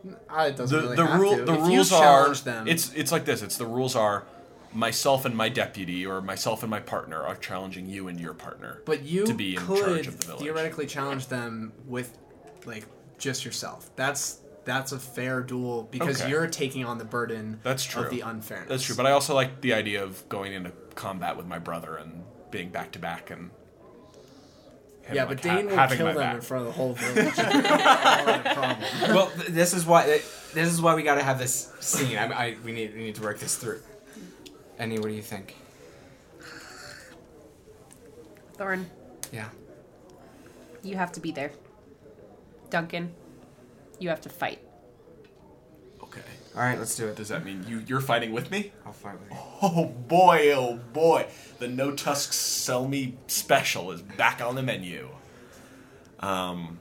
it 0.05 0.55
doesn't 0.57 0.69
The 0.69 0.81
really 0.83 0.95
the 0.95 1.05
have 1.05 1.19
rule 1.19 1.35
to. 1.37 1.45
the 1.45 1.53
If 1.53 1.59
you 1.59 1.65
rules 1.75 1.91
are 1.91 2.01
challenge 2.01 2.43
them. 2.43 2.67
it's 2.67 2.91
it's 2.93 3.11
like 3.11 3.25
this. 3.25 3.41
It's 3.41 3.57
the 3.57 3.65
rules 3.65 3.95
are 3.95 4.25
myself 4.73 5.25
and 5.25 5.35
my 5.35 5.49
deputy 5.49 6.05
or 6.05 6.21
myself 6.21 6.61
and 6.63 6.69
my 6.69 6.79
partner 6.79 7.21
are 7.21 7.35
challenging 7.35 7.87
you 7.87 8.07
and 8.07 8.19
your 8.19 8.33
partner. 8.33 8.81
But 8.85 9.03
you 9.03 9.25
to 9.25 9.33
be 9.33 9.55
in 9.55 9.61
could 9.61 9.79
charge 9.83 10.07
of 10.07 10.19
the 10.19 10.25
village. 10.27 10.41
theoretically 10.41 10.85
challenge 10.87 11.27
them 11.27 11.73
with, 11.85 12.17
like, 12.65 12.85
just 13.17 13.43
yourself. 13.45 13.89
That's 13.95 14.39
that's 14.67 14.91
a 14.91 14.99
fair 14.99 15.41
duel 15.41 15.87
because 15.89 16.21
Okay. 16.21 16.29
you're 16.29 16.45
taking 16.47 16.85
on 16.85 16.99
the 16.99 17.05
burden. 17.05 17.59
That's 17.63 17.83
true. 17.83 18.03
Of 18.03 18.11
the 18.11 18.19
unfairness. 18.21 18.69
That's 18.69 18.83
true, 18.83 18.95
but 18.95 19.07
I 19.07 19.11
also 19.11 19.33
like 19.33 19.61
the 19.61 19.73
idea 19.73 20.03
of 20.03 20.27
going 20.29 20.53
into 20.53 20.71
combat 20.93 21.35
with 21.37 21.47
my 21.47 21.57
brother 21.57 21.95
and 21.95 22.23
being 22.51 22.69
back 22.69 22.91
to 22.91 22.99
back 22.99 23.31
and 23.31 23.49
him, 25.03 25.15
yeah, 25.15 25.23
like, 25.23 25.37
but 25.41 25.49
ha- 25.49 25.55
Dane 25.55 25.65
will 25.67 25.75
having 25.75 25.97
kill 25.97 26.07
my 26.07 26.13
them 26.13 26.21
back. 26.21 26.35
in 26.35 26.41
front 26.41 26.61
of 26.61 26.67
the 26.67 26.73
whole 26.73 26.93
village. 26.93 27.37
Not 27.37 28.45
a 28.45 28.53
problem. 28.53 29.15
well, 29.15 29.31
this 29.49 29.73
is 29.73 29.85
why 29.85 30.05
this 30.53 30.69
is 30.69 30.81
why 30.81 30.95
we 30.95 31.03
got 31.03 31.15
to 31.15 31.23
have 31.23 31.39
this 31.39 31.71
scene. 31.79 32.17
I, 32.17 32.25
I 32.27 32.57
we 32.65 32.71
need 32.73 32.93
we 32.93 33.03
need 33.03 33.15
to 33.15 33.21
work 33.21 33.39
this 33.39 33.55
through. 33.55 33.81
Annie, 34.77 34.99
what 34.99 35.07
do 35.07 35.13
you 35.15 35.21
think? 35.21 35.55
Thorn, 38.55 38.89
Yeah. 39.31 39.49
you 40.83 40.95
have 40.97 41.11
to 41.13 41.19
be 41.19 41.31
there. 41.31 41.51
Duncan, 42.69 43.13
you 43.99 44.09
have 44.09 44.21
to 44.21 44.29
fight. 44.29 44.59
Okay. 46.03 46.21
All 46.55 46.61
right, 46.61 46.77
let's 46.77 46.95
do 46.95 47.07
it. 47.07 47.15
Does 47.15 47.29
that 47.29 47.45
mean 47.45 47.65
you 47.67 47.83
you're 47.87 48.01
fighting 48.01 48.31
with 48.31 48.49
me? 48.51 48.71
I'll 48.85 48.93
fight 48.93 49.19
with 49.19 49.31
you. 49.31 49.37
Oh 49.61 49.85
boy, 49.85 50.51
oh 50.53 50.79
boy. 50.93 51.27
The 51.59 51.67
no 51.67 51.91
tusks 51.91 52.35
sell 52.35 52.87
me 52.87 53.17
special 53.27 53.91
is 53.91 54.01
back 54.01 54.41
on 54.41 54.55
the 54.55 54.63
menu. 54.63 55.09
Um 56.19 56.79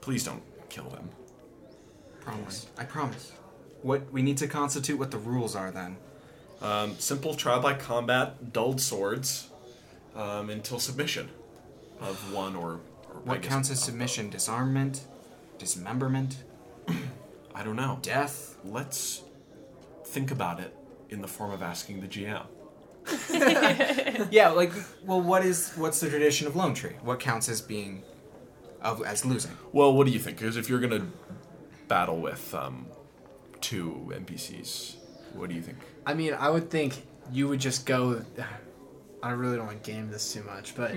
please 0.00 0.24
don't 0.24 0.42
kill 0.68 0.88
them. 0.88 1.10
Promise. 2.20 2.66
I 2.78 2.84
promise. 2.84 3.32
What 3.82 4.12
we 4.12 4.22
need 4.22 4.38
to 4.38 4.48
constitute 4.48 4.98
what 4.98 5.10
the 5.10 5.18
rules 5.18 5.54
are 5.54 5.70
then. 5.70 5.96
Um, 6.60 6.96
simple 6.98 7.34
trial 7.34 7.60
by 7.60 7.74
combat, 7.74 8.52
dulled 8.52 8.80
swords, 8.80 9.48
um, 10.16 10.50
until 10.50 10.80
submission 10.80 11.28
of 12.00 12.32
one 12.32 12.56
or, 12.56 12.80
or 13.08 13.20
What 13.24 13.42
counts 13.42 13.70
as 13.70 13.80
submission? 13.80 14.28
Disarmament, 14.28 15.02
dismemberment. 15.58 16.36
I 17.54 17.62
don't 17.64 17.76
know. 17.76 17.98
death. 18.02 18.56
Let's 18.64 19.22
think 20.06 20.30
about 20.30 20.60
it 20.60 20.74
in 21.10 21.20
the 21.20 21.28
form 21.28 21.50
of 21.50 21.62
asking 21.62 22.00
the 22.00 22.06
GM. 22.08 22.46
Yeah, 24.30 24.50
like 24.50 24.72
well, 25.04 25.20
what 25.20 25.44
is 25.44 25.72
what's 25.76 26.00
the 26.00 26.08
tradition 26.10 26.46
of 26.46 26.56
Lone 26.56 26.74
Tree? 26.74 26.96
What 27.02 27.20
counts 27.20 27.48
as 27.48 27.60
being 27.60 28.02
of 28.82 29.02
as 29.04 29.24
losing? 29.24 29.52
Well, 29.72 29.94
what 29.94 30.06
do 30.06 30.12
you 30.12 30.18
think? 30.18 30.38
Because 30.38 30.56
if 30.56 30.68
you're 30.68 30.80
gonna 30.80 31.06
battle 31.88 32.18
with 32.20 32.54
um, 32.54 32.86
two 33.60 34.12
NPCs, 34.14 34.96
what 35.34 35.48
do 35.48 35.54
you 35.54 35.62
think? 35.62 35.78
I 36.06 36.14
mean, 36.14 36.34
I 36.34 36.50
would 36.50 36.70
think 36.70 37.06
you 37.32 37.48
would 37.48 37.60
just 37.60 37.86
go. 37.86 38.22
I 39.22 39.30
really 39.30 39.56
don't 39.56 39.66
want 39.66 39.82
to 39.82 39.90
game 39.90 40.10
this 40.10 40.32
too 40.32 40.42
much, 40.44 40.74
but 40.76 40.92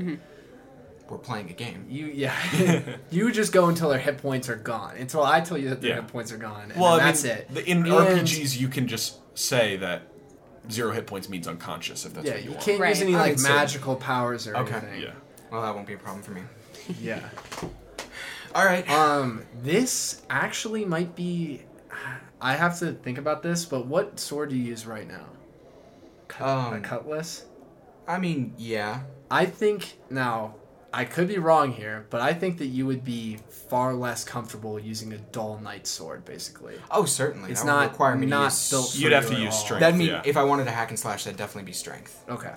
We're 1.11 1.17
playing 1.17 1.49
a 1.49 1.53
game. 1.53 1.85
you, 1.89 2.05
yeah, 2.05 2.81
you 3.11 3.31
just 3.33 3.51
go 3.51 3.67
until 3.67 3.89
their 3.89 3.99
hit 3.99 4.17
points 4.19 4.47
are 4.47 4.55
gone. 4.55 4.95
Until 4.97 5.23
I 5.23 5.41
tell 5.41 5.57
you 5.57 5.67
that 5.69 5.81
their 5.81 5.89
Yeah. 5.91 5.95
hit 5.97 6.07
points 6.07 6.31
are 6.31 6.37
gone, 6.37 6.71
and 6.71 6.79
well, 6.81 6.97
that's 6.97 7.23
mean, 7.23 7.33
it. 7.33 7.53
the- 7.53 7.69
In 7.69 7.77
And- 7.79 7.87
RPGs, 7.87 8.57
you 8.57 8.69
can 8.69 8.87
just 8.87 9.17
say 9.37 9.75
that 9.77 10.03
zero 10.71 10.93
hit 10.93 11.05
points 11.07 11.27
means 11.27 11.47
unconscious 11.49 12.05
if 12.05 12.13
that's 12.13 12.25
yeah, 12.25 12.33
what 12.33 12.39
you, 12.43 12.45
you 12.45 12.51
want. 12.55 12.63
can't 12.65 12.79
use 12.79 12.81
Right. 12.99 13.01
any 13.01 13.15
like 13.15 13.29
would 13.31 13.39
say- 13.41 13.49
magical 13.49 13.95
powers 13.97 14.47
or 14.47 14.55
Okay. 14.55 14.73
anything. 14.75 15.01
Yeah. 15.01 15.11
Well, 15.51 15.61
that 15.63 15.75
won't 15.75 15.85
be 15.87 15.93
a 15.95 15.97
problem 15.97 16.23
for 16.23 16.31
me. 16.31 16.43
yeah. 17.01 17.19
All 18.55 18.65
right. 18.65 18.89
Um, 18.89 19.43
this 19.61 20.21
actually 20.29 20.85
might 20.85 21.13
be. 21.15 21.63
I 22.39 22.53
have 22.53 22.79
to 22.79 22.93
think 22.93 23.17
about 23.17 23.43
this, 23.43 23.65
but 23.65 23.85
what 23.85 24.17
sword 24.19 24.49
do 24.49 24.55
you 24.55 24.63
use 24.63 24.85
right 24.87 25.07
now? 25.07 25.25
Cut, 26.29 26.71
a 26.73 26.75
Um, 26.77 26.81
cutlass. 26.81 27.45
I 28.07 28.17
mean, 28.17 28.53
yeah. 28.57 29.01
I 29.29 29.45
think 29.45 29.97
now 30.09 30.55
I 30.93 31.05
could 31.05 31.27
be 31.29 31.37
wrong 31.37 31.71
here, 31.71 32.05
but 32.09 32.19
I 32.19 32.33
think 32.33 32.57
that 32.57 32.65
you 32.67 32.85
would 32.85 33.05
be 33.05 33.37
far 33.69 33.93
less 33.93 34.25
comfortable 34.25 34.77
using 34.77 35.13
a 35.13 35.17
dull 35.17 35.57
knight 35.59 35.87
sword. 35.87 36.25
Basically, 36.25 36.75
Oh, 36.91 37.05
certainly. 37.05 37.51
it's 37.51 37.61
that 37.61 37.67
not 37.67 37.91
require 37.91 38.15
me 38.15 38.25
to 38.25 38.29
not 38.29 38.43
use- 38.45 38.69
built. 38.69 38.95
You'd 38.95 39.13
have 39.13 39.27
to 39.29 39.35
use 39.39 39.55
strength. 39.57 39.79
That'd 39.79 39.97
mean 39.97 40.09
yeah. 40.09 40.21
if 40.25 40.35
I 40.35 40.43
wanted 40.43 40.65
to 40.65 40.71
hack 40.71 40.89
and 40.89 40.99
slash, 40.99 41.23
that'd 41.23 41.37
definitely 41.37 41.67
be 41.69 41.73
strength. 41.73 42.21
Okay, 42.27 42.53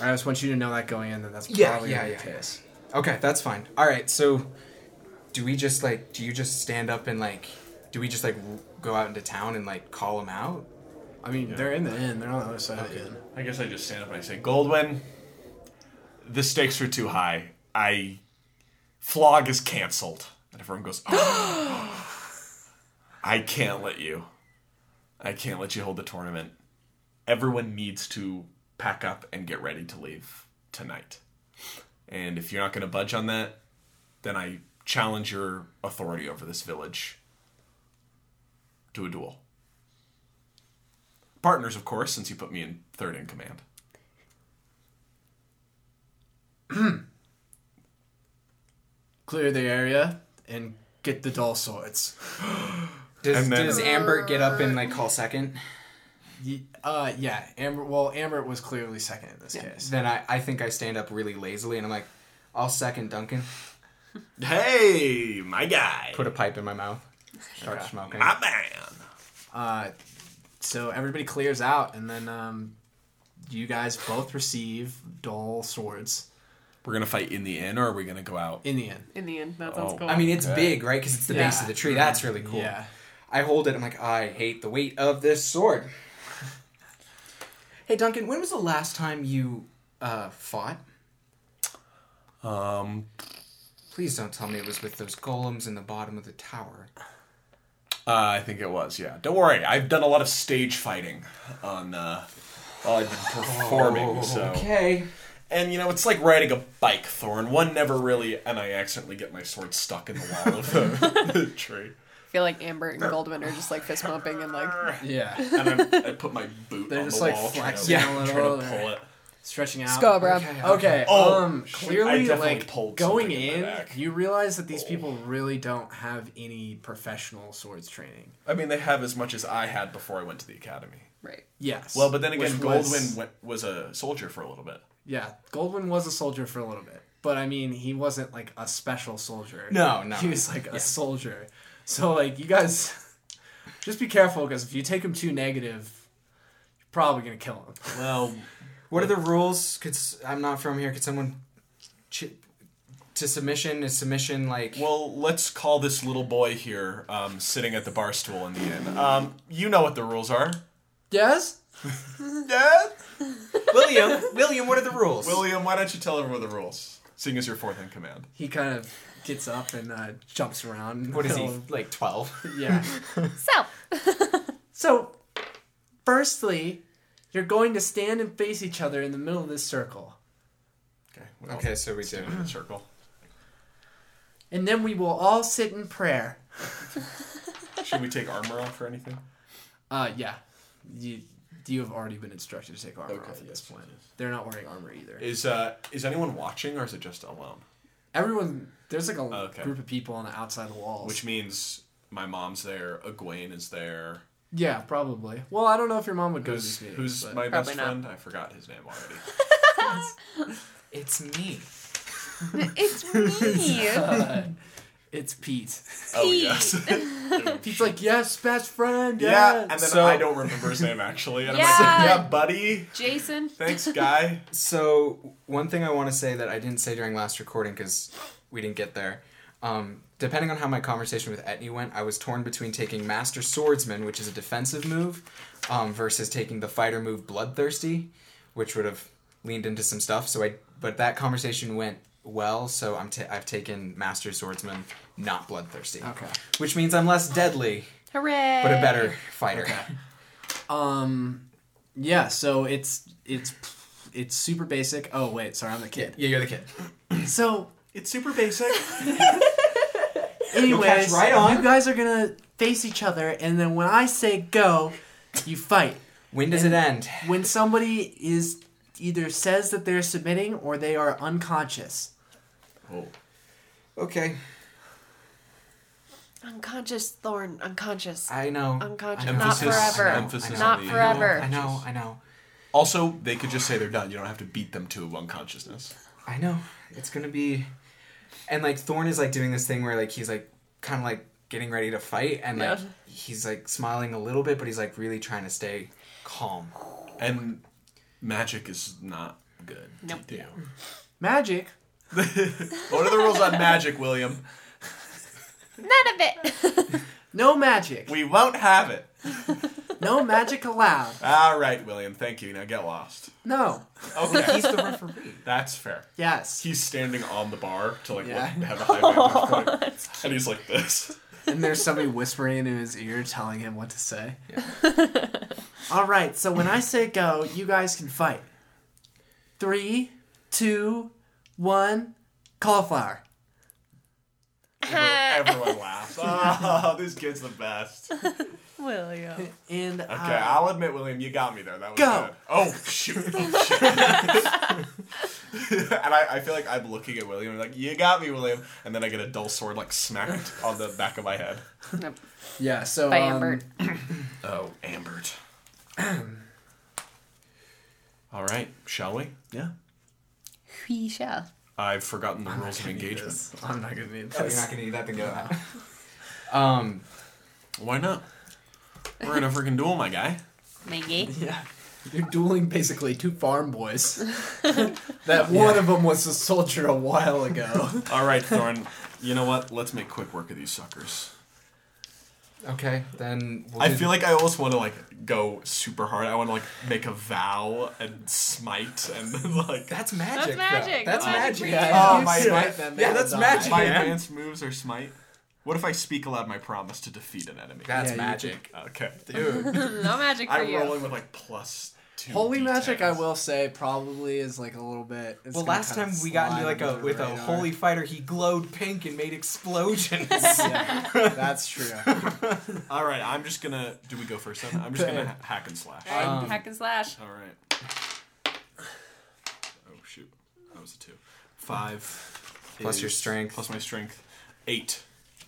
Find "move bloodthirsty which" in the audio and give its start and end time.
237.00-238.74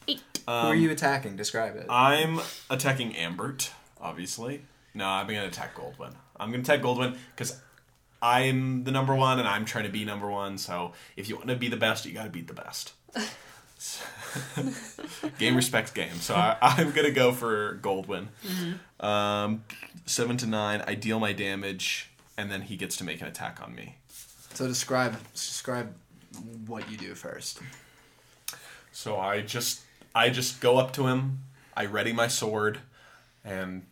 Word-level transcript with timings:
Eight. 0.09 0.23
Who 0.47 0.53
are 0.53 0.75
you 0.75 0.91
attacking? 0.91 1.37
Describe 1.37 1.77
it. 1.77 1.87
I'm 1.89 2.41
attacking 2.71 3.17
Ambert, 3.17 3.71
obviously. 4.01 4.63
No, 4.95 5.07
I'm 5.07 5.27
gonna 5.27 5.47
attack 5.47 5.75
Goldwyn. 5.77 6.15
I'm 6.37 6.51
gonna 6.51 6.63
attack 6.63 6.81
Goldwyn 6.81 7.17
because 7.35 7.61
I'm 8.23 8.85
the 8.85 8.91
number 8.91 9.15
one 9.15 9.39
and 9.39 9.47
I'm 9.47 9.65
trying 9.65 9.85
to 9.85 9.91
be 9.91 10.05
number 10.05 10.31
one. 10.31 10.59
So 10.59 10.93
if 11.17 11.29
you 11.29 11.37
want 11.37 11.49
to 11.49 11.57
be 11.57 11.69
the 11.69 11.77
best, 11.77 12.07
you 12.07 12.13
gotta 12.13 12.31
beat 12.31 12.49
the 12.49 12.55
best. 12.55 12.93
game 15.39 15.55
respects 15.55 15.91
game. 15.91 16.15
So 16.21 16.35
I, 16.35 16.57
I'm 16.63 16.93
gonna 16.93 17.11
go 17.11 17.33
for 17.33 17.79
Goldwyn. 17.83 18.29
Um, 19.01 19.65
seven 20.07 20.37
to 20.39 20.47
nine. 20.47 20.83
I 20.87 20.95
deal 20.95 21.21
my 21.21 21.33
damage, 21.33 22.11
and 22.37 22.51
then 22.51 22.63
he 22.63 22.77
gets 22.77 22.97
to 22.97 23.05
make 23.05 23.21
an 23.21 23.27
attack 23.27 23.61
on 23.63 23.75
me. 23.75 23.97
So 24.55 24.67
describe 24.67 25.17
describe 25.33 25.95
what 26.67 26.91
you 26.91 26.97
do 26.97 27.15
first. 27.15 27.61
So 28.93 29.19
I 29.19 29.43
just 29.43 29.83
I 30.15 30.31
just 30.31 30.61
go 30.61 30.79
up 30.79 30.93
to 30.95 31.09
him. 31.09 31.41
I 31.77 31.87
ready 31.87 32.13
my 32.13 32.29
sword 32.29 32.79
and 33.45 33.85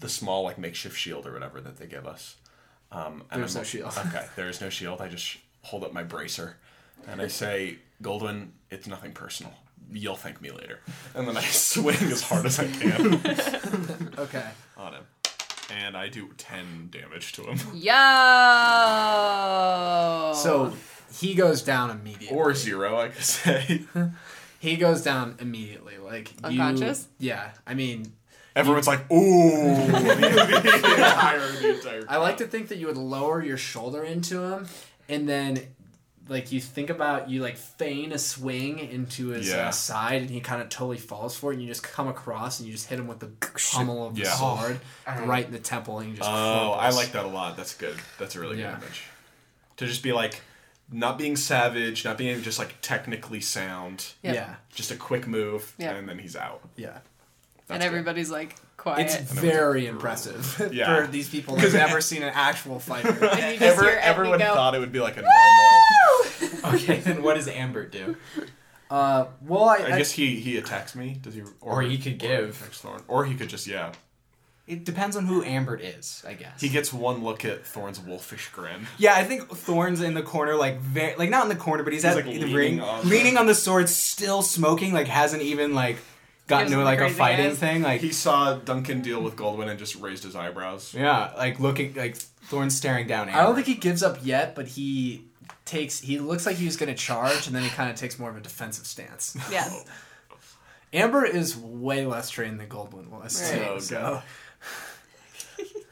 the 0.00 0.08
small 0.08 0.42
like 0.44 0.58
makeshift 0.58 0.96
shield 0.98 1.26
or 1.26 1.32
whatever 1.32 1.60
that 1.60 1.78
they 1.78 1.86
give 1.86 2.06
us. 2.06 2.36
Um, 2.92 3.24
and 3.30 3.40
There's 3.42 3.56
I'm- 3.56 3.62
no 3.62 3.64
shield. 3.64 3.92
Okay, 4.06 4.26
there 4.36 4.48
is 4.48 4.60
no 4.60 4.68
shield. 4.70 5.00
I 5.00 5.08
just 5.08 5.36
hold 5.62 5.82
up 5.84 5.92
my 5.92 6.02
bracer 6.04 6.56
and 7.08 7.20
I 7.22 7.28
say, 7.28 7.78
Goldwyn, 8.02 8.48
it's 8.70 8.86
nothing 8.86 9.12
personal. 9.12 9.52
You'll 9.90 10.16
thank 10.16 10.40
me 10.40 10.50
later. 10.50 10.80
And 11.14 11.26
then 11.28 11.36
I 11.36 11.40
swing 11.42 11.96
as 11.96 12.22
hard 12.22 12.46
as 12.46 12.58
I 12.58 12.66
can 12.68 13.14
Okay. 14.18 14.46
on 14.76 14.94
him. 14.94 15.04
And 15.70 15.96
I 15.96 16.08
do 16.08 16.28
10 16.36 16.88
damage 16.90 17.32
to 17.32 17.42
him. 17.44 17.58
Yo. 17.74 17.92
So 20.34 20.72
he 21.18 21.34
goes 21.34 21.62
down 21.62 21.90
immediately. 21.90 22.36
Or 22.36 22.54
zero, 22.54 22.98
I 22.98 23.08
could 23.08 23.24
say. 23.24 23.82
he 24.60 24.76
goes 24.76 25.02
down 25.02 25.36
immediately. 25.40 25.96
Like 25.98 26.32
you- 26.50 26.60
Unconscious? 26.60 27.08
yeah. 27.18 27.50
I 27.66 27.74
mean, 27.74 28.12
Everyone's 28.56 28.86
like, 28.86 29.10
ooh. 29.10 29.86
the, 29.86 29.92
the 29.92 30.94
entire, 30.96 31.52
the 31.52 31.74
entire 31.74 32.04
I 32.08 32.18
like 32.18 32.36
to 32.38 32.46
think 32.46 32.68
that 32.68 32.78
you 32.78 32.86
would 32.86 32.96
lower 32.96 33.42
your 33.42 33.56
shoulder 33.56 34.04
into 34.04 34.40
him, 34.40 34.66
and 35.08 35.28
then 35.28 35.60
like 36.28 36.52
you 36.52 36.60
think 36.60 36.88
about 36.88 37.28
you 37.28 37.42
like 37.42 37.56
feign 37.56 38.12
a 38.12 38.18
swing 38.18 38.78
into 38.78 39.28
his 39.28 39.48
Yeah. 39.50 39.68
uh, 39.68 39.70
side, 39.72 40.22
and 40.22 40.30
he 40.30 40.40
kind 40.40 40.62
of 40.62 40.68
totally 40.68 40.98
falls 40.98 41.36
for 41.36 41.50
it, 41.50 41.54
and 41.54 41.62
you 41.62 41.68
just 41.68 41.82
come 41.82 42.06
across 42.08 42.60
and 42.60 42.66
you 42.68 42.72
just 42.74 42.88
hit 42.88 42.98
him 42.98 43.06
with 43.08 43.18
the 43.20 43.30
pommel 43.72 44.06
of 44.06 44.14
the 44.14 44.22
Yeah. 44.22 44.30
sword 44.34 44.80
Oh. 45.06 45.24
right 45.26 45.44
in 45.44 45.52
the 45.52 45.58
temple, 45.58 45.98
and 45.98 46.10
you 46.10 46.16
just. 46.16 46.28
Oh, 46.30 46.70
I 46.72 46.90
like 46.90 47.12
that 47.12 47.24
a 47.24 47.28
lot. 47.28 47.56
That's 47.56 47.74
good. 47.74 47.96
That's 48.18 48.36
a 48.36 48.40
really 48.40 48.60
Yeah. 48.60 48.74
good 48.76 48.84
image. 48.84 49.02
To 49.78 49.86
just 49.86 50.02
be 50.04 50.12
like, 50.12 50.40
not 50.92 51.18
being 51.18 51.34
savage, 51.36 52.04
not 52.04 52.16
being 52.16 52.40
just 52.42 52.58
like 52.60 52.76
technically 52.80 53.40
sound, 53.40 54.06
Yeah. 54.22 54.32
Yeah, 54.34 54.54
just 54.74 54.90
a 54.92 54.96
quick 54.96 55.26
move, 55.26 55.74
Yeah. 55.76 55.90
and 55.94 56.08
then 56.08 56.18
he's 56.20 56.36
out. 56.36 56.60
yeah. 56.76 56.98
And 57.68 57.80
good. 57.80 57.86
everybody's 57.86 58.30
like 58.30 58.56
quiet. 58.76 59.00
It's 59.00 59.16
very 59.32 59.86
impressive 59.86 60.68
Yeah. 60.72 61.02
for 61.04 61.10
these 61.10 61.28
people 61.28 61.56
who've 61.58 61.72
never 61.72 62.00
seen 62.00 62.22
an 62.22 62.32
actual 62.34 62.78
fighter. 62.78 63.08
and 63.08 63.20
you 63.54 63.58
just 63.58 63.62
Ever- 63.62 63.82
hear 63.90 63.98
everyone 64.02 64.38
go, 64.38 64.54
thought 64.54 64.74
it 64.74 64.78
would 64.80 64.92
be 64.92 65.00
like 65.00 65.16
a 65.16 65.22
normal. 65.22 66.74
Okay, 66.74 66.96
then 66.98 67.22
what 67.22 67.34
does 67.34 67.46
Amber 67.46 67.84
do? 67.86 68.16
Uh, 68.90 69.26
well, 69.42 69.64
I, 69.64 69.76
I 69.76 69.98
guess 69.98 70.10
he 70.12 70.36
he 70.40 70.56
attacks 70.56 70.94
me. 70.94 71.16
Does 71.20 71.34
he? 71.34 71.42
Or 71.60 71.82
he 71.82 71.98
could 71.98 72.18
give. 72.18 72.58
attacks 72.60 72.80
Thorn. 72.80 73.02
Or 73.06 73.24
he 73.26 73.34
could 73.34 73.48
just 73.50 73.66
yeah. 73.66 73.92
It 74.66 74.84
depends 74.84 75.14
on 75.14 75.26
who 75.26 75.44
Amber 75.44 75.76
is, 75.76 76.24
I 76.26 76.32
guess. 76.32 76.58
He 76.62 76.70
gets 76.70 76.90
one 76.90 77.22
look 77.22 77.44
at 77.44 77.66
Thorn's 77.66 78.00
wolfish 78.00 78.48
grin. 78.50 78.86
Yeah, 78.96 79.14
I 79.14 79.22
think 79.24 79.46
Thorn's 79.50 80.00
in 80.00 80.14
the 80.14 80.22
corner, 80.22 80.54
like 80.54 80.78
very, 80.80 81.14
like 81.16 81.28
not 81.28 81.42
in 81.42 81.50
the 81.50 81.56
corner, 81.62 81.82
but 81.84 81.92
he's, 81.92 82.02
He's, 82.02 82.12
at 82.12 82.16
like, 82.16 82.24
the 82.24 82.30
leaning 82.40 82.54
ring, 82.54 82.80
on 82.80 83.06
leaning 83.06 83.36
on 83.36 83.46
the 83.46 83.54
sword, 83.54 83.90
still 83.90 84.40
smoking, 84.40 84.94
like 84.94 85.06
hasn't 85.06 85.42
even 85.42 85.74
like 85.74 85.98
gotten 86.46 86.72
into 86.72 86.84
like 86.84 87.00
a 87.00 87.10
fighting 87.10 87.46
eyes. 87.46 87.58
thing. 87.58 87.82
Like 87.82 88.00
He 88.00 88.12
saw 88.12 88.54
Duncan 88.54 89.00
deal 89.02 89.20
with 89.22 89.36
Goldwyn 89.36 89.68
and 89.68 89.78
just 89.78 89.96
raised 89.96 90.24
his 90.24 90.36
eyebrows. 90.36 90.94
yeah, 90.94 91.32
like 91.36 91.58
looking 91.60 91.94
like 91.94 92.16
Thorn's 92.16 92.76
staring 92.76 93.06
down. 93.06 93.28
Amber. 93.28 93.40
I 93.40 93.42
don't 93.44 93.54
think 93.54 93.66
he 93.66 93.74
gives 93.74 94.02
up 94.02 94.18
yet, 94.22 94.54
but 94.54 94.66
he 94.66 95.24
takes. 95.64 96.00
He 96.00 96.18
looks 96.18 96.44
like 96.46 96.56
he's 96.56 96.76
going 96.76 96.88
to 96.94 96.94
charge, 96.94 97.46
and 97.46 97.54
then 97.56 97.62
he 97.62 97.70
kind 97.70 97.90
of 97.90 97.96
takes 97.96 98.18
more 98.18 98.30
of 98.30 98.36
a 98.36 98.40
defensive 98.40 98.86
stance. 98.86 99.36
Yeah. 99.50 99.68
Amber 100.92 101.24
is 101.24 101.56
way 101.56 102.06
less 102.06 102.30
trained 102.30 102.60
than 102.60 102.68
Goldwyn 102.68 103.08
was. 103.10 103.42
Right. 103.50 103.58
too, 103.62 103.68
Oh, 103.68 103.78
so 103.80 104.00
God. 104.00 104.22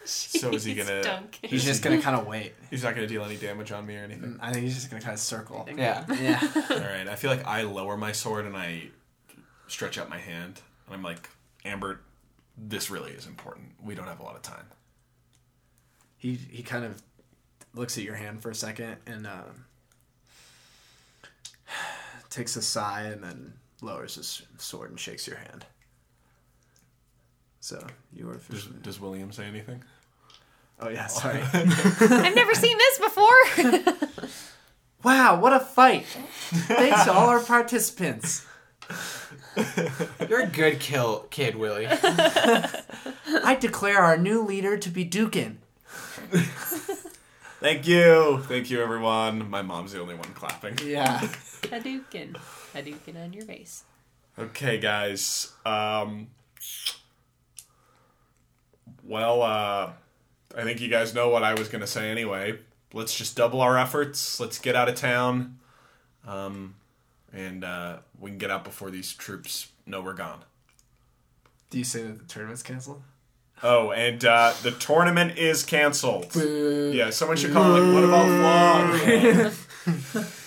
So 0.05 0.50
is 0.50 0.64
he 0.64 0.74
gonna? 0.74 1.03
Duncan. 1.03 1.48
he's 1.48 1.64
just 1.64 1.82
going 1.82 1.96
to 1.96 2.03
kind 2.05 2.16
of 2.16 2.26
wait. 2.26 2.55
He's 2.70 2.82
not 2.82 2.94
gonna 2.94 3.07
deal 3.07 3.24
any 3.24 3.36
damage 3.36 3.70
on 3.70 3.86
me 3.86 3.96
or 3.96 4.00
anything. 4.05 4.34
Mm, 4.34 4.38
I 4.40 4.53
think 4.53 4.64
he's 4.64 4.74
just 4.74 4.90
going 4.90 5.00
to 5.00 5.05
kind 5.07 5.14
of 5.14 5.20
circle. 5.20 5.68
Yeah. 5.76 6.05
Yeah. 6.20 6.40
All 6.70 6.76
right. 6.78 7.07
I 7.09 7.14
feel 7.14 7.30
like 7.30 7.46
I 7.46 7.62
lower 7.62 7.96
my 7.96 8.11
sword 8.12 8.44
and 8.44 8.57
I 8.57 8.88
stretch 9.72 9.98
out 9.98 10.08
my 10.08 10.18
hand, 10.18 10.60
and 10.86 10.94
I'm 10.94 11.02
like, 11.02 11.28
Amber, 11.64 12.00
this 12.56 12.90
really 12.90 13.12
is 13.12 13.26
important. 13.26 13.72
We 13.82 13.94
don't 13.94 14.06
have 14.06 14.20
a 14.20 14.22
lot 14.22 14.36
of 14.36 14.42
time. 14.42 14.66
he 16.18 16.34
he 16.34 16.62
kind 16.62 16.84
of 16.84 17.02
looks 17.74 17.96
at 17.96 18.04
your 18.04 18.16
hand 18.16 18.42
for 18.42 18.50
a 18.50 18.54
second 18.54 18.96
and 19.06 19.26
um, 19.26 19.64
takes 22.30 22.54
a 22.56 22.62
sigh 22.62 23.02
and 23.04 23.22
then 23.24 23.54
lowers 23.80 24.16
his 24.16 24.42
sword 24.58 24.90
and 24.90 25.00
shakes 25.00 25.26
your 25.26 25.36
hand. 25.36 25.64
So 27.60 27.84
you 28.12 28.28
are 28.28 28.36
Does, 28.50 28.66
does 28.66 29.00
William 29.00 29.32
say 29.32 29.44
anything? 29.46 29.82
Oh 30.80 30.88
yeah, 30.90 31.06
sorry. 31.22 31.40
I've 31.52 32.34
never 32.34 32.54
seen 32.54 32.76
this 32.76 32.98
before. 32.98 34.28
wow, 35.04 35.40
what 35.40 35.52
a 35.54 35.60
fight! 35.60 36.04
Thanks 36.50 37.04
to 37.04 37.12
all 37.12 37.28
our 37.28 37.40
participants. 37.40 38.46
You're 40.28 40.42
a 40.42 40.46
good 40.46 40.80
kill 40.80 41.26
kid, 41.30 41.56
Willie. 41.56 41.86
I 41.90 43.56
declare 43.60 43.98
our 43.98 44.16
new 44.16 44.42
leader 44.42 44.76
to 44.76 44.88
be 44.90 45.04
Dukin. 45.04 45.56
Thank 47.60 47.86
you. 47.86 48.42
Thank 48.48 48.70
you, 48.70 48.82
everyone. 48.82 49.48
My 49.48 49.62
mom's 49.62 49.92
the 49.92 50.00
only 50.00 50.14
one 50.14 50.32
clapping. 50.34 50.78
Yeah. 50.84 51.20
Hadouken. 51.62 52.36
Hadouken 52.74 53.22
on 53.22 53.32
your 53.32 53.44
face. 53.44 53.84
Okay, 54.38 54.78
guys. 54.78 55.52
Um, 55.64 56.28
well, 59.04 59.42
uh, 59.42 59.92
I 60.56 60.62
think 60.64 60.80
you 60.80 60.88
guys 60.88 61.14
know 61.14 61.28
what 61.28 61.44
I 61.44 61.54
was 61.54 61.68
going 61.68 61.82
to 61.82 61.86
say 61.86 62.10
anyway. 62.10 62.58
Let's 62.92 63.16
just 63.16 63.36
double 63.36 63.60
our 63.60 63.78
efforts. 63.78 64.40
Let's 64.40 64.58
get 64.58 64.74
out 64.74 64.88
of 64.88 64.94
town. 64.96 65.58
Um, 66.26 66.74
and 67.32 67.64
uh, 67.64 67.98
we 68.18 68.30
can 68.30 68.38
get 68.38 68.50
out 68.50 68.64
before 68.64 68.90
these 68.90 69.12
troops 69.12 69.68
know 69.86 70.00
we're 70.00 70.12
gone. 70.12 70.40
Do 71.70 71.78
you 71.78 71.84
say 71.84 72.02
that 72.02 72.18
the 72.18 72.24
tournament's 72.24 72.62
canceled? 72.62 73.02
Oh, 73.62 73.92
and 73.92 74.24
uh, 74.24 74.52
the 74.62 74.72
tournament 74.72 75.38
is 75.38 75.62
canceled. 75.62 76.32
Boo. 76.32 76.92
Yeah, 76.94 77.10
someone 77.10 77.36
should 77.36 77.52
call 77.52 77.70
like, 77.70 77.94
what 77.94 78.04
about 78.04 78.90
vlog? 78.96 80.38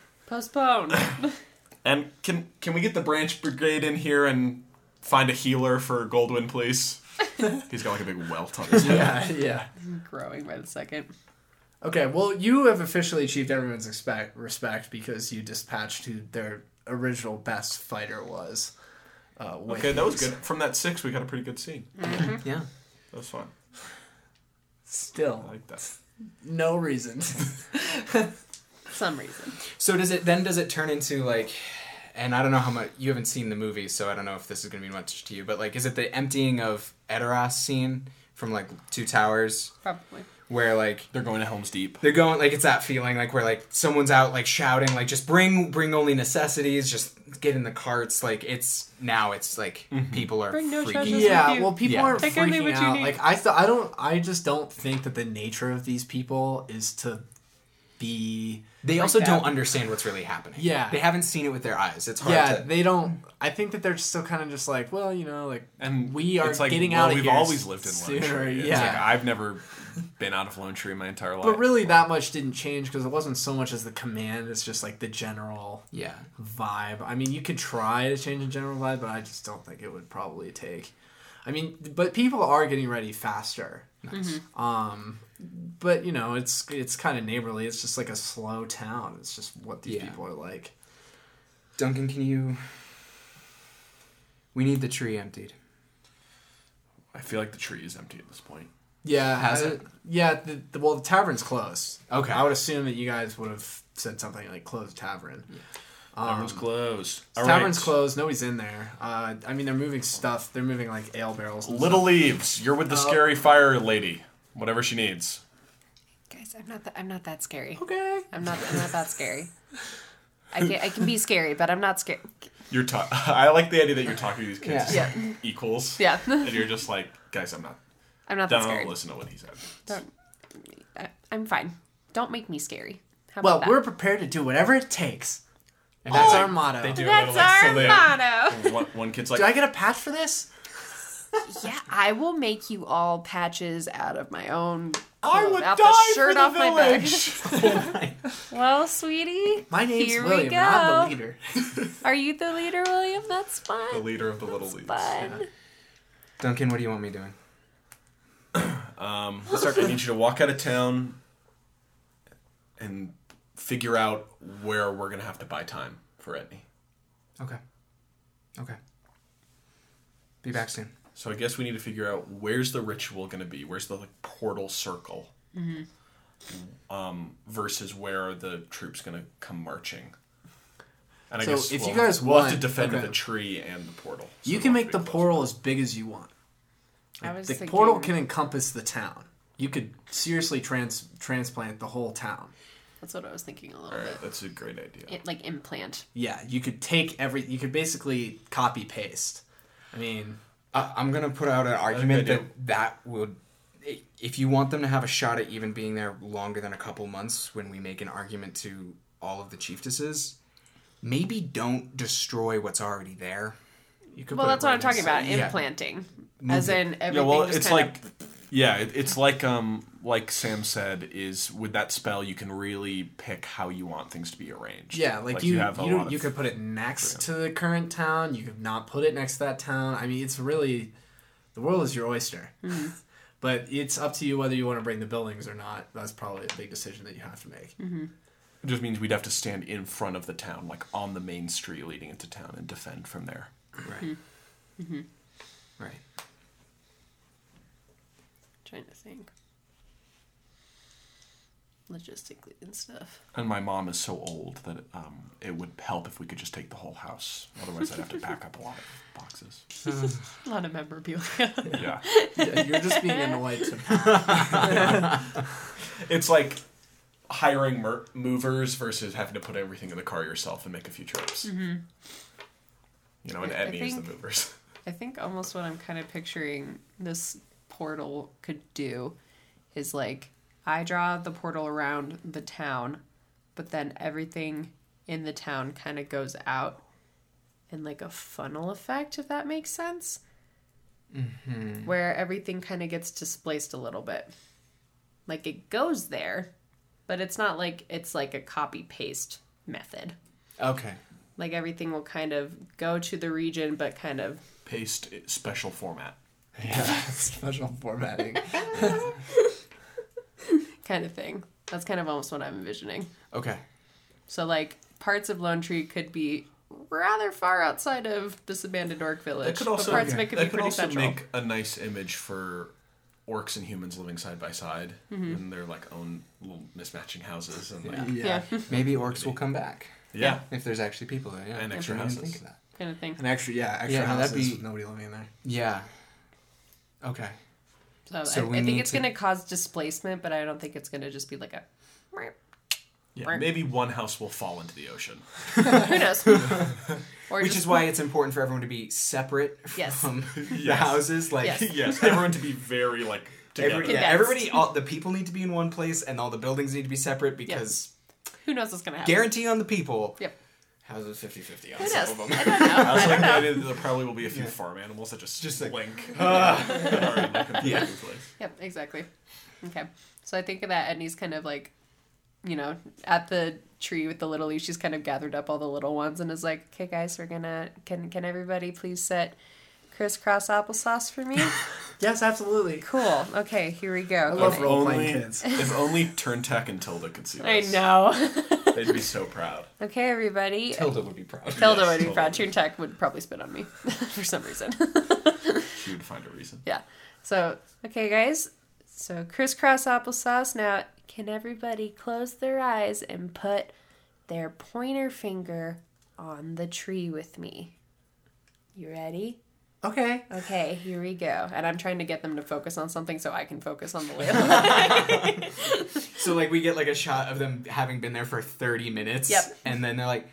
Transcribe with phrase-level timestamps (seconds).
[0.26, 0.92] Postpone.
[1.84, 4.64] and can can we get the branch brigade in here and
[5.02, 7.00] find a healer for Goldwyn, please?
[7.70, 9.36] He's got like a big welt on his head.
[9.36, 9.64] Yeah, yeah.
[10.08, 11.06] Growing by the second.
[11.82, 17.36] Okay, well, you have officially achieved everyone's expect, respect because you dispatched who their original
[17.38, 18.72] best fighter was.
[19.38, 20.34] Uh, Okay, that was good.
[20.34, 21.86] From that six, we got a pretty good scene.
[22.44, 22.60] yeah.
[23.10, 23.46] That was fun.
[24.84, 25.88] Still, I like that.
[26.44, 27.20] no reason.
[28.90, 29.52] Some reason.
[29.78, 30.42] So does it then?
[30.42, 31.50] Does it turn into like?
[32.14, 34.34] And I don't know how much you haven't seen the movie, so I don't know
[34.34, 35.44] if this is gonna mean much to you.
[35.44, 40.24] But like, is it the emptying of Edoras scene from like Two Towers, Probably.
[40.50, 41.98] Where like They're going to Helm's Deep.
[42.00, 45.26] they're going like it's that feeling like where like someone's out like shouting like just
[45.26, 48.22] bring bring only necessities, just get in the carts.
[48.22, 50.12] Like it's now it's like mm-hmm.
[50.12, 51.20] people are Bring no freaking.
[51.20, 51.62] yeah, with you.
[51.62, 52.02] well, people Yeah.
[52.02, 52.96] are Take freaking what you out.
[52.96, 53.02] need.
[53.04, 56.66] Like I, th- I don't, I just don't think that the nature of these people
[56.68, 57.20] is to
[57.98, 58.64] be.
[58.82, 59.26] They also out.
[59.26, 60.58] don't understand what's really happening.
[60.62, 60.88] Yeah.
[60.90, 62.08] they haven't seen it with their eyes.
[62.08, 62.62] It's hard Yeah, to.
[62.62, 63.20] they don't.
[63.40, 66.38] I think that they're still kind of just like, well, you know, like And we
[66.38, 68.58] are it's like, getting well, out of We've here always lived in Lone sooner, Tree.
[68.60, 68.80] It's yeah.
[68.86, 69.60] like, I've never
[70.18, 71.44] been out of Lone Tree my entire life.
[71.44, 74.64] But really, that much didn't change because it wasn't so much as the command; it's
[74.64, 77.00] just like the general yeah, vibe.
[77.04, 79.82] I mean, you could try to change the general vibe, but I just don't think
[79.82, 80.92] it would probably take.
[81.46, 83.84] I mean, but people are getting ready faster.
[84.56, 85.20] Um,
[85.78, 87.66] but you know, it's it's kind of neighborly.
[87.66, 89.16] It's just like a slow town.
[89.20, 90.04] It's just what these Yeah.
[90.06, 90.72] people are like.
[91.76, 92.56] Duncan, can you?
[94.54, 95.52] We need the tree emptied.
[97.14, 98.68] I feel like the tree is empty at this point.
[99.04, 99.82] Yeah, Has I- it?
[100.08, 102.00] Yeah, the, the, well, the tavern's closed.
[102.10, 102.32] Okay.
[102.32, 105.44] I would assume that you guys would have said something like "close the tavern."
[106.16, 107.22] Tavern's closed.
[107.36, 107.84] All Tavern's right.
[107.84, 108.16] closed.
[108.16, 108.92] Nobody's in there.
[109.00, 110.52] Uh, I mean, they're moving stuff.
[110.52, 111.68] They're moving like ale barrels.
[111.68, 112.06] and Little stuff.
[112.06, 112.62] leaves.
[112.64, 114.22] You're with the scary fire lady.
[114.54, 115.40] Whatever she needs.
[116.28, 117.78] Guys, I'm not that I'm not that scary.
[117.80, 118.20] Okay.
[118.32, 119.48] I'm not I'm not that scary.
[120.54, 122.20] I can I can be scary, but I'm not scared.
[122.70, 125.10] You're ta- I like the idea that you're talking to these kids Yeah.
[125.14, 125.98] as equals.
[126.00, 126.18] Yeah.
[126.26, 127.78] And you're just like, guys, I'm not.
[128.30, 128.84] I'm not that Don't scary.
[128.86, 129.50] listen to what he said.
[129.86, 130.12] Don't,
[130.96, 131.72] I, I'm fine.
[132.14, 133.00] Don't make me scary.
[133.32, 135.42] How Well, about we're prepared to do whatever it takes.
[136.04, 136.80] And Oh, that's our motto.
[136.82, 138.70] They do That's a little like, our so motto.
[138.74, 140.50] One, one kid's like, Do I get a patch for this?
[141.62, 144.92] Yeah, I will make you all patches out of my own.
[145.22, 147.00] I clothes, would out die the shirt for the off my back.
[147.02, 148.14] village.
[148.52, 150.52] Oh well, sweetie, My name's Here we William.
[150.54, 151.04] and I'm go.
[151.04, 151.36] the leader.
[152.04, 153.22] are you the leader, William?
[153.28, 153.78] That's fine.
[153.88, 154.04] the fine.
[154.04, 154.86] leader of the little leaves.
[154.86, 155.46] Fun.
[156.40, 157.32] Duncan, what do you want me doing?
[159.00, 161.14] Um, I need you to walk out of town
[162.78, 163.14] and
[163.56, 164.28] figure out
[164.62, 166.60] where we're gonna have to buy time for Etney.
[167.40, 167.56] Okay.
[168.58, 168.74] Okay.
[170.42, 170.90] Be back soon.
[171.14, 173.64] So I guess we need to figure out where's the ritual gonna be.
[173.64, 175.30] Where's the like portal circle?
[176.90, 180.14] Um, versus where are the troops gonna come marching?
[181.30, 183.06] And I So guess if you we'll- guys we'll have to defend okay.
[183.06, 184.28] the tree and the portal.
[184.42, 186.30] So You they'll can make the portal as big as you want.
[187.22, 189.24] I was the thinking, portal can encompass the town.
[189.56, 192.48] You could seriously trans transplant the whole town.
[193.00, 194.20] That's what I was thinking a little All right, bit.
[194.22, 195.04] that's a great idea.
[195.08, 196.04] It, like implant.
[196.14, 197.42] Yeah, you could take every.
[197.44, 199.42] You could basically copy paste.
[199.94, 200.38] I mean,
[200.72, 203.36] Uh, I'm gonna put out an argument that that would,
[204.20, 206.76] if you want them to have a shot at even being there longer than a
[206.76, 210.34] couple months, when we make an argument to all of the chieftesses,
[211.02, 213.56] maybe don't destroy what's already there.
[214.20, 214.36] You could.
[214.36, 215.24] Well, put it that's what I'm talking about.
[215.24, 215.46] yeah.
[215.46, 216.04] Implanting,
[216.48, 217.14] as in everything.
[217.14, 218.12] yeah, well, just it's kind like, of,
[218.50, 223.04] yeah, it, it's like um, like Sam said, is with that spell you can really
[223.04, 224.98] pick how you want things to be arranged.
[224.98, 227.50] Yeah, like, you, you, have a you, lot of- could put it next to the
[227.50, 228.34] current town.
[228.34, 229.94] You could not put it next to that town.
[229.94, 230.92] I mean, it's really
[231.54, 232.50] the world is your oyster.
[232.62, 232.88] Mm-hmm.
[233.40, 235.86] but it's up to you whether you want to bring the buildings or not.
[235.94, 237.74] That's probably a big decision that you have to make.
[237.78, 238.04] Mm-hmm.
[238.62, 241.20] It just means we'd have to stand in front of the town, like on the
[241.20, 243.48] main street leading into town, and defend from there.
[243.88, 244.16] Right.
[244.80, 245.00] Mm-hmm.
[245.78, 245.92] Right.
[248.64, 249.30] trying to think
[251.90, 253.20] logistically and stuff.
[253.34, 256.54] And my mom is so old that um, it would help if we could just
[256.54, 257.48] take the whole house.
[257.62, 258.84] Otherwise, I'd have to pack up a lot of
[259.20, 259.64] boxes.
[260.46, 261.20] A lot of memorabilia.
[261.38, 262.00] Yeah,
[262.36, 263.58] Yeah, you're just being annoyed.
[263.64, 265.20] To,
[266.08, 266.56] it's like
[267.30, 270.90] hiring mer- movers versus having to put everything in the car yourself and make a
[270.90, 271.46] few trips.
[271.46, 271.74] Mm-hmm.
[273.24, 274.54] You know, and I- I Etney is the think- movers.
[274.86, 277.36] I think almost what I'm kind of picturing this
[277.68, 279.14] portal could do
[279.74, 280.30] is like
[280.66, 282.98] I draw the portal around the town,
[283.54, 284.72] but then everything
[285.06, 286.82] in the town kind of goes out
[287.70, 290.20] in like a funnel effect, if that makes sense.
[291.14, 291.84] Mm-hmm.
[291.86, 294.30] Where everything kind of gets displaced a little bit.
[295.26, 296.54] Like it goes there,
[297.06, 300.14] but it's not like it's like a copy paste method.
[300.60, 300.94] Okay.
[301.40, 306.14] Like everything will kind of go to the region, but kind of Paste special format.
[306.62, 308.36] yeah, special formatting.
[310.84, 311.42] kind of thing.
[311.66, 313.06] That's kind of almost what I'm envisioning.
[313.32, 313.56] Okay.
[314.26, 316.46] So like parts of Lone Tree could be
[316.88, 320.26] rather far outside of this abandoned orc village, That could also, but parts of it
[320.26, 321.04] could that be could pretty also central.
[321.06, 322.70] make a nice image for
[323.28, 325.34] orcs and humans living side by side Mm-hmm.
[325.34, 328.42] in their like own little mismatching houses and like Yeah.
[328.50, 330.40] yeah, Maybe orcs will come back yeah.
[330.50, 331.44] if there's actually people there.
[331.46, 331.58] Yeah.
[331.58, 332.18] And extra I houses.
[332.20, 332.58] think of that.
[332.78, 333.16] kind of thing.
[333.18, 335.26] An extra, yeah, extra Yeah, houses that'd be- with nobody living in there.
[335.44, 335.80] Yeah.
[337.04, 337.28] Okay.
[338.10, 340.60] So, So I, we I think it's to- going to cause displacement, but I don't
[340.60, 341.62] think it's going to just be like a.
[343.14, 343.40] Yeah, Right.
[343.40, 345.20] maybe one house will fall into the ocean.
[345.56, 345.62] Who
[345.98, 346.24] knows?
[347.30, 350.00] or Which just- is why it's important for everyone to be separate Yes.
[350.00, 351.32] from the houses.
[351.32, 351.60] Like Yes.
[351.74, 353.22] yes, everyone to be very like
[353.54, 353.82] together.
[353.82, 356.38] Every, yeah, everybody, all the people need to be in one place, and all the
[356.38, 357.90] buildings need to be separate because
[358.46, 359.12] who knows what's going to happen?
[359.14, 360.16] guarantee on the people.
[360.20, 360.36] Yep.
[360.84, 362.10] Houses 50 50 on Who some knows?
[362.10, 362.28] of them.
[362.32, 362.66] I don't know.
[362.76, 365.20] I was like, the idea that there probably will be a few farm animals that
[365.20, 366.14] just Just like, blink.
[366.18, 367.80] Ah, are in the completely Yeah.
[367.80, 368.32] new place.
[368.40, 369.04] Yep, exactly.
[369.66, 369.84] Okay.
[370.24, 371.70] So I think of that Etney's kind of like,
[372.42, 375.58] you know, at the tree with the little leaves, she's kind of gathered up all
[375.58, 379.34] the little ones and is like, okay, guys, we're gonna, can, can everybody please set
[380.04, 381.36] crisscross applesauce for me?
[382.02, 382.78] Yes, absolutely.
[382.78, 383.26] cool.
[383.34, 384.16] Okay, here we go.
[384.16, 385.44] I love Can role Only, playing kids.
[385.44, 387.74] if only Turntack and Tilda could see I this.
[387.74, 388.14] know.
[388.74, 389.66] They'd be so proud.
[389.82, 390.72] Okay, everybody.
[390.72, 391.44] Tilda would be proud.
[391.52, 392.14] Tilda Yes, would be totally.
[392.14, 392.32] proud.
[392.32, 394.70] Toon Tech would probably spit on me for some reason.
[395.84, 396.62] She would find a reason.
[396.64, 396.80] yeah.
[397.22, 398.48] So, okay, guys.
[398.86, 400.54] So, crisscross applesauce.
[400.56, 403.72] Now, can everybody close their eyes and put
[404.28, 405.80] their pointer finger
[406.18, 407.76] on the tree with me?
[408.74, 409.40] You ready?
[409.82, 410.24] Okay.
[410.30, 411.48] Okay, here we go.
[411.54, 414.06] And I'm trying to get them to focus on something so I can focus on
[414.08, 415.52] the lid.
[416.20, 419.30] So like we get like a shot of them having been there for 30 minutes.
[419.30, 419.56] Yep.
[419.64, 420.28] And then they're like,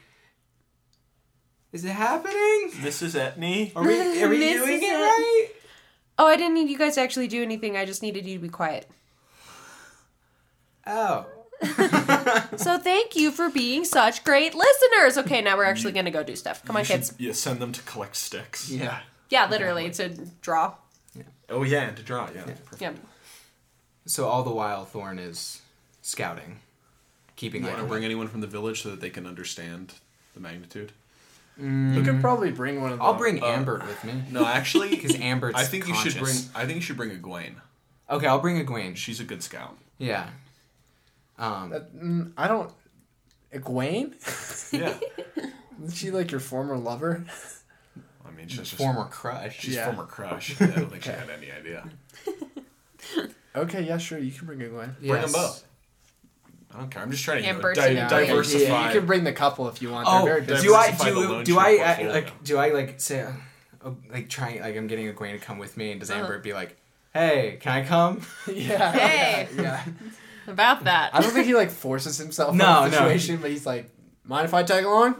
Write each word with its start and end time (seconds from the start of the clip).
"Is 1.71 1.85
it 1.85 1.91
happening? 1.91 2.71
Mrs. 2.81 3.15
Etney. 3.17 3.71
Are 3.73 3.83
we 3.85 3.97
are 4.23 4.27
we 4.27 4.37
This 4.37 4.61
doing 4.61 4.81
it 4.81 4.85
it. 4.85 4.93
right?" 4.93 5.47
oh, 6.19 6.27
I 6.27 6.35
didn't 6.35 6.55
need 6.55 6.69
you 6.69 6.77
guys 6.77 6.95
to 6.95 7.01
actually 7.01 7.29
do 7.29 7.41
anything. 7.41 7.77
I 7.77 7.85
just 7.85 8.01
needed 8.01 8.25
you 8.25 8.35
to 8.35 8.41
be 8.41 8.49
quiet. 8.49 8.87
Oh. 10.85 11.25
So, 12.57 12.77
thank 12.77 13.15
you 13.15 13.31
for 13.31 13.49
being 13.49 13.85
such 13.85 14.23
great 14.25 14.53
listeners. 14.53 15.17
Okay, 15.19 15.41
now 15.41 15.55
we're 15.57 15.63
actually 15.63 15.93
going 15.93 16.05
to 16.05 16.11
go 16.11 16.21
do 16.23 16.35
stuff. 16.35 16.63
Come 16.65 16.75
on, 16.75 16.83
should- 16.83 16.97
kids. 16.97 17.13
Yeah, 17.17 17.31
send 17.31 17.59
them 17.59 17.71
to 17.71 17.81
collect 17.83 18.15
sticks. 18.17 18.69
Yeah. 18.69 18.99
Yeah, 19.29 19.49
literally, 19.49 19.89
to 19.91 20.09
draw. 20.41 20.73
Yeah. 21.15 21.23
Oh 21.49 21.63
yeah, 21.63 21.91
to 21.91 22.01
draw. 22.03 22.29
Yeah. 22.33 22.43
perfect. 22.43 22.81
Yeah. 22.81 22.93
So 24.05 24.27
all 24.27 24.43
the 24.43 24.51
while 24.51 24.85
Thorn 24.85 25.19
is 25.19 25.61
scouting, 26.01 26.59
keeping 27.35 27.63
You 27.63 27.69
want 27.69 27.81
to 27.81 27.85
bring 27.87 28.05
anyone 28.05 28.27
from 28.27 28.41
the 28.41 28.47
village 28.47 28.81
so 28.83 28.89
that 28.91 29.01
they 29.01 29.09
can 29.09 29.25
understand 29.27 29.93
the 30.33 30.39
magnitude? 30.39 30.91
You 31.59 32.03
could 32.03 32.21
probably 32.21 32.51
bring 32.51 32.81
one 32.81 32.91
of 32.91 32.99
the. 32.99 33.03
I'll 33.03 33.15
bring 33.15 33.41
Uh, 33.41 33.47
Amber 33.47 33.81
with 33.85 34.03
me. 34.03 34.21
No, 34.31 34.45
actually, 34.45 34.89
Because 34.91 35.15
Amber's 35.15 35.55
I 35.55 35.63
think 35.63 35.87
you 35.87 35.95
should 35.95 36.13
bring. 36.21 36.35
I 36.53 36.65
think 36.65 36.75
you 36.75 36.81
should 36.81 36.97
bring 36.97 37.09
Egwene. 37.09 37.55
Okay, 38.09 38.27
I'll 38.27 38.39
bring 38.39 38.63
Egwene. 38.63 38.95
She's 38.95 39.19
a 39.19 39.23
good 39.23 39.41
scout. 39.41 39.75
Yeah. 39.97 40.29
Um, 41.39 41.73
Uh, 41.73 41.79
mm, 41.95 42.31
I 42.37 42.47
don't. 42.47 42.71
Egwene? 43.53 44.13
Yeah. 44.71 44.97
Is 45.83 45.95
she 45.97 46.11
like 46.11 46.29
your 46.31 46.39
former 46.39 46.77
lover? 46.77 47.25
I 48.37 48.39
mean, 48.41 48.49
she's 48.49 48.59
just 48.59 48.75
former 48.75 49.05
crush. 49.05 49.59
She's 49.59 49.73
Yeah. 49.75 49.85
former 49.85 50.05
crush. 50.05 50.55
I 50.61 50.67
don't 50.67 50.91
think 50.91 51.03
she 51.03 51.09
had 51.09 51.29
any 51.29 51.51
idea. 51.51 51.83
Okay, 53.55 53.81
yeah, 53.83 53.97
sure. 53.97 54.19
You 54.19 54.31
can 54.31 54.45
bring 54.45 54.59
Egwene. 54.59 54.93
Yes. 55.01 55.09
Bring 55.09 55.21
them 55.23 55.31
both. 55.31 55.63
I 56.71 56.77
don't 56.79 56.91
care. 56.91 57.01
I'm 57.01 57.09
just 57.09 57.23
trying 57.23 57.37
to 57.41 57.43
you 57.47 57.53
know, 57.53 57.55
Amber 57.57 57.73
di- 57.73 57.93
diversify. 57.95 58.63
Yeah, 58.63 58.87
you 58.93 58.99
can 58.99 59.07
bring 59.07 59.23
the 59.23 59.33
couple 59.33 59.67
if 59.69 59.81
you 59.81 59.89
want. 59.89 60.07
Oh, 60.07 60.25
very 60.25 60.41
do. 60.45 60.75
I 60.75 60.91
do 60.91 61.43
do 61.43 61.57
I, 61.57 61.77
I 61.77 62.07
like 62.07 62.43
do 62.43 62.57
I 62.57 62.69
like 62.69 62.99
say 63.01 63.21
uh, 63.21 63.31
oh, 63.83 63.97
like 64.11 64.29
try 64.29 64.59
like 64.61 64.75
I'm 64.75 64.85
getting 64.85 65.07
a 65.09 65.13
Egwene 65.13 65.31
to 65.31 65.39
come 65.39 65.57
with 65.57 65.75
me 65.75 65.89
and 65.91 65.99
does 65.99 66.11
Uh-huh. 66.11 66.19
Amber 66.19 66.37
be 66.37 66.53
like, 66.53 66.77
"Hey, 67.13 67.57
can 67.59 67.71
I 67.71 67.83
come?" 67.85 68.21
yeah. 68.53 68.91
Hey. 68.91 69.47
Yeah. 69.55 69.83
About 70.45 70.83
that. 70.83 71.15
I 71.15 71.21
don't 71.21 71.31
think 71.31 71.47
he 71.47 71.55
like 71.55 71.71
forces 71.71 72.17
himself 72.19 72.53
No, 72.53 72.83
in 72.83 72.91
the 72.91 72.97
no. 72.97 73.03
situation, 73.07 73.37
but 73.37 73.49
he's 73.49 73.65
like, 73.65 73.89
mind 74.23 74.45
if 74.45 74.53
I 74.53 74.61
tag 74.61 74.83
along? 74.85 75.15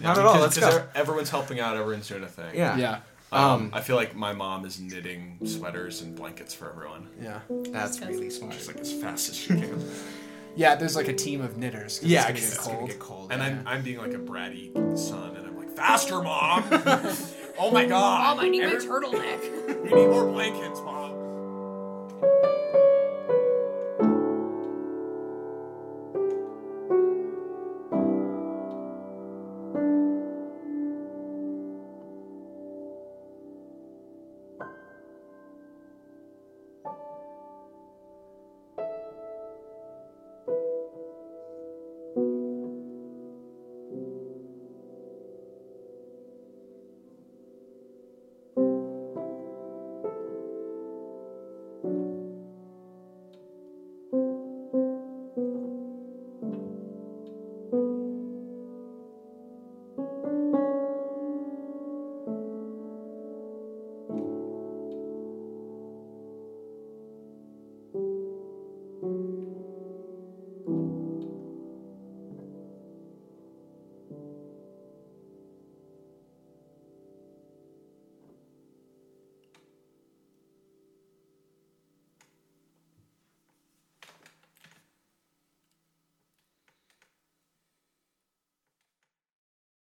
Not 0.00 0.18
at 0.18 0.24
all. 0.26 0.34
Because- 0.34 0.58
Let's 0.60 0.76
go. 0.76 0.82
e- 0.82 0.86
Everyone's 0.94 1.30
helping 1.30 1.60
out. 1.60 1.76
Everyone's 1.76 2.08
doing 2.08 2.22
a 2.22 2.28
thing. 2.28 2.54
Yeah. 2.54 2.76
Yeah. 2.76 3.00
Um, 3.30 3.42
Um, 3.44 3.70
I 3.74 3.80
feel 3.82 3.96
like 3.96 4.16
my 4.16 4.32
mom 4.32 4.64
is 4.64 4.80
knitting 4.80 5.38
sweaters 5.44 6.00
and 6.00 6.16
blankets 6.16 6.54
for 6.54 6.70
everyone. 6.70 7.08
Yeah. 7.20 7.40
That's 7.70 8.00
really 8.00 8.30
smart. 8.30 8.54
She's 8.54 8.66
like 8.68 8.78
as 8.78 8.92
fast 8.92 9.28
as 9.30 9.36
she 9.36 9.48
can. 9.48 9.84
Yeah, 10.56 10.74
there's 10.74 10.96
like 10.96 11.06
a 11.06 11.12
team 11.14 11.40
of 11.40 11.56
knitters. 11.56 12.00
'cause 12.00 12.08
Yeah, 12.08 12.26
it's 12.28 12.40
because 12.40 12.40
gonna 12.40 12.48
it's 12.48 12.56
get 12.56 12.64
gonna 12.66 12.78
cold. 12.78 12.90
get 12.90 12.98
cold. 12.98 13.32
And 13.32 13.40
yeah. 13.42 13.46
I'm, 13.48 13.68
I'm 13.78 13.82
being 13.82 13.98
like 13.98 14.12
a 14.14 14.18
bratty 14.18 14.98
son, 14.98 15.36
and 15.36 15.46
I'm 15.46 15.56
like, 15.56 15.70
faster, 15.76 16.20
mom! 16.20 16.64
oh 17.60 17.70
my 17.70 17.84
god! 17.84 18.36
Mom, 18.38 18.40
I 18.44 18.48
need 18.48 18.62
my 18.64 18.72
Every- 18.72 18.88
turtleneck. 18.88 19.82
We 19.84 19.90
need 19.94 20.08
more 20.08 20.26
blankets, 20.26 20.80
mom. 20.80 21.12